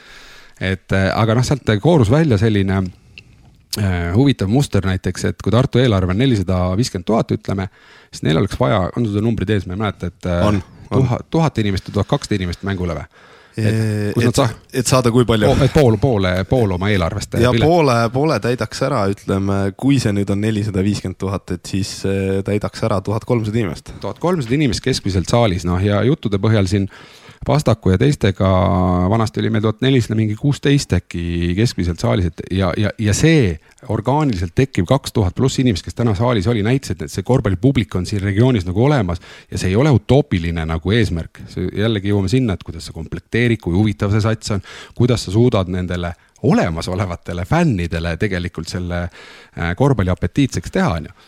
[0.60, 5.78] et äh, aga noh, sealt koorus välja selline äh, huvitav muster näiteks, et kui Tartu
[5.78, 7.68] eelarve on nelisada viiskümmend tuhat, ütleme,
[8.10, 11.58] siis neil oleks vaja, on sul numbrid ees, ma ei mäleta, et äh, tuhat, tuhat
[11.64, 13.26] inimest või tuhat kakssada inimest mängule või?
[13.58, 14.40] Et, et,
[14.80, 15.50] et saada kui palju?
[15.64, 17.38] et pool, poole, pool oma eelarvest.
[17.42, 17.66] ja pilet.
[17.66, 22.40] poole, poole täidaks ära, ütleme, kui see nüüd on nelisada viiskümmend tuhat, et siis eh,
[22.46, 23.94] täidaks ära tuhat kolmsada inimest.
[24.02, 26.88] tuhat kolmsada inimest keskmiselt saalis, noh ja juttude põhjal siin
[27.46, 28.48] Pastaku ja teistega,
[29.10, 33.54] vanasti oli meil tuhat nelisada mingi kuusteist äkki keskmiselt saalis, et ja, ja, ja see
[33.88, 38.06] orgaaniliselt tekkiv kaks tuhat pluss inimest, kes täna saalis oli, näitasid, et see korvpallipublik on
[38.06, 39.22] siin regioonis nagu olemas.
[39.50, 41.42] ja see ei ole utoopiline nagu eesmärk,
[41.76, 44.64] jällegi jõuame sinna, et kuidas sa komplekteerid, kui huvitav see sats on,
[44.98, 46.12] kuidas sa suudad nendele
[46.42, 51.18] olemasolevatele fännidele tegelikult selle äh, korvpalli apetiitseks teha, on ju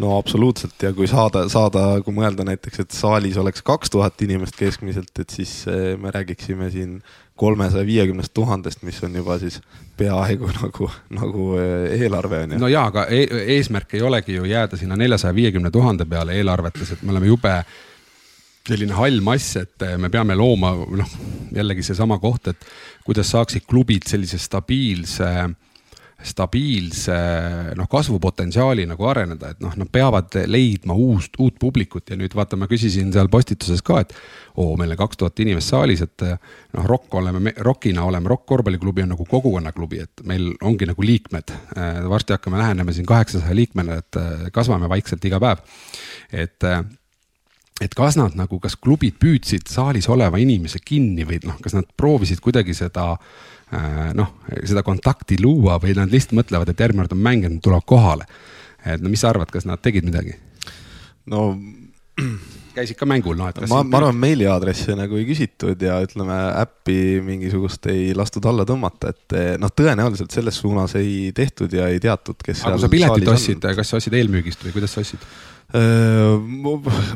[0.00, 4.56] no absoluutselt ja kui saada, saada, kui mõelda näiteks, et saalis oleks kaks tuhat inimest
[4.58, 7.00] keskmiselt, et siis eh, me räägiksime siin
[7.40, 9.60] kolmesaja viiekümnest tuhandest, mis on juba siis
[10.00, 12.62] peaaegu nagu, nagu eh, eelarve on ju.
[12.62, 13.22] no jaa, aga e
[13.58, 17.54] eesmärk ei olegi ju jääda sinna neljasaja viiekümne tuhande peale eelarvetes, et me oleme jube
[18.70, 21.16] selline hall mass, et eh, me peame looma, noh,
[21.56, 22.70] jällegi seesama koht, et
[23.04, 25.50] kuidas saaksid klubid sellise stabiilse äh,
[26.22, 27.14] stabiilse
[27.76, 32.58] noh, kasvupotentsiaali nagu areneda, et noh, nad peavad leidma uust, uut publikut ja nüüd vaata,
[32.60, 34.14] ma küsisin seal postituses ka, et
[34.60, 39.06] oo, meil on kaks tuhat inimest saalis, et noh, Rock oleme, Rockina oleme, Rock korvpalliklubi
[39.06, 41.54] on nagu kogukonnaklubi, et meil ongi nagu liikmed.
[42.08, 45.62] varsti hakkame lähenema siin kaheksasaja liikmele, et kasvame vaikselt iga päev.
[46.32, 46.70] et
[47.80, 51.86] et kas nad nagu, kas klubid püüdsid saalis oleva inimese kinni või noh, kas nad
[51.96, 53.59] proovisid kuidagi seda äh, Äh,
[54.18, 54.32] noh,
[54.66, 57.86] seda kontakti luua või nad lihtsalt mõtlevad, et järgmine kord on mäng ja nad tulevad
[57.86, 58.26] kohale.
[58.84, 60.34] et no mis sa arvad, kas nad tegid midagi?
[61.30, 61.52] no
[62.74, 66.36] käisid ka mängul, noh, et kas ma, ma arvan, meiliaadresse nagu ei küsitud ja ütleme,
[66.60, 72.00] äppi mingisugust ei lastud alla tõmmata, et noh, tõenäoliselt selles suunas ei tehtud ja ei
[72.02, 75.26] teatud, kes aga kui sa piletid ostsid, kas sa ostsid eelmüügist või kuidas sa ostsid?
[75.70, 76.38] Äh,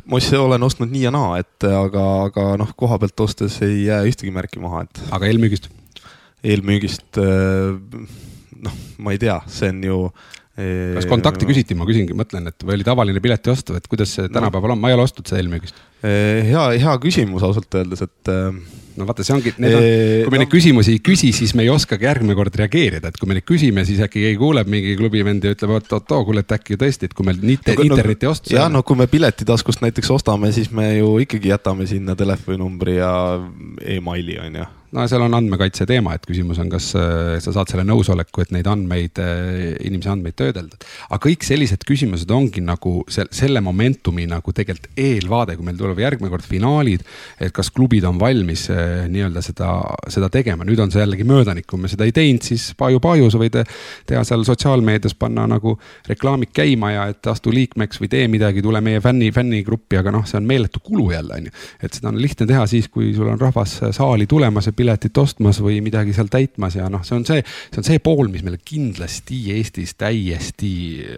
[0.07, 4.05] ma olen ostnud nii ja naa, et aga, aga noh, koha pealt ostes ei jää
[4.07, 5.03] ühtegi märki maha, et.
[5.15, 5.71] aga eelmüügist?
[6.45, 7.75] Eelmüügist äh,
[8.65, 12.65] noh, ma ei tea, see on ju äh, kas kontakti küsiti, ma küsingi, mõtlen, et
[12.67, 15.43] või oli tavaline pileti ostu, et kuidas see tänapäeval on, ma ei ole ostnud seda
[15.43, 15.83] eelmüügist.
[16.05, 18.35] Äh, hea, hea küsimus ausalt öeldes, et
[18.99, 21.65] no vaata, see ongi, need on, kui me no, neid küsimusi ei küsi, siis me
[21.67, 24.95] ei oskagi järgmine kord reageerida, et kui me neid küsime, siis äkki keegi kuuleb mingi
[24.99, 28.31] klubi vend ja ütleb, oot-oot-oo, kuule, et äkki tõesti, et kui meil inte, no, interneti
[28.31, 28.53] ost.
[28.55, 33.13] jah, no kui me piletitaskust näiteks ostame, siis me ju ikkagi jätame sinna telefoninumbri ja
[33.97, 37.71] emaili on ju no seal on andmekaitse teema, et küsimus on, kas äh, sa saad
[37.71, 40.79] selle nõusoleku, et neid andmeid, äh, inimese andmeid töödelda.
[41.09, 46.31] aga kõik sellised küsimused ongi nagu selle momentumi nagu tegelikult eelvaade, kui meil tuleb järgmine
[46.33, 47.05] kord finaalid.
[47.41, 49.71] et kas klubid on valmis nii-öelda seda,
[50.09, 53.41] seda tegema, nüüd on see jällegi möödanik, kui me seda ei teinud, siis paju-paju, sa
[53.41, 53.61] võid
[54.07, 55.77] teha seal sotsiaalmeedias panna nagu
[56.09, 60.27] reklaamid käima ja et astu liikmeks või tee midagi, tule meie fänni, fännigruppi, aga noh,
[60.29, 61.55] see on meeletu kulu jälle on ju.
[61.83, 65.61] et seda on lihtne teha siis, kui sul on rahvas saali tulemas ja piletit ostmas
[65.65, 67.41] või midagi seal täitmas ja noh, see on see,
[67.73, 70.73] see on see pool, mis meile kindlasti Eestis täiesti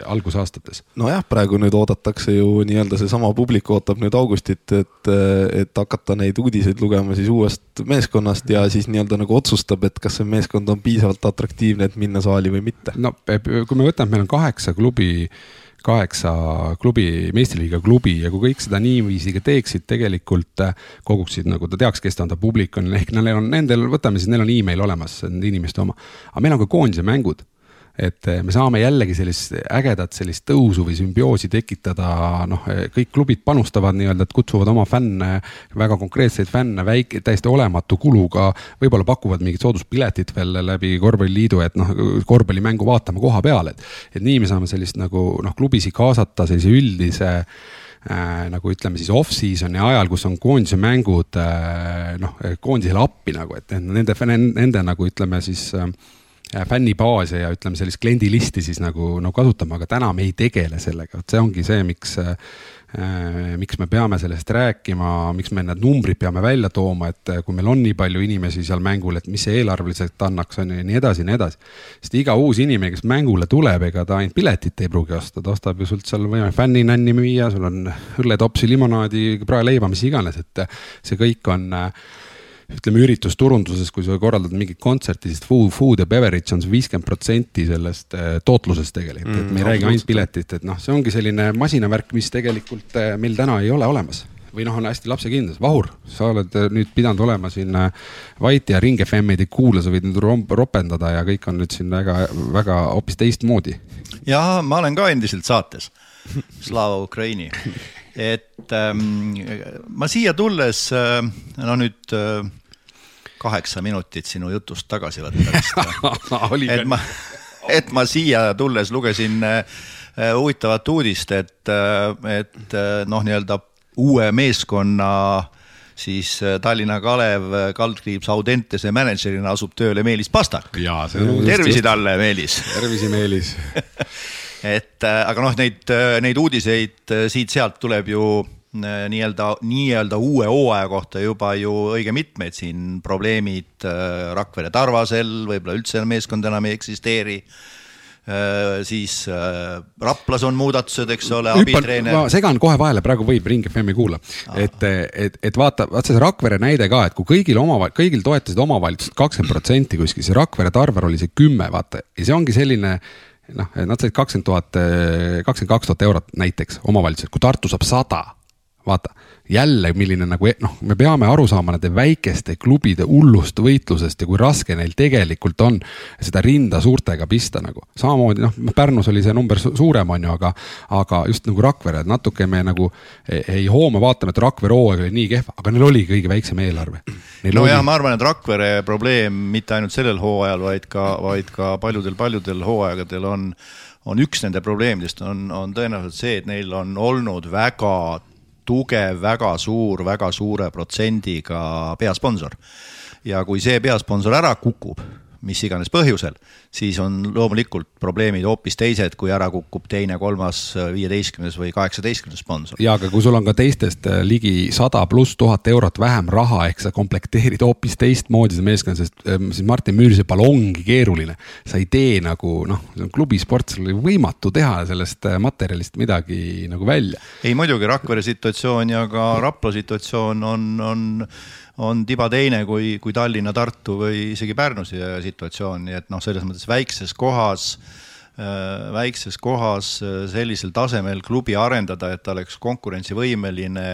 [0.07, 0.83] algusaastates.
[0.99, 5.11] nojah, praegu nüüd oodatakse ju nii-öelda seesama publik ootab nüüd augustit, et,
[5.61, 10.19] et hakata neid uudiseid lugema siis uuest meeskonnast ja siis nii-öelda nagu otsustab, et kas
[10.21, 12.95] see meeskond on piisavalt atraktiivne, et minna saali või mitte.
[12.95, 15.27] no kui me võtame, meil on kaheksa klubi
[15.87, 16.31] kaheksa
[16.81, 21.79] klubi, meistriliiga klubi ja kui kõik seda niiviisi ka teeksid, tegelikult äh, koguksid nagu ta
[21.79, 24.51] teaks, kes ta on, ta publik on, ehk neil on nendel, võtame siis, neil on
[24.51, 25.95] email olemas, nende inimeste oma.
[26.33, 27.45] aga meil on ka koondise mängud
[27.97, 32.09] et eh, me saame jällegi sellist ägedat sellist tõusu või sümbioosi tekitada,
[32.49, 35.39] noh, eh, kõik klubid panustavad nii-öelda, et kutsuvad oma fänne,
[35.77, 38.51] väga konkreetseid fänne väike, täiesti olematu kuluga.
[38.81, 41.89] võib-olla pakuvad mingit sooduspiletit veel läbi korvpalliliidu, et noh,
[42.25, 43.81] korvpallimängu vaatame koha peal, et.
[44.15, 49.09] et nii me saame sellist nagu noh, klubisid kaasata sellise üldise äh, nagu ütleme siis
[49.09, 55.09] off-season'i ajal, kus on koondise mängud äh, noh, koondisele appi nagu, et nende, nende, nagu
[55.09, 55.91] ütleme siis Äh,
[56.69, 61.19] fännibaase ja ütleme sellist kliendilisti siis nagu, nagu kasutama, aga täna me ei tegele sellega,
[61.19, 62.35] vot see ongi see, miks äh,.
[63.59, 67.53] miks me peame sellest rääkima, miks me need numbrid peame välja tooma, et äh, kui
[67.53, 70.85] meil on nii palju inimesi seal mängul, et mis see eelarveliselt annaks, on ju, ja
[70.87, 71.59] nii edasi ja nii edasi.
[71.99, 75.51] sest iga uus inimene, kes mängule tuleb, ega ta ainult piletit ei pruugi osta, ta
[75.51, 77.91] ostab ju sult seal võime fänninänni müüa, sul on
[78.23, 80.63] õlletopsi, limonaadi, praeleiba, mis iganes, et
[81.03, 82.07] see kõik on äh,
[82.67, 87.07] ütleme üritusturunduses, kui sa korraldad mingit kontserti, siis food, food ja beverage on see viiskümmend
[87.07, 89.37] protsenti sellest äh, tootlusest tegelikult.
[89.37, 92.97] Mm,, et me ei räägi ainult piletist, et noh, see ongi selline masinavärk, mis tegelikult
[92.99, 94.25] äh, meil täna ei ole olemas.
[94.57, 97.77] Või noh, on hästi lapsekindlas, Vahur, sa oled äh, nüüd pidanud olema siin
[98.43, 101.93] Vaiti ja Ring FM-i ei kuula, sa võid nüüd ropendada ja kõik on nüüd siin
[101.93, 103.77] väga, väga hoopis teistmoodi.
[104.27, 105.87] ja ma olen ka endiselt saates,
[106.59, 107.47] Slava Ukraini
[108.17, 109.35] et ähm,
[109.93, 111.19] ma siia tulles äh,,
[111.61, 112.47] no nüüd äh,
[113.37, 116.97] kaheksa minutit sinu jutust tagasi võtta vist et ma,
[117.69, 119.61] et ma siia tulles lugesin äh,
[120.33, 123.59] huvitavat uudist, et äh,, et äh, noh, nii-öelda
[124.01, 125.11] uue meeskonna
[125.97, 130.73] siis äh, Tallinna Kalev kaldkriips Audentese mänedžerina asub tööle Meelis Pastak.
[131.45, 132.59] tervisi talle, Meelis.
[132.73, 133.53] tervisi, Meelis
[134.65, 138.27] et äh, aga noh, neid, äh, neid uudiseid äh, siit-sealt tuleb ju
[138.77, 142.99] nii-öelda, nii-öelda uue hooaja kohta juba ju õige mitmeid siin.
[143.01, 143.87] Probleemid
[144.37, 147.39] Rakvere Tarvasel, võib-olla üldse meeskond enam ei eksisteeri.
[148.85, 149.15] Siis
[150.03, 152.11] Raplas on muudatused, eks ole, abitreener.
[152.11, 154.19] ma segan kohe vahele, praegu võib Ring FM-i kuula,
[154.59, 158.59] et, et, et vaata, vaata see Rakvere näide ka, et kui kõigil oma, kõigil toetasid
[158.61, 162.03] omavalitsused kakskümmend protsenti kuskil, siis Rakvere Tarver oli see kümme, vaata.
[162.19, 162.97] Ja see ongi selline
[163.55, 164.79] noh, nad said kakskümmend tuhat,
[165.45, 168.23] kakskümmend kaks tuhat eurot näiteks omavalitsuselt, kui Tartu saab sada
[168.87, 169.13] vaata,
[169.49, 174.39] jälle milline nagu noh, me peame aru saama nende väikeste klubide hullust võitlusest ja kui
[174.39, 175.79] raske neil tegelikult on
[176.21, 177.81] seda rinda suurtega pista nagu.
[177.97, 180.53] samamoodi noh, Pärnus oli see number suurem, on ju, aga,
[180.99, 182.91] aga just nagu Rakvere, et natuke me nagu
[183.29, 186.59] ei, ei hooma, vaatame, et Rakvere hooaeg oli nii kehv, aga neil oli kõige väiksem
[186.65, 187.01] eelarve.
[187.53, 192.63] nojah, ma arvan, et Rakvere probleem mitte ainult sellel hooajal, vaid ka, vaid ka paljudel-paljudel
[192.67, 193.51] hooaegadel on
[194.07, 198.21] on üks nende probleemidest on, on tõenäoliselt see, et neil on olnud väga
[198.67, 202.57] tugev, väga suur, väga suure protsendiga peasponsor.
[203.27, 205.01] ja kui see peasponsor ära kukub
[205.47, 206.35] mis iganes põhjusel,
[206.73, 210.59] siis on loomulikult probleemid hoopis teised, kui ära kukub teine, kolmas,
[210.93, 212.81] viieteistkümnes või kaheksateistkümnes sponsor.
[212.83, 216.67] ja aga kui sul on ka teistest äh, ligi sada pluss tuhat eurot vähem raha,
[216.71, 221.37] ehk sa komplekteerid hoopis teistmoodi seda meeskonda, sest ähm, siis Martin Müürsepal ongi keeruline.
[221.67, 222.83] sa ei tee nagu noh,
[223.13, 227.21] klubisport, sul oli võimatu teha sellest äh, materjalist midagi nagu välja.
[227.43, 231.07] ei muidugi, Rakvere situatsioon ja ka Rapla situatsioon on, on
[231.77, 236.45] on tiba teine kui, kui Tallinna, Tartu või isegi Pärnu situatsioon, nii et noh, selles
[236.47, 237.75] mõttes väikses kohas
[238.37, 243.87] äh, väikses kohas äh, sellisel tasemel klubi arendada, et ta oleks konkurentsivõimeline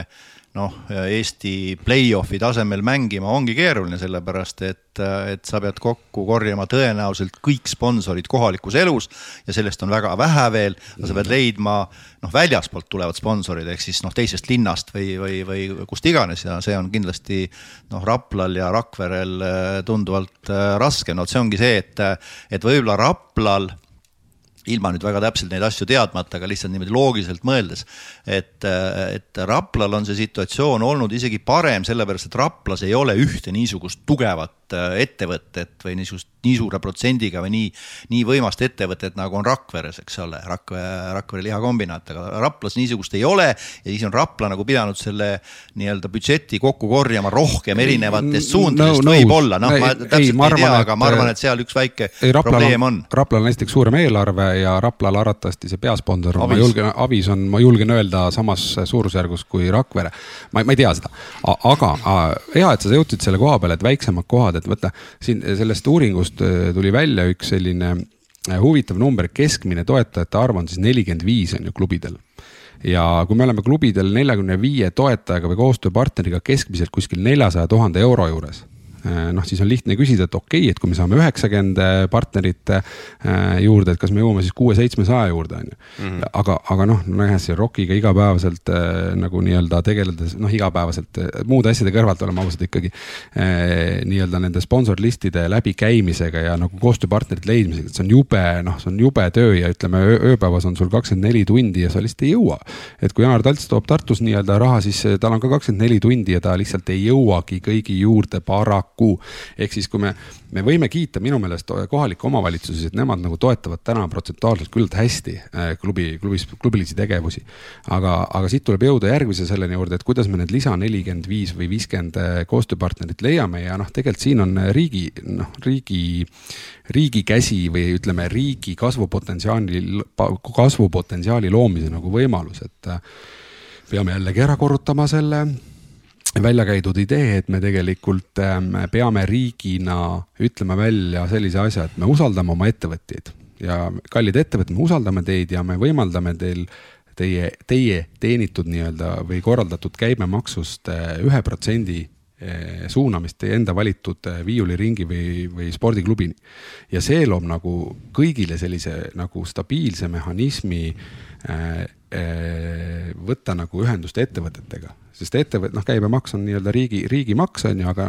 [0.54, 5.01] noh, Eesti play-off'i tasemel mängima ongi keeruline, sellepärast et,
[5.32, 9.10] et sa pead kokku korjama tõenäoliselt kõik sponsorid kohalikus elus
[9.47, 14.04] ja sellest on väga vähe veel, sa pead leidma noh, väljaspoolt tulevad sponsorid, ehk siis
[14.06, 17.47] noh, teisest linnast või, või, või kust iganes ja see on kindlasti
[17.93, 22.06] noh, Raplal ja Rakverel äh, tunduvalt äh, raskem, no see ongi see, et,
[22.54, 23.72] et võib-olla Raplal
[24.72, 27.86] ilma nüüd väga täpselt neid asju teadmata, aga lihtsalt niimoodi loogiliselt mõeldes,
[28.26, 33.53] et, et Raplal on see situatsioon olnud isegi parem, sellepärast et Raplas ei ole ühte
[33.55, 37.70] niisugust tugevat äh, ettevõtet või niisugust nii suure protsendiga või nii,
[38.14, 43.24] nii võimast ettevõtet, nagu on Rakveres, eks ole, Rakvere, Rakvere lihakombinaat, aga Raplas niisugust ei
[43.28, 45.38] ole ja siis on Rapla nagu pidanud selle
[45.80, 50.48] nii-öelda budžeti kokku korjama rohkem erinevatest suundadest no, no, võib-olla, noh, ma täpselt ei, ma
[50.50, 53.00] arvan, ei tea, aga ma arvan, et seal üks väike ei, probleem on.
[53.14, 57.62] Raplal on näiteks suurem eelarve ja Raplal arvatavasti see peasponsor, ma julgen, Avis on, ma
[57.64, 60.12] julgen öelda samas suurusjärgus kui Rakvere.
[60.52, 61.12] ma, ma ei tea seda,
[61.72, 61.94] aga
[62.54, 64.91] hea, et sa jõudsid selle koha peale, et väiksemad kohad, et võtta
[65.24, 70.67] siin sellest uuringust äh, tuli välja üks selline äh, huvitav number, keskmine toetajate arv on
[70.67, 72.17] siis nelikümmend viis on ju klubidel.
[72.84, 78.27] Ja kui me oleme klubidel neljakümne viie toetajaga või koostööpartneriga keskmiselt kuskil neljasaja tuhande euro
[78.27, 78.65] juures
[79.04, 81.80] noh, siis on lihtne küsida, et okei okay,, et kui me saame üheksakümmend
[82.12, 82.84] partnerit äh,
[83.64, 85.78] juurde, et kas me jõuame siis kuue-seitsmesaja juurde, on ju.
[86.04, 86.22] Mhm.
[86.39, 91.93] aga, aga noh, nähes siin ROK-iga igapäevaselt äh, nagu nii-öelda tegeledes, noh, igapäevaselt muude asjade
[91.95, 92.91] kõrvalt oleme ausad ikkagi
[93.34, 98.99] nii-öelda nende sponsorlistide läbikäimisega ja nagu koostööpartnerite leidmisega, et see on jube, noh, see on
[99.01, 100.01] jube töö ja ütleme,
[100.32, 102.60] ööpäevas on sul kakskümmend neli tundi ja sa lihtsalt ei jõua.
[103.01, 106.36] et kui Janar Talts toob Tartus nii-öelda raha, siis tal on ka kakskümmend neli tundi
[106.36, 109.20] ja ta lihtsalt ei jõuagi kõigi juurde paraku paraku.
[109.58, 110.14] ehk siis, kui me,
[110.52, 115.36] me võime kiita minu meelest kohalikke omavalitsusi, et nemad nagu toetavad täna protsentuaalselt küllalt hästi
[115.38, 117.44] äh, klubi, klubis, klubilisi tegevusi.
[117.89, 121.54] aga, aga siit tuleb jõuda järgmise selleni juurde, et kuidas me need lisa nelikümmend viis
[121.56, 126.26] või viiskümmend äh, koostööpartnerit leiame ja noh, tegelikult siin on riigi, noh, riigi,
[126.94, 129.84] riigi käsi või ütleme, riigi kasvupotentsiaali,
[130.56, 133.02] kasvupotentsiaali loomise nagu võimalus, et äh,
[133.89, 135.46] peame jällegi ära korrutama selle
[136.41, 139.97] välja käidud idee, et me tegelikult ähm, peame riigina
[140.41, 143.77] ütlema välja sellise asja, et me usaldame oma ettevõtjaid ja
[144.11, 146.65] kallid ettevõtted, me usaldame teid ja me võimaldame teil
[147.15, 152.01] teie, teie teenitud nii-öelda või korraldatud käibemaksust äh, ühe protsendi
[152.91, 156.36] suunamist teie enda valitud äh, viiuliringi või, või spordiklubini.
[156.91, 157.76] ja see loob nagu
[158.16, 160.86] kõigile sellise nagu stabiilse mehhanismi
[163.28, 168.08] võtta nagu ühendust ettevõtetega sest ettevõte, noh, käibemaks on nii-öelda riigi, riigimaks on ju, aga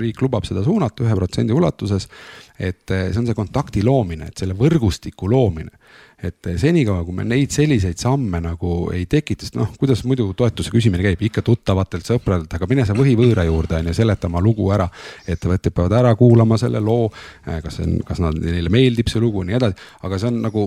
[0.00, 2.08] riik lubab seda suunata ühe protsendi ulatuses.
[2.58, 5.75] et eh, see on see kontakti loomine, et selle võrgustiku loomine
[6.16, 10.72] et senikaua, kui me neid selliseid samme nagu ei tekita, sest noh, kuidas muidu toetuse
[10.72, 14.70] küsimine käib, ikka tuttavatelt, sõpradelt, aga mine sa võhivõõra juurde on ju, seleta oma lugu
[14.72, 14.88] ära.
[15.28, 17.10] ettevõtted peavad ära kuulama selle loo,
[17.46, 20.30] eh, kas see on, kas nad, neile meeldib see lugu ja nii edasi, aga see
[20.32, 20.66] on nagu,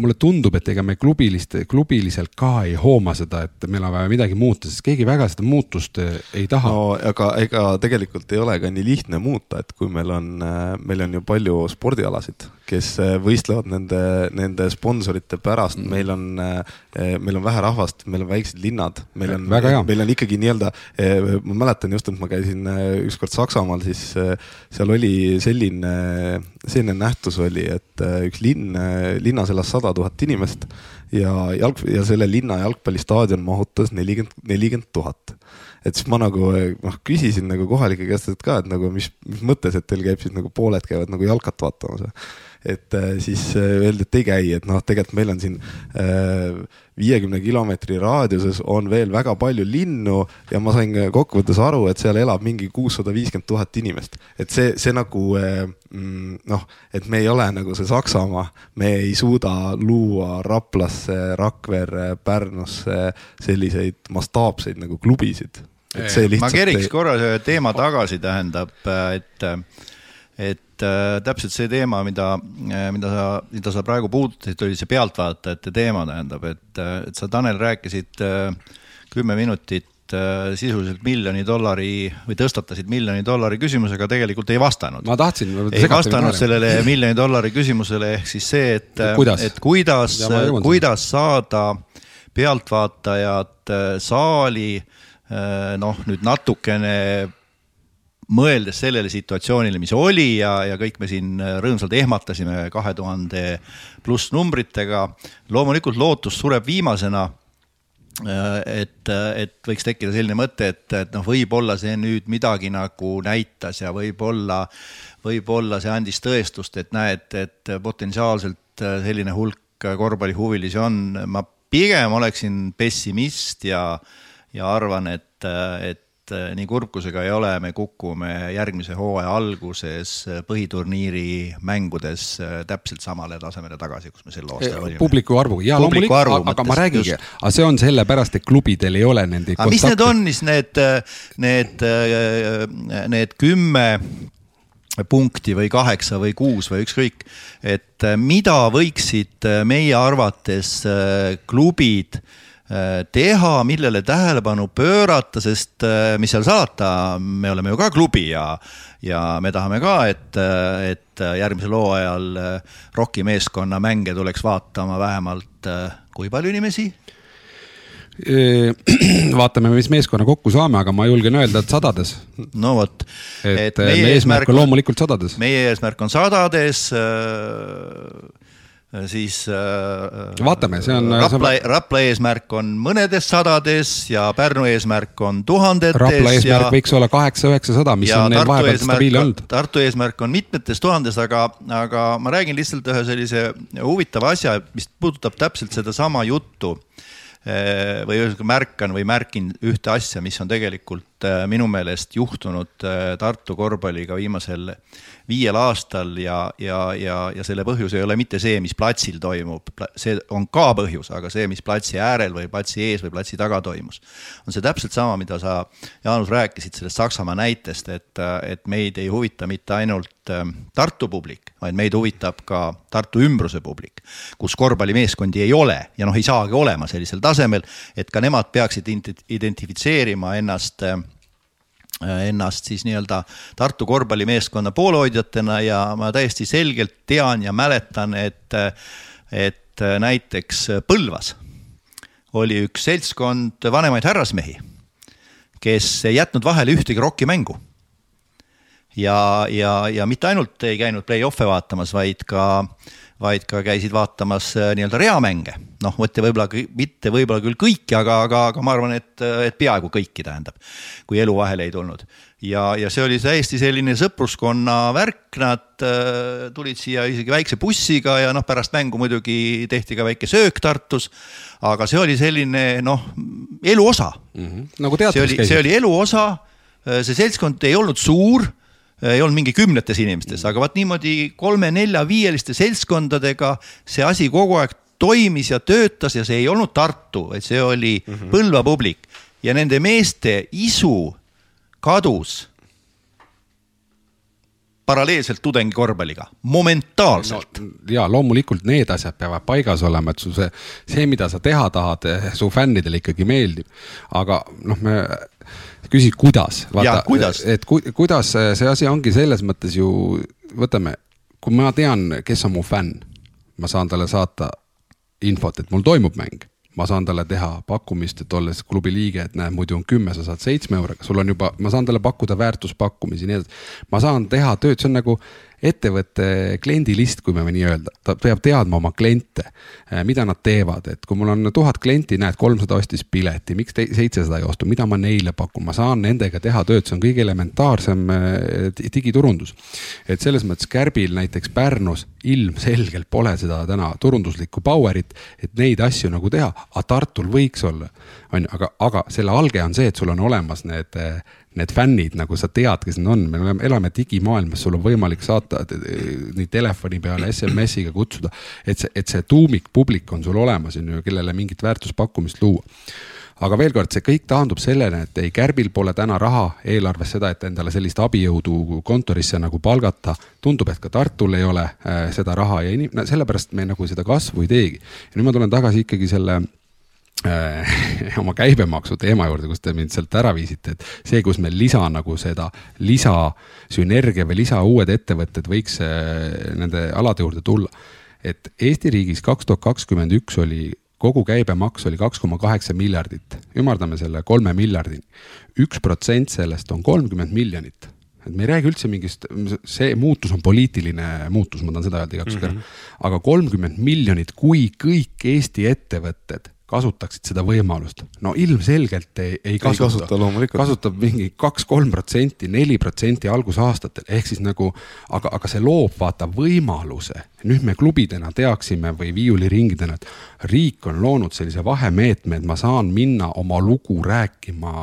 [0.00, 4.08] mulle tundub, et ega me klubilist, klubiliselt ka ei hooma seda, et meil on vaja
[4.08, 6.72] midagi muuta, sest keegi väga seda muutust eh, ei taha.
[6.72, 10.78] no aga ega tegelikult ei ole ka nii lihtne muuta, et kui meil on, eh,
[10.80, 12.90] meil on ju palju spordialasid, kes
[13.24, 14.00] võistlevad nende,
[14.36, 15.80] nende sponsorite pärast.
[15.80, 20.04] Mm., meil on, eh, meil on vähe rahvast, meil on väiksed linnad, meil on, meil
[20.04, 22.68] on ikkagi nii-öelda, eh, ma mäletan just, et ma käisin
[23.06, 25.94] ükskord Saksamaal, siis seal oli selline,
[26.66, 28.76] selline nähtus oli, et üks linn,
[29.24, 30.68] linnas elas sada tuhat inimest
[31.12, 35.34] ja jalg- ja selle linna jalgpallistaadion mahutas nelikümmend, nelikümmend tuhat.
[35.86, 39.76] Et siis ma nagu noh, küsisin nagu kohalike käest, ka, et nagu mis, mis mõttes,
[39.78, 42.08] et teil käib siis nagu pooled käivad nagu jalkat vaatamas
[42.64, 45.56] et äh, siis äh, öeldi, et ei käi, et noh, tegelikult meil on siin
[45.98, 46.58] äh,
[46.98, 50.18] viiekümne kilomeetri raadiuses on veel väga palju linnu
[50.50, 54.18] ja ma sain kokkuvõttes aru, et seal elab mingi kuussada viiskümmend tuhat inimest.
[54.38, 58.48] et see, see nagu mm, noh, et me ei ole nagu see Saksamaa,
[58.82, 63.12] me ei suuda luua Raplasse, Rakverre, Pärnusse
[63.44, 65.62] selliseid mastaapseid nagu klubisid.
[65.94, 66.90] ma keriks ei...
[66.90, 68.74] korra teema tagasi, tähendab,
[69.14, 69.46] et
[70.38, 72.36] et äh, täpselt see teema, mida,
[72.70, 77.18] äh, mida sa, mida sa praegu puudutasid, oli see pealtvaatajate teema, tähendab, et, äh, et
[77.18, 78.76] sa, Tanel, rääkisid äh,
[79.10, 85.06] kümme minutit äh, sisuliselt miljoni dollari või tõstatasid miljoni dollari küsimusega, tegelikult ei vastanud.
[85.08, 85.56] ma tahtsin.
[85.72, 88.94] ei vastanud sellele miljoni dollari küsimusele, ehk siis see, et,
[89.42, 90.20] et kuidas,
[90.62, 91.72] kuidas saada
[92.38, 94.76] pealtvaatajad äh, saali
[95.28, 96.92] noh, nüüd natukene
[98.34, 103.44] mõeldes sellele situatsioonile, mis oli ja, ja kõik me siin rõõmsalt ehmatasime kahe tuhande
[104.04, 105.08] pluss numbritega.
[105.48, 107.28] loomulikult lootus sureb viimasena.
[108.66, 113.80] et, et võiks tekkida selline mõte, et, et noh, võib-olla see nüüd midagi nagu näitas
[113.80, 114.66] ja võib-olla,
[115.24, 121.18] võib-olla see andis tõestust, et näed, et potentsiaalselt selline hulk korvpallihuvilisi on.
[121.26, 124.00] ma pigem oleksin pessimist ja,
[124.52, 125.46] ja arvan, et,
[125.80, 130.12] et et nii kurb kui see ka ei ole, me kukume järgmise hooaja alguses
[130.48, 132.30] põhiturniiri mängudes
[132.68, 135.00] täpselt samale tasemele tagasi, kus me sel aastal olime.
[135.00, 139.26] publiku arvuga, jaa loomulikult, aga ma räägingi, aga see on sellepärast, et klubidel ei ole
[139.30, 140.82] nende aga mis need on siis need,
[141.44, 141.86] need,
[143.14, 143.86] need kümme
[145.08, 147.22] punkti või kaheksa või kuus või ükskõik,
[147.62, 150.80] et mida võiksid meie arvates
[151.48, 152.47] klubid Äh,
[153.12, 158.50] teha, millele tähelepanu pöörata, sest äh, mis seal salata, me oleme ju ka klubi ja,
[159.02, 160.36] ja me tahame ka, et,
[160.90, 162.26] et järgmisel hooajal
[162.96, 165.70] ROK-i meeskonna mänge tuleks vaatama vähemalt
[166.14, 166.90] kui palju inimesi?
[169.40, 172.16] vaatame, mis meeskonna kokku saame, aga ma julgen öelda, et sadades.
[172.58, 173.06] no vot.
[173.46, 175.38] et, meie eesmärk on loomulikult sadades.
[175.38, 178.47] meie eesmärk on sadades äh, Äh,
[179.06, 185.42] siis äh, vaatame, see on Rapla, Rapla eesmärk on mõnedes sadades ja Pärnu eesmärk on
[185.48, 186.00] tuhandetes.
[186.00, 189.44] Rapla eesmärk ja, võiks olla kaheksa-üheksasada, mis on neil vahepeal stabiilne olnud.
[189.50, 191.50] Tartu eesmärk on mitmetes tuhandes, aga,
[191.82, 196.87] aga ma räägin lihtsalt ühe sellise huvitava asja, mis puudutab täpselt sedasama juttu äh,
[197.46, 202.84] või ühesõnaga märkan või märkin ühte asja, mis on tegelikult minu meelest juhtunud
[203.18, 204.72] Tartu korvpalliga viimasel
[205.28, 209.68] viiel aastal ja, ja, ja, ja selle põhjus ei ole mitte see, mis platsil toimub,
[209.98, 213.60] see on ka põhjus, aga see, mis platsi äärel või platsi ees või platsi taga
[213.64, 214.00] toimus.
[214.46, 215.60] on see täpselt sama, mida sa,
[216.04, 220.14] Jaanus, rääkisid sellest Saksamaa näitest, et, et meid ei huvita mitte ainult
[220.76, 223.97] Tartu publik, vaid meid huvitab ka Tartu ümbruse publik,
[224.38, 227.62] kus korvpallimeeskondi ei ole ja noh, ei saagi olema sellisel tasemel,
[227.96, 228.88] et ka nemad peaksid
[229.28, 230.98] identifitseerima ennast äh,
[232.06, 233.22] ennast siis nii-öelda
[233.56, 238.54] Tartu korvpallimeeskonna poolehoidjatena ja ma täiesti selgelt tean ja mäletan, et,
[239.32, 241.34] et näiteks Põlvas
[242.38, 244.58] oli üks seltskond vanemaid härrasmehi,
[245.60, 247.58] kes ei jätnud vahele ühtegi rokkimängu.
[248.96, 253.92] ja, ja, ja mitte ainult ei käinud play-off'e vaatamas, vaid ka äh, vaid ka käisid
[253.94, 255.54] vaatamas äh, nii-öelda reamänge.
[255.82, 259.90] noh, mitte võib-olla, mitte võib-olla küll kõiki, aga, aga, aga ma arvan, et, et peaaegu
[259.94, 260.56] kõiki tähendab,
[261.06, 262.04] kui elu vahele ei tulnud.
[262.42, 268.18] ja, ja see oli täiesti selline sõpruskonna värk, nad äh, tulid siia isegi väikse bussiga
[268.22, 271.10] ja noh, pärast mängu muidugi tehti ka väike söök Tartus.
[271.62, 273.10] aga see oli selline noh,
[273.62, 274.46] elu osa mm.
[274.46, 274.68] -hmm.
[274.78, 275.54] nagu teatris käisid.
[275.54, 276.28] see oli elu osa,
[276.86, 278.57] äh, see seltskond ei olnud suur Äh,
[279.02, 285.52] ei olnud mingi kümnetes inimestes, aga vaat niimoodi kolme-nelja-viieliste seltskondadega see asi kogu aeg toimis
[285.52, 288.30] ja töötas ja see ei olnud Tartu, vaid see oli mm -hmm.
[288.34, 289.06] Põlva publik
[289.42, 291.14] ja nende meeste isu
[291.80, 292.48] kadus
[294.88, 297.66] paralleelselt tudengikorvpalliga, momentaalselt no,.
[297.92, 300.48] ja loomulikult need asjad peavad paigas olema, et sul see,
[300.88, 303.66] see, mida sa teha tahad, su fännidele ikkagi meeldib.
[304.14, 305.02] aga noh, me
[305.90, 306.66] küsid, kuidas.
[307.44, 309.88] et ku, kuidas see asi ongi selles mõttes ju,
[310.56, 310.96] võtame,
[311.40, 312.98] kui ma tean, kes on mu fänn,
[313.58, 314.50] ma saan talle saata
[315.22, 316.46] infot, et mul toimub mäng
[316.78, 320.22] ma saan talle teha pakkumist, et olles klubi liige, et näed, muidu on kümme, sa
[320.22, 323.56] saad seitsme euroga, sul on juba, ma saan talle pakkuda väärtuspakkumisi, nii edasi.
[323.90, 325.16] ma saan teha tööd, see on nagu
[325.62, 329.48] ettevõtte kliendilist, kui me võime nii öelda, ta peab teadma oma kliente,
[329.90, 333.74] eh, mida nad teevad, et kui mul on tuhat klienti, näed, kolmsada ostis pileti, miks
[333.74, 337.24] seitsesada ei ostu, mida ma neile pakun, ma saan nendega teha tööd, see on kõige
[337.26, 339.54] elementaarsem eh, digiturundus.
[340.08, 346.10] et selles mõttes Kärbil näiteks Pärnus ilmselgelt pole seda täna turunduslikku power'it, et neid asju
[346.10, 347.90] nagu teha, aga Tartul võiks olla,
[348.32, 351.20] on ju, aga, aga selle alge on see, et sul on olemas need eh,
[351.58, 355.22] need fännid, nagu sa tead, kes need on, me oleme, elame digimaailmas, sul on võimalik
[355.24, 358.32] saata nii telefoni peale SMS-iga kutsuda.
[358.66, 362.64] et see, et see tuumikpublik on sul olemas, on ju, kellele mingit väärtuspakkumist luua
[363.44, 367.30] aga veel kord, see kõik taandub sellele, et ei Kärbil pole täna raha eelarves seda,
[367.32, 370.16] et endale sellist abijõudu kontorisse nagu palgata.
[370.40, 374.04] tundub, et ka Tartul ei ole äh, seda raha ja inim-, sellepärast me nagu seda
[374.04, 374.80] kasvu ei teegi.
[374.80, 376.40] ja nüüd ma tulen tagasi ikkagi selle
[378.22, 381.82] oma käibemaksu teema juurde, kus te mind sealt ära viisite, et see, kus meil lisa
[381.92, 382.48] nagu seda
[382.78, 387.70] lisasünergia või lisa uued ettevõtted võiks äh, nende alade juurde tulla.
[388.24, 393.38] et Eesti riigis kaks tuhat kakskümmend üks oli kogu käibemaks oli kaks koma kaheksa miljardit,
[393.56, 395.04] ümardame selle kolme miljardini.
[395.58, 397.88] üks protsent sellest on kolmkümmend miljonit
[398.26, 399.24] et me ei räägi üldse mingist,
[399.64, 402.62] see muutus on poliitiline muutus, ma tahan seda öelda igaks juhuks mm -hmm.
[402.62, 403.08] ära.
[403.08, 408.04] aga kolmkümmend miljonit, kui kõik Eesti ettevõtted kasutaksid seda võimalust.
[408.20, 410.60] no ilmselgelt ei, ei kasuta, ei kasuta loomulikult.
[410.60, 414.70] kasutab mingi kaks-kolm protsenti, neli protsenti algusaastatel, ehk siis nagu,
[415.08, 417.22] aga, aga see loob vaata võimaluse.
[417.48, 422.92] nüüd me klubidena teaksime või viiuliringidena, et riik on loonud sellise vahemeetme, et ma saan
[422.92, 424.74] minna oma lugu rääkima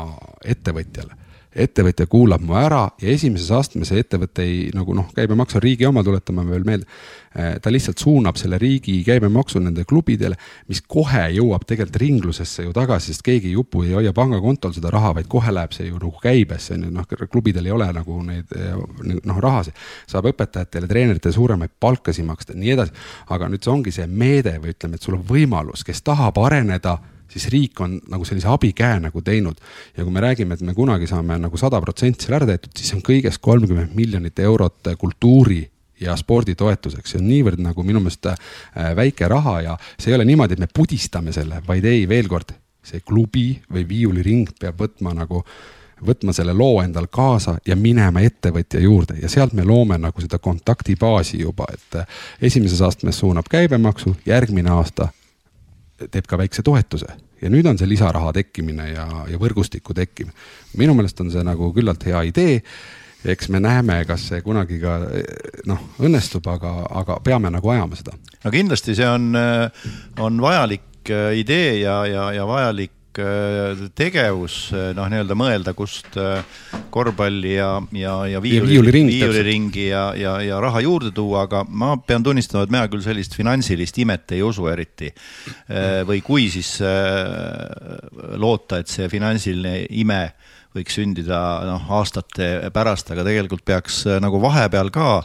[0.46, 1.25] ettevõtjale
[1.56, 6.04] ettevõtja kuulab mu ära ja esimeses astmes ettevõte ei nagu noh, käibemaks on riigi oma,
[6.04, 6.88] tuletame veel meelde.
[7.36, 10.38] Eh, ta lihtsalt suunab selle riigi käibemaksu nende klubidele,
[10.72, 14.92] mis kohe jõuab tegelikult ringlusesse ju tagasi, sest keegi ei upu, ei hoia pangakontol seda
[14.94, 18.22] raha, vaid kohe läheb see ju nagu käibesse, on ju, noh, klubidel ei ole nagu
[18.24, 18.56] neid
[19.04, 19.76] noh, rahasid.
[20.12, 22.96] saab õpetajatele, treeneritele suuremaid palkasid maksta, nii edasi.
[23.36, 26.98] aga nüüd see ongi see meede või ütleme, et sul on võimalus, kes tahab areneda
[27.32, 29.56] siis riik on nagu sellise abikäe nagu teinud.
[29.98, 32.94] ja kui me räägime, et me kunagi saame nagu sada protsenti selle ära tehtud, siis
[32.94, 35.64] on kõigest kolmkümmend miljonit eurot kultuuri
[36.02, 38.38] ja sporditoetuseks, see on niivõrd nagu minu meelest äh,
[38.96, 42.52] väike raha ja see ei ole niimoodi, et me pudistame selle, vaid ei, veel kord,
[42.86, 45.44] see klubi või viiuliring peab võtma nagu
[46.06, 50.38] võtma selle loo endal kaasa ja minema ettevõtja juurde ja sealt me loome nagu seda
[50.44, 55.10] kontaktibaasi juba, et äh, esimeses astmes suunab käibemaksu, järgmine aasta
[56.12, 57.08] teeb ka väikse toetuse
[57.42, 60.36] ja nüüd on see lisaraha tekkimine ja, ja võrgustiku tekkimine.
[60.80, 62.62] minu meelest on see nagu küllalt hea idee.
[63.26, 65.00] eks me näeme, kas see kunagi ka
[65.66, 68.18] noh, õnnestub, aga, aga peame nagu ajama seda.
[68.44, 69.32] no kindlasti see on,
[70.20, 76.42] on vajalik idee ja, ja, ja vajalik Äh, tegevus, äh, noh, nii-öelda mõelda, kust äh,
[76.92, 82.26] korvpalli ja, ja, ja viiuliringi viiuliringi ja, ja, ja raha juurde tuua, aga ma pean
[82.26, 85.14] tunnistama, et mina küll sellist finantsilist imet ei usu eriti.
[86.08, 86.78] või kui, siis
[88.42, 90.22] loota, et see finantsiline ime
[90.76, 91.40] võiks sündida
[91.70, 95.20] noh, aastate pärast, aga tegelikult peaks nagu vahepeal ka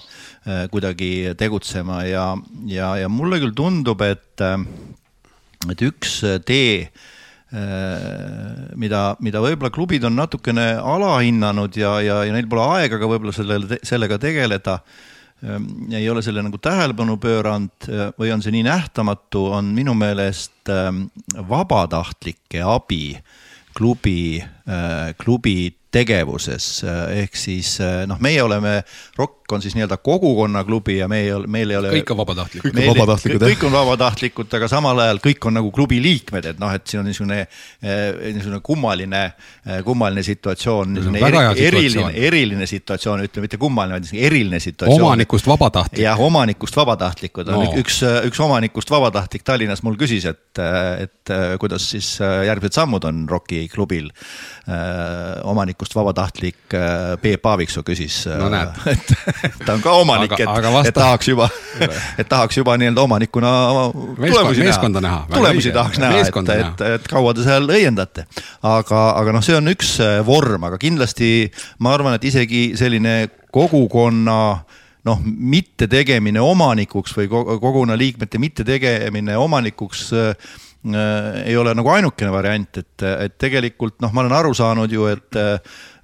[0.70, 2.26] kuidagi tegutsema ja,
[2.70, 4.38] ja, ja mulle küll tundub, et,
[5.70, 7.18] et üks tee Äh,
[7.50, 13.34] mida, mida võib-olla klubid on natukene alahinnanud ja, ja, ja neil pole aega ka võib-olla
[13.34, 14.76] sellele, sellega tegeleda.
[15.40, 19.94] Ähm, ei ole selle nagu tähelepanu pööranud äh, või on see nii nähtamatu, on minu
[19.96, 21.06] meelest ähm,
[21.48, 23.14] vabatahtlike abi
[23.72, 26.84] klubi, äh, klubi tegevuses,
[27.22, 27.76] ehk siis
[28.06, 28.80] noh, meie oleme,
[29.18, 31.90] ROK on siis nii-öelda kogukonnaklubi ja me ei ole, meil ei ole.
[31.90, 32.70] kõik on vabatahtlikud.
[32.70, 36.60] kõik on vabatahtlikud, kõik on vabatahtlikud, aga samal ajal kõik on nagu klubi liikmed, et
[36.62, 37.40] noh, et siin on niisugune,
[37.82, 39.22] eh, niisugune kummaline,
[39.66, 40.98] eh, kummaline situatsioon.
[41.20, 45.02] Eri, eriline, eriline situatsioon, ütleme mitte kummaline, vaid eriline situatsioon.
[45.02, 46.02] omanikust vabatahtlik.
[46.04, 47.72] jah, omanikust vabatahtlikud on no.
[47.82, 50.62] üks, üks omanikust vabatahtlik Tallinnas mul küsis, et,
[51.00, 54.10] et kuidas siis järgmised sammud on ROK-i klubil.
[55.50, 58.68] omanik omanikust vabatahtlik äh, Peep Aaviksoo küsis no,, äh,
[59.44, 60.48] et ta on ka omanik, et,
[60.86, 61.48] et tahaks juba,
[62.20, 63.52] et tahaks juba nii-öelda omanikuna
[63.92, 65.24] tulemusi Meeskond, näha.
[65.32, 68.26] tulemusi tahaks näha, et, et, et kaua te seal õiendate.
[68.62, 71.50] aga, aga noh, see on üks äh, vorm, aga kindlasti
[71.80, 74.40] ma arvan, et isegi selline kogukonna
[75.08, 80.34] noh, mittetegemine omanikuks või kogukonna liikmete mittetegemine omanikuks Äh,
[80.80, 85.36] ei ole nagu ainukene variant, et, et tegelikult noh, ma olen aru saanud ju, et,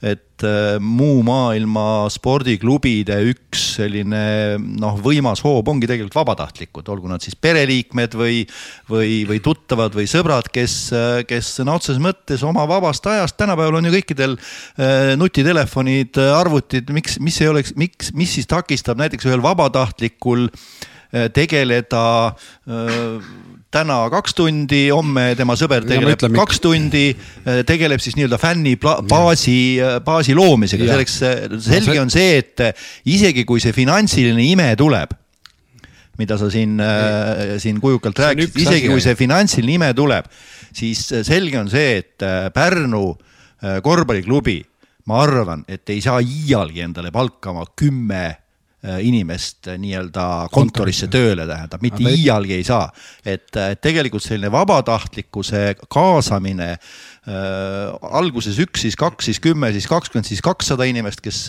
[0.05, 4.21] et äh, muu maailma spordiklubide üks selline
[4.61, 8.43] noh, võimas hoob ongi tegelikult vabatahtlikud, olgu nad siis pereliikmed või,
[8.93, 10.77] või, või tuttavad või sõbrad, kes,
[11.31, 17.17] kes sõna otseses mõttes oma vabast ajast, tänapäeval on ju kõikidel äh, nutitelefonid, arvutid, miks,
[17.25, 20.51] mis ei oleks, miks, mis siis takistab näiteks ühel vabatahtlikul
[21.33, 22.03] tegeleda
[23.77, 27.11] täna kaks tundi, homme tema sõber tegeleb ütleme, kaks tundi,
[27.45, 32.65] äh, tegeleb siis nii-öelda fännibaasi, äh, baasi loomisega, selleks äh, selge on see, et
[33.09, 35.15] isegi kui see finantsiline ime tuleb
[36.17, 36.79] mida sa siin,
[37.61, 40.25] siin kujukalt rääkisid, isegi kui see finantsiline ime tuleb,
[40.73, 42.25] siis selge on see, et
[42.57, 43.03] Pärnu
[43.85, 44.57] korvpalliklubi,
[45.13, 48.46] ma arvan, et ei saa iialgi endale palkama kümme Äh,
[49.03, 51.09] inimest äh, nii-öelda kontorisse.
[51.11, 52.87] tööle, tähendab, mitte Aga iialgi ei saa.
[53.25, 56.81] et, äh, et tegelikult selline vabatahtlikkuse kaasamine äh,
[58.17, 61.47] alguses üks, siis kaks, siis kümme, siis kakskümmend, siis kakssada inimest, kes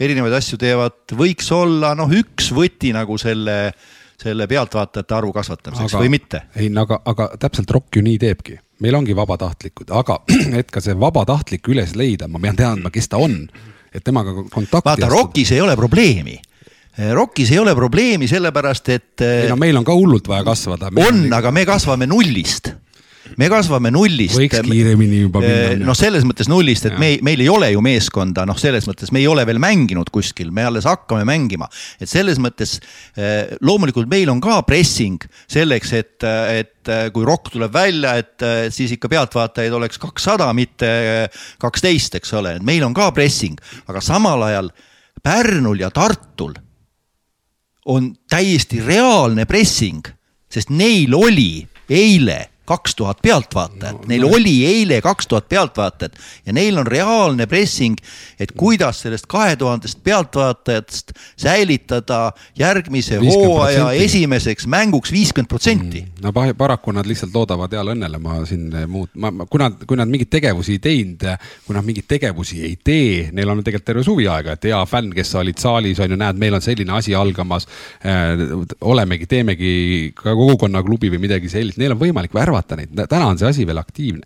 [0.00, 3.74] erinevaid asju teevad, võiks olla noh, üks võti nagu selle
[4.16, 6.38] selle pealtvaatajate arvu kasvatamiseks aga, või mitte?
[6.56, 10.22] ei, aga, aga täpselt ROK ju nii teebki, meil ongi vabatahtlikud, aga
[10.60, 13.42] et ka see vabatahtlik üles leida, ma pean teadma, kes ta on,
[13.92, 16.38] et temaga kontakti vaata, ROK-is ei ole probleemi
[16.96, 19.20] ROK-is ei ole probleemi, sellepärast et.
[19.20, 20.90] ei no meil on ka hullult vaja kasvada.
[21.04, 22.72] on, aga me kasvame nullist
[23.34, 24.36] me kasvame nullist.
[24.38, 25.86] võiks kiiremini juba minna.
[25.88, 29.22] noh, selles mõttes nullist, et me, meil ei ole ju meeskonda, noh, selles mõttes me
[29.22, 31.68] ei ole veel mänginud kuskil, me alles hakkame mängima.
[32.00, 32.78] et selles mõttes
[33.60, 39.10] loomulikult meil on ka pressing selleks, et, et kui Rock tuleb välja, et siis ikka
[39.12, 40.90] pealtvaatajaid oleks kakssada, mitte
[41.62, 43.58] kaksteist, eks ole, et meil on ka pressing,
[43.90, 44.70] aga samal ajal
[45.26, 46.52] Pärnul ja Tartul
[47.86, 50.02] on täiesti reaalne pressing,
[50.50, 54.32] sest neil oli eile kaks tuhat pealtvaatajat no,, neil no.
[54.36, 57.96] oli eile kaks tuhat pealtvaatajat ja neil on reaalne pressing,
[58.40, 66.02] et kuidas sellest kahe tuhandest pealtvaatajast säilitada järgmise hooaja esimeseks mänguks viiskümmend protsenti.
[66.02, 66.26] Mm.
[66.26, 69.98] no paraku nad lihtsalt loodavad heale õnnele, ma siin muud, ma, ma, kui nad, kui
[69.98, 71.26] nad mingeid tegevusi ei teinud,
[71.66, 75.14] kui nad mingeid tegevusi ei tee, neil on tegelikult terve suvi aega, et hea fänn,
[75.14, 77.68] kes sa olid saalis, on ju, näed, meil on selline asi algamas
[78.02, 78.34] äh,.
[78.80, 79.72] olemegi, teemegi
[80.16, 83.66] ka kogukonnaklubi või midagi sellist, neil on võimalik värvata värvata neid, täna on see asi
[83.68, 84.24] veel aktiivne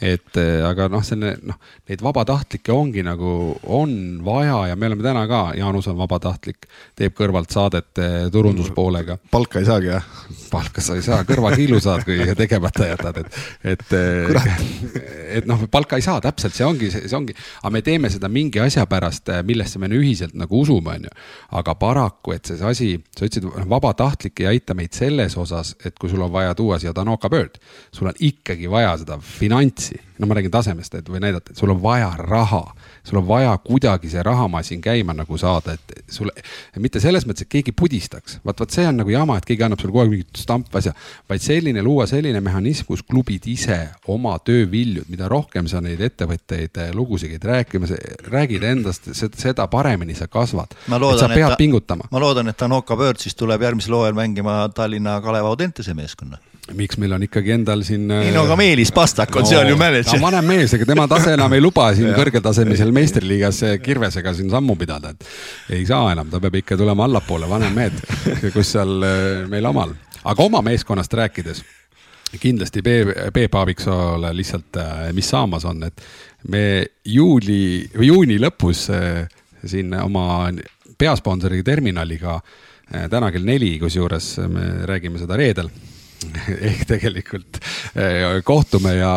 [0.00, 1.58] et äh, aga noh, selle noh,
[1.88, 3.30] neid vabatahtlikke ongi nagu,
[3.74, 3.92] on
[4.24, 6.68] vaja ja me oleme täna ka, Jaanus on vabatahtlik,
[6.98, 9.18] teeb kõrvalt saadet äh, turunduspoolega.
[9.30, 10.06] palka ei saagi jah?
[10.52, 13.40] palka sa ei saa, kõrvakiilu saad, kui tegemata jätad, et,
[13.74, 13.96] et.
[13.98, 14.62] Äh,
[15.38, 18.62] et noh, palka ei saa, täpselt, see ongi, see ongi, aga me teeme seda mingi
[18.62, 21.14] asja pärast, millesse me ühiselt nagu usume, on ju.
[21.58, 26.08] aga paraku, et see asi, sa ütlesid, vabatahtlik ei aita meid selles osas, et kui
[26.08, 27.58] sul on vaja tuua siia Danoka Bird,
[27.92, 31.56] sul on ikkagi vaja seda finantsi klassi, no ma räägin tasemest, et või näidata, et
[31.56, 32.74] sul on vaja raha.
[33.04, 36.32] sul on vaja kuidagi see rahamasin käima nagu saada, et sulle,
[36.76, 39.80] mitte selles mõttes, et keegi pudistaks, vaat, vot see on nagu jama, et keegi annab
[39.80, 40.92] sulle kogu aeg mingit stampasja.
[41.28, 46.76] vaid selline, luua selline mehhanism, kus klubid ise oma tööviljud, mida rohkem sa neid ettevõtteid,
[46.76, 47.94] eh, lugusid käid rääkimas,
[48.28, 50.74] räägid endast, seda paremini sa kasvad.
[50.88, 52.04] sa pead ta, pingutama.
[52.10, 56.38] ma loodan, et Tanoka Bird siis tuleb järgmisel hooajal mängima Tallinna Kalev Audentese meeskonna
[56.76, 58.10] miks meil on ikkagi endal siin.
[58.10, 60.20] ei no aga äh, Meelis Pastak on no, seal ju mänedžer.
[60.20, 65.14] vanem mees, ega tema tase enam ei luba siin kõrgetasemelisel meistriliigas Kirvesega siin sammu pidada,
[65.14, 67.98] et ei saa enam, ta peab ikka tulema allapoole, vanem mehed,
[68.54, 69.94] kus seal äh, meil omal.
[70.24, 71.64] aga oma meeskonnast rääkides,
[72.38, 76.08] kindlasti Peep, Peep Aaviksoole lihtsalt, äh, mis saamas on, et
[76.48, 76.64] me
[77.04, 78.88] juuli või juuni lõpus
[79.66, 80.48] siin oma
[80.98, 82.38] peasponsori terminaliga
[83.10, 85.68] täna kell neli, kusjuures me räägime seda reedel
[86.70, 87.60] ehk tegelikult
[87.94, 89.12] eh, kohtume ja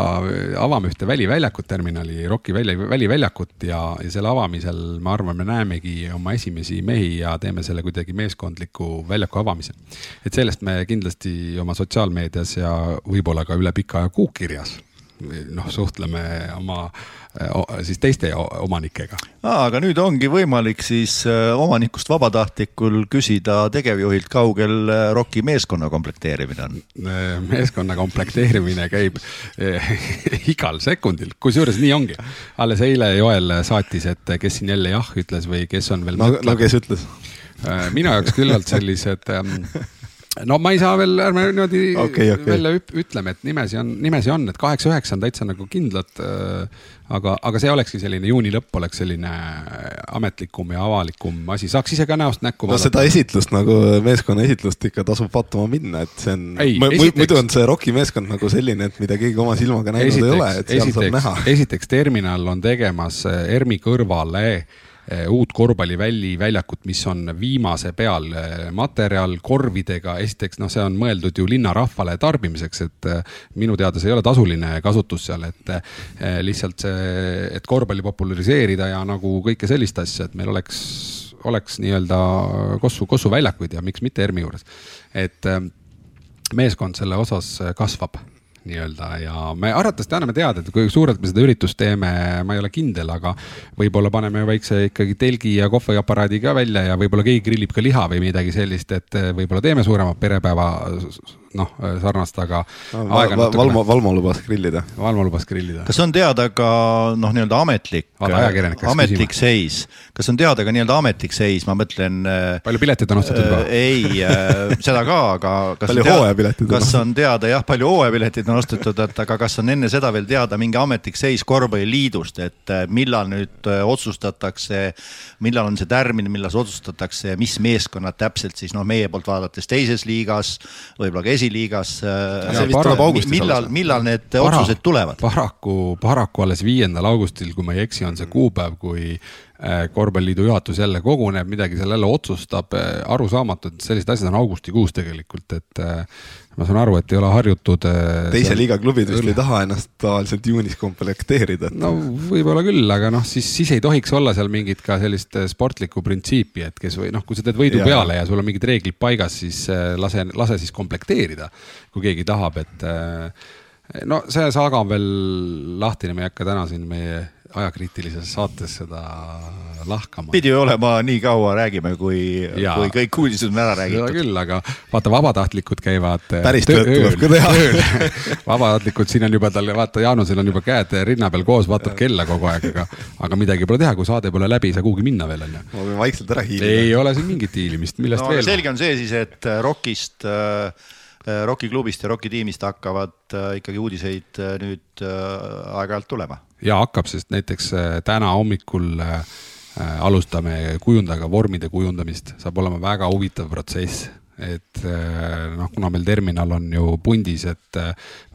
[0.61, 5.95] avame ühte väliväljakut terminali, Rocki väli, väliväljakut ja, ja selle avamisel ma arvan, me näemegi
[6.13, 9.73] oma esimesi mehi ja teeme selle kuidagi meeskondliku väljaku avamise.
[10.25, 12.71] et sellest me kindlasti oma sotsiaalmeedias ja
[13.07, 14.77] võib-olla ka üle pika aja kuukirjas
[15.51, 16.23] noh, suhtleme
[16.57, 16.85] oma
[17.85, 19.15] siis teiste omanikega.
[19.47, 21.21] aga nüüd ongi võimalik siis
[21.55, 26.81] omanikust vabatahtlikul küsida tegevjuhilt, kaugel ROK-i meeskonna komplekteerimine on?
[27.47, 29.21] meeskonna komplekteerimine käib
[30.53, 32.19] igal sekundil, kusjuures nii ongi.
[32.59, 36.19] alles eile Joel saatis, et kes siin jälle jah ütles või kes on veel.
[36.19, 37.07] no, no kes ütles?
[37.95, 39.63] minu jaoks küllalt sellised ähm,
[40.47, 42.53] no ma ei saa veel, ärme niimoodi okay, okay.
[42.53, 42.71] välja
[43.01, 46.83] ütleme, et nimesi on, nimesi on, et kaheksa-üheksa on täitsa nagu kindlad äh,.
[47.11, 49.31] aga, aga see olekski selline juuni lõpp oleks selline
[50.15, 52.79] ametlikum ja avalikum asi, saaks ise ka näost näkku vaadata.
[52.79, 53.75] no seda esitlust nagu
[54.05, 56.45] meeskonna esitlust ikka tasub vaatama minna, et see on,
[57.19, 60.37] muidu on see Rocki meeskond nagu selline, et mida keegi oma silmaga näinud esiteks, ei
[60.37, 61.35] ole, et seal esiteks, saab näha.
[61.57, 64.45] esiteks terminal on tegemas äh, ERMi kõrvale
[65.09, 70.19] Eh, uut korvpalliväljakut, mis on viimase peal eh, materjal korvidega.
[70.21, 73.23] esiteks noh, see on mõeldud ju linnarahvale tarbimiseks, et eh,
[73.57, 75.73] minu teada see ei ole tasuline kasutus seal, et
[76.45, 77.11] lihtsalt see,
[77.57, 80.81] et korvpalli populariseerida ja nagu kõike sellist asja, et meil oleks,
[81.49, 82.19] oleks nii-öelda
[82.81, 84.67] Kossu, Kossu väljakuid ja miks mitte ERMi juures.
[85.13, 85.49] et
[86.53, 88.21] meeskond selle osas kasvab
[88.69, 92.11] nii-öelda ja me arvatavasti anname teada, et kui suurelt me seda üritust teeme,
[92.45, 93.33] ma ei ole kindel, aga
[93.79, 98.05] võib-olla paneme väikse ikkagi telgi ja kohviaparaadi ka välja ja võib-olla keegi grillib ka liha
[98.11, 100.67] või midagi sellist, et võib-olla teeme suurema perepäeva
[101.57, 101.71] noh,
[102.01, 102.63] sarnast, aga
[102.93, 103.05] no,.
[103.55, 104.83] Valmo, Valmo lubas grillida.
[104.97, 105.83] Valmo lubas grillida.
[105.87, 106.69] kas on teada ka
[107.19, 109.83] noh, nii-öelda ametlik, ametlik seis,
[110.15, 112.21] kas on teada ka nii-öelda ametlik seis, ma mõtlen.
[112.27, 113.61] Äh, palju pileteid on ostetud juba?
[113.65, 115.53] Äh, ei, äh, seda ka, aga.
[115.81, 116.71] palju hooajapiletid on?
[116.75, 120.27] kas on teada jah, palju hooajapiletid on ostetud, et aga kas on enne seda veel
[120.29, 124.83] teada mingi ametlik seis korvpalliliidust, et millal nüüd otsustatakse,
[125.43, 130.05] millal on see tärmin, millal otsustatakse, mis meeskonnad täpselt siis noh, meie poolt vaadates teises
[130.09, 130.55] liigas,
[130.99, 132.01] võib-olla ka esiliigas.
[132.03, 135.19] Äh, millal, millal need Para, otsused tulevad?
[135.21, 140.47] paraku, paraku alles viiendal augustil, kui ma ei eksi, on see kuupäev, kui äh, korvpalliliidu
[140.49, 145.57] juhatus jälle koguneb, midagi seal jälle otsustab, äh, arusaamatu, et sellised asjad on augustikuus tegelikult,
[145.57, 145.85] et
[146.59, 147.87] ma saan aru, et ei ole harjutud.
[148.33, 151.77] teise liiga klubid vist ei taha ennast tavaliselt juunis komplekteerida et....
[151.79, 151.93] no
[152.31, 156.65] võib-olla küll, aga noh, siis, siis ei tohiks olla seal mingit ka sellist sportlikku printsiipi,
[156.67, 157.87] et kes või noh, kui sa teed võidu ja.
[157.87, 159.63] peale ja sul on mingid reeglid paigas, siis
[160.01, 161.49] lase, lase siis komplekteerida,
[161.93, 162.87] kui keegi tahab, et
[164.07, 165.07] no see saaga on veel
[165.81, 167.21] lahtine, me ei hakka täna siin meie
[167.57, 169.01] ajakriitilises saates seda
[169.87, 170.31] lahkama.
[170.31, 172.21] pidi ju olema nii kaua räägime, kui,
[172.53, 174.07] kui kõik uudised on ära räägitud.
[174.07, 174.61] seda küll, aga
[174.91, 176.27] vaata, vabatahtlikud käivad.
[176.29, 177.51] Eh, päris tööd tuleb ka teha.
[178.51, 182.27] vabatahtlikud, siin on juba tal, vaata, Jaanusel on juba käed rinna peal koos, vaatab kella
[182.29, 182.87] kogu aeg, aga,
[183.27, 185.65] aga midagi pole teha, kui saade pole läbi, ei saa kuhugi minna veel onju.
[185.73, 186.79] ma pean vaikselt ära hiilima.
[186.85, 188.47] ei ole siin mingit hiilimist, millest no, veel.
[188.47, 190.71] selge on see siis, et äh, Rockist äh,
[191.21, 196.39] Äh, Rocki klubist ja Rocki tiimist hakkavad äh, ikkagi uudiseid nüüd aeg-ajalt tulema.
[196.61, 197.71] Ja hakkab, sest näiteks
[198.07, 199.01] täna hommikul
[200.03, 204.09] alustame kujundajaga vormide kujundamist, saab olema väga huvitav protsess
[204.41, 207.77] et noh, kuna meil terminal on ju pundis, et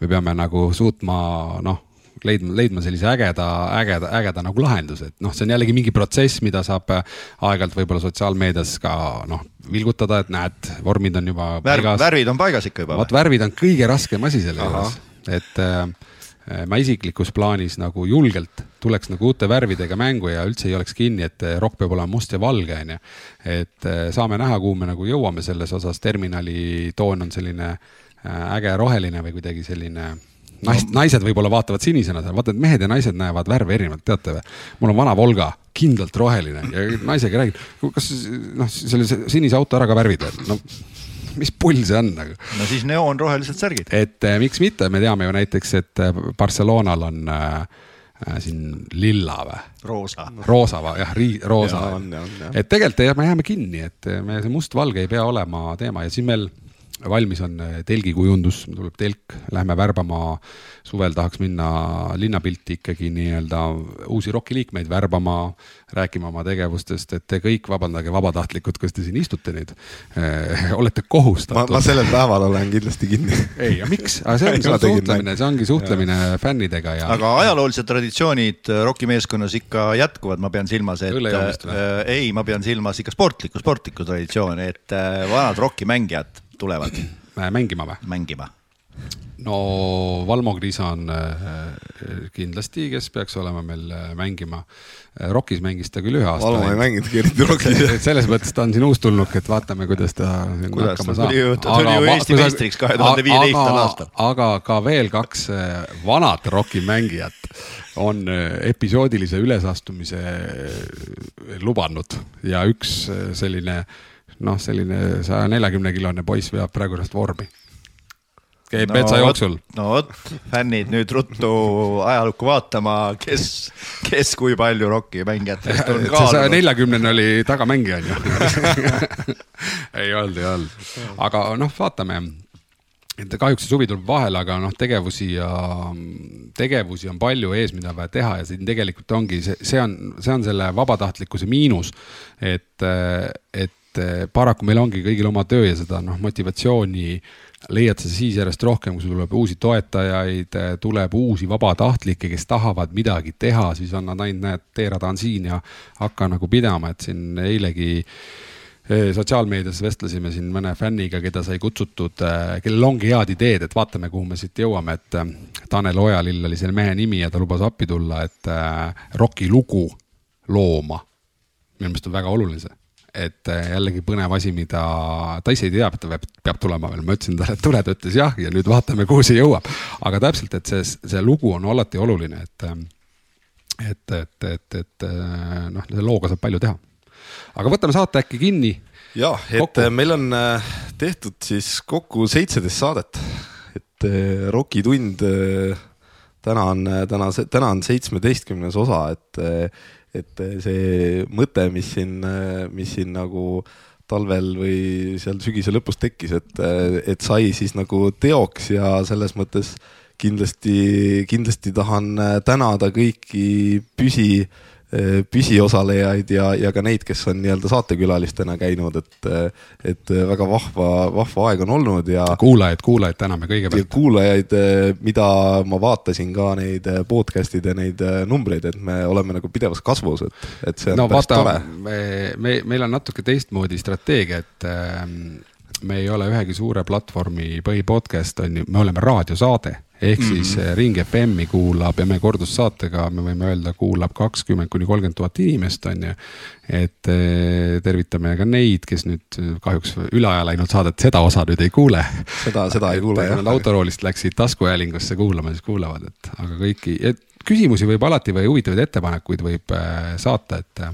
[0.01, 1.17] me peame nagu suutma
[1.67, 1.81] noh,
[2.25, 3.47] leidma, leidma sellise ägeda,
[3.77, 7.77] ägeda, ägeda nagu lahenduse, et noh, see on jällegi mingi protsess, mida saab äh, aeg-ajalt
[7.77, 8.95] võib-olla sotsiaalmeedias ka
[9.31, 12.03] noh, vilgutada, et näed, vormid on juba Värv, paigas.
[12.05, 13.01] värvid on paigas ikka juba.
[13.03, 14.99] vot värvid on kõige raskem asi selle juures,
[15.29, 15.85] et äh,
[16.71, 21.27] ma isiklikus plaanis nagu julgelt tuleks nagu uute värvidega mängu ja üldse ei oleks kinni,
[21.27, 22.99] et äh, rokk peab olema must ja valge, onju.
[23.45, 27.77] et äh, saame näha, kuhu me nagu jõuame selles osas, terminali toon on selline
[28.27, 30.07] äge roheline või kuidagi selline
[30.67, 34.35] naist, naised võib-olla vaatavad sinisena seal, vaata, et mehed ja naised näevad värve erinevalt, teate
[34.39, 34.45] või?
[34.81, 37.59] mul on vana Volga, kindlalt roheline ja naisega räägin,
[37.95, 38.11] kas
[38.59, 40.59] noh, selle sinise auto ära ka värvid veel, no
[41.43, 42.37] mis pull see on nagu.
[42.59, 43.93] no siis neoonrohelised särgid.
[43.95, 47.67] et eh, miks mitte, me teame ju näiteks, et eh, Barcelonal on äh,
[48.43, 49.63] siin lilla või?
[49.91, 50.29] roosa.
[50.47, 51.83] roosa või jah, roosa.
[52.53, 56.27] et tegelikult me jääme kinni, et me see mustvalge ei pea olema teema ja siis
[56.27, 56.49] meil
[57.05, 60.39] valmis on äh, telgikujundus, tuleb telk, lähme värbama,
[60.87, 61.69] suvel tahaks minna
[62.17, 63.61] linnapilti ikkagi nii-öelda
[64.13, 65.53] uusi rokiliikmeid värbama,
[65.97, 69.75] rääkima oma tegevustest, et te kõik, vabandage, vabatahtlikud, kes te siin istute nüüd
[70.17, 71.75] äh,, olete kohustatud.
[71.75, 73.41] ma sellel päeval olen kindlasti kinni.
[73.59, 76.41] ei, aga miks, aga see on, see on suhtlemine, see ongi suhtlemine ja.
[76.43, 77.11] fännidega ja.
[77.17, 82.65] aga ajaloolised traditsioonid äh, rokimeeskonnas ikka jätkuvad, ma pean silmas, et äh, ei, ma pean
[82.65, 86.97] silmas ikka sportlikku, sportlikku traditsiooni, et äh, vanad rokimängijad tulevad
[87.53, 87.99] mängima või?
[88.07, 88.49] mängima.
[89.45, 89.57] no
[90.27, 94.63] Valmo Kriisa on äh, kindlasti, kes peaks olema meil äh, mängima.
[95.21, 96.49] Äh, Rokis mängis ta küll ühe aasta.
[96.49, 97.83] Valmo ei mänginudki eriti Rokis.
[98.07, 100.33] selles mõttes ta on siin uustulnuk, et vaatame, kuidas ta
[100.65, 101.37] kuidas hakkama saab.
[101.61, 104.11] ta tuli ju Eesti meistriks kahe tuhande viieteistkümnendal aastal.
[104.31, 105.49] aga ka veel kaks
[106.07, 107.37] vanat Roki mängijat
[108.01, 108.27] on
[108.65, 110.21] episoodilise ülesastumise
[111.65, 112.99] lubanud ja üks
[113.37, 113.83] selline
[114.45, 117.49] noh, selline saja neljakümne kilone poiss veab praegu ennast vormi.
[118.67, 119.59] käib no, metsa jooksul.
[119.77, 120.11] no vot,
[120.51, 121.51] fännid nüüd ruttu
[122.05, 123.47] ajalukku vaatama, kes,
[124.09, 126.33] kes kui palju rokimängijatest on kaalunud.
[126.35, 129.37] saja neljakümnene oli tagamängija on ju
[130.03, 130.91] ei olnud, ei olnud,
[131.29, 132.21] aga noh, vaatame
[133.17, 135.49] et kahjuks see suvi tuleb vahele, aga noh, tegevusi ja,
[136.57, 139.97] tegevusi on palju ees, mida on vaja teha ja siin tegelikult ongi see, see on,
[140.21, 141.93] see on selle vabatahtlikkuse miinus.
[142.41, 142.85] et,
[143.57, 147.17] et et eh, paraku meil ongi kõigil oma töö ja seda noh, motivatsiooni
[147.73, 152.47] leiad sa siis järjest rohkem, kui sul tuleb uusi toetajaid, eh, tuleb uusi vabatahtlikke, kes
[152.47, 155.61] tahavad midagi teha, siis on nad ainult, näed, teerada on siin ja
[156.01, 162.25] hakka nagu pidama, et siin eilegi eh, sotsiaalmeedias vestlesime siin mõne fänniga, keda sai kutsutud,
[162.63, 165.21] kellel ongi head ideed, et vaatame, kuhu me siit jõuame, et
[165.71, 168.53] Tanel Ojalill oli selle mehe nimi ja ta lubas appi tulla, et
[169.19, 169.89] rokilugu
[170.53, 171.01] looma.
[171.77, 172.77] minu meelest on väga oluline see
[173.17, 174.83] et äh, jällegi põnev asi, mida
[175.45, 177.81] ta ise ei tea, et ta peab, peab tulema veel, ma ütlesin talle, et tule,
[177.85, 179.69] ta ütles jah ja nüüd vaatame, kuhu see jõuab.
[180.09, 182.77] aga täpselt, et see, see lugu on alati oluline, et, äh,
[183.93, 186.77] et, et, et, et äh, noh, selle looga saab palju teha.
[187.63, 188.75] aga võtame saate äkki kinni.
[189.17, 189.89] jah, et kokku.
[189.97, 190.31] meil on
[191.01, 193.21] tehtud siis kokku seitseteist saadet,
[193.77, 194.09] et
[194.53, 195.23] Rokitund
[196.45, 199.41] täna on, täna, täna on seitsmeteistkümnes osa, et
[200.21, 203.63] et eh, see mõte, mis siin, eh, mis siin nagu
[204.07, 204.79] talvel või
[205.23, 209.75] seal sügise lõpus tekkis, et, eh, et sai siis nagu teoks ja selles mõttes
[210.21, 212.15] kindlasti, kindlasti tahan
[212.47, 214.47] tänada kõiki püsi
[215.31, 219.29] püsiosalejaid ja, ja ka neid, kes on nii-öelda saatekülalistena käinud, et,
[219.85, 222.27] et väga vahva, vahva aeg on olnud ja.
[222.39, 223.89] kuulajaid, kuulajaid täname kõigepealt.
[223.91, 224.55] kuulajaid,
[225.03, 225.27] mida
[225.67, 230.79] ma vaatasin ka neid podcast'ide neid numbreid, et me oleme nagu pidevas kasvus, et, et
[230.79, 231.83] see on no, päris vaata, tore.
[231.83, 231.99] me,
[232.39, 235.19] me, meil on natuke teistmoodi strateegia, et ähm,
[235.83, 240.29] me ei ole ühegi suure platvormi põhipodcast on ju, me oleme raadiosaade ehk mm -hmm.
[240.29, 245.17] siis eh, Ring FM-i kuulab ja me kordussaatega, me võime öelda, kuulab kakskümmend kuni kolmkümmend
[245.17, 246.13] tuhat inimest, on ju.
[246.69, 251.61] et eh, tervitame ka neid, kes nüüd kahjuks üle aja läinud saadet, seda osa nüüd
[251.61, 252.05] ei kuule.
[252.45, 253.47] seda, seda ei kuule jah.
[253.47, 259.43] autoroolist läksid taskuhäälingusse kuulama, siis kuulavad, et aga kõiki, küsimusi võib alati või huvitavaid ettepanekuid
[259.43, 260.89] võib eh, saata, et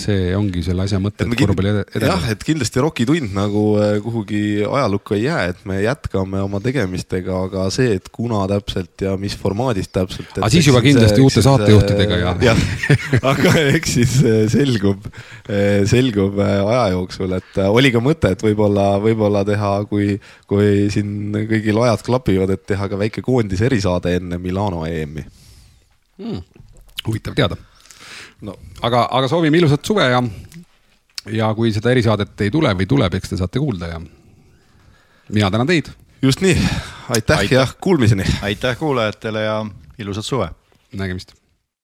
[0.00, 2.06] see ongi selle asja mõte, et korvpalli edeneb.
[2.06, 6.60] jah, et kindlasti Rocki tund nagu äh, kuhugi ajalukku ei jää, et me jätkame oma
[6.64, 10.32] tegemistega, aga see, et kuna täpselt ja mis formaadis täpselt.
[10.38, 12.34] aga siis juba kindlasti uute saatejuhtidega ja.
[12.50, 12.64] jah,
[13.32, 15.08] aga eks siis äh, selgub,
[15.46, 20.14] äh, selgub aja jooksul, et oli ka mõte, et võib-olla, võib-olla teha, kui,
[20.50, 25.24] kui siin kõigil ajad klapivad, et teha ka väike koondise erisaade enne Milano EM-i
[26.20, 26.46] hmm..
[27.06, 27.58] huvitav teada
[28.40, 30.22] no aga, aga soovime ilusat suve ja,
[31.32, 34.00] ja kui seda erisaadet ei tule või tuleb, eks te saate kuulda ja
[35.30, 35.90] mina tänan teid.
[36.22, 36.56] just nii,
[37.08, 37.58] aitäh, aitäh.
[37.58, 38.24] ja kuulmiseni.
[38.42, 39.60] aitäh kuulajatele ja
[39.98, 40.50] ilusat suve.
[40.92, 41.39] nägemist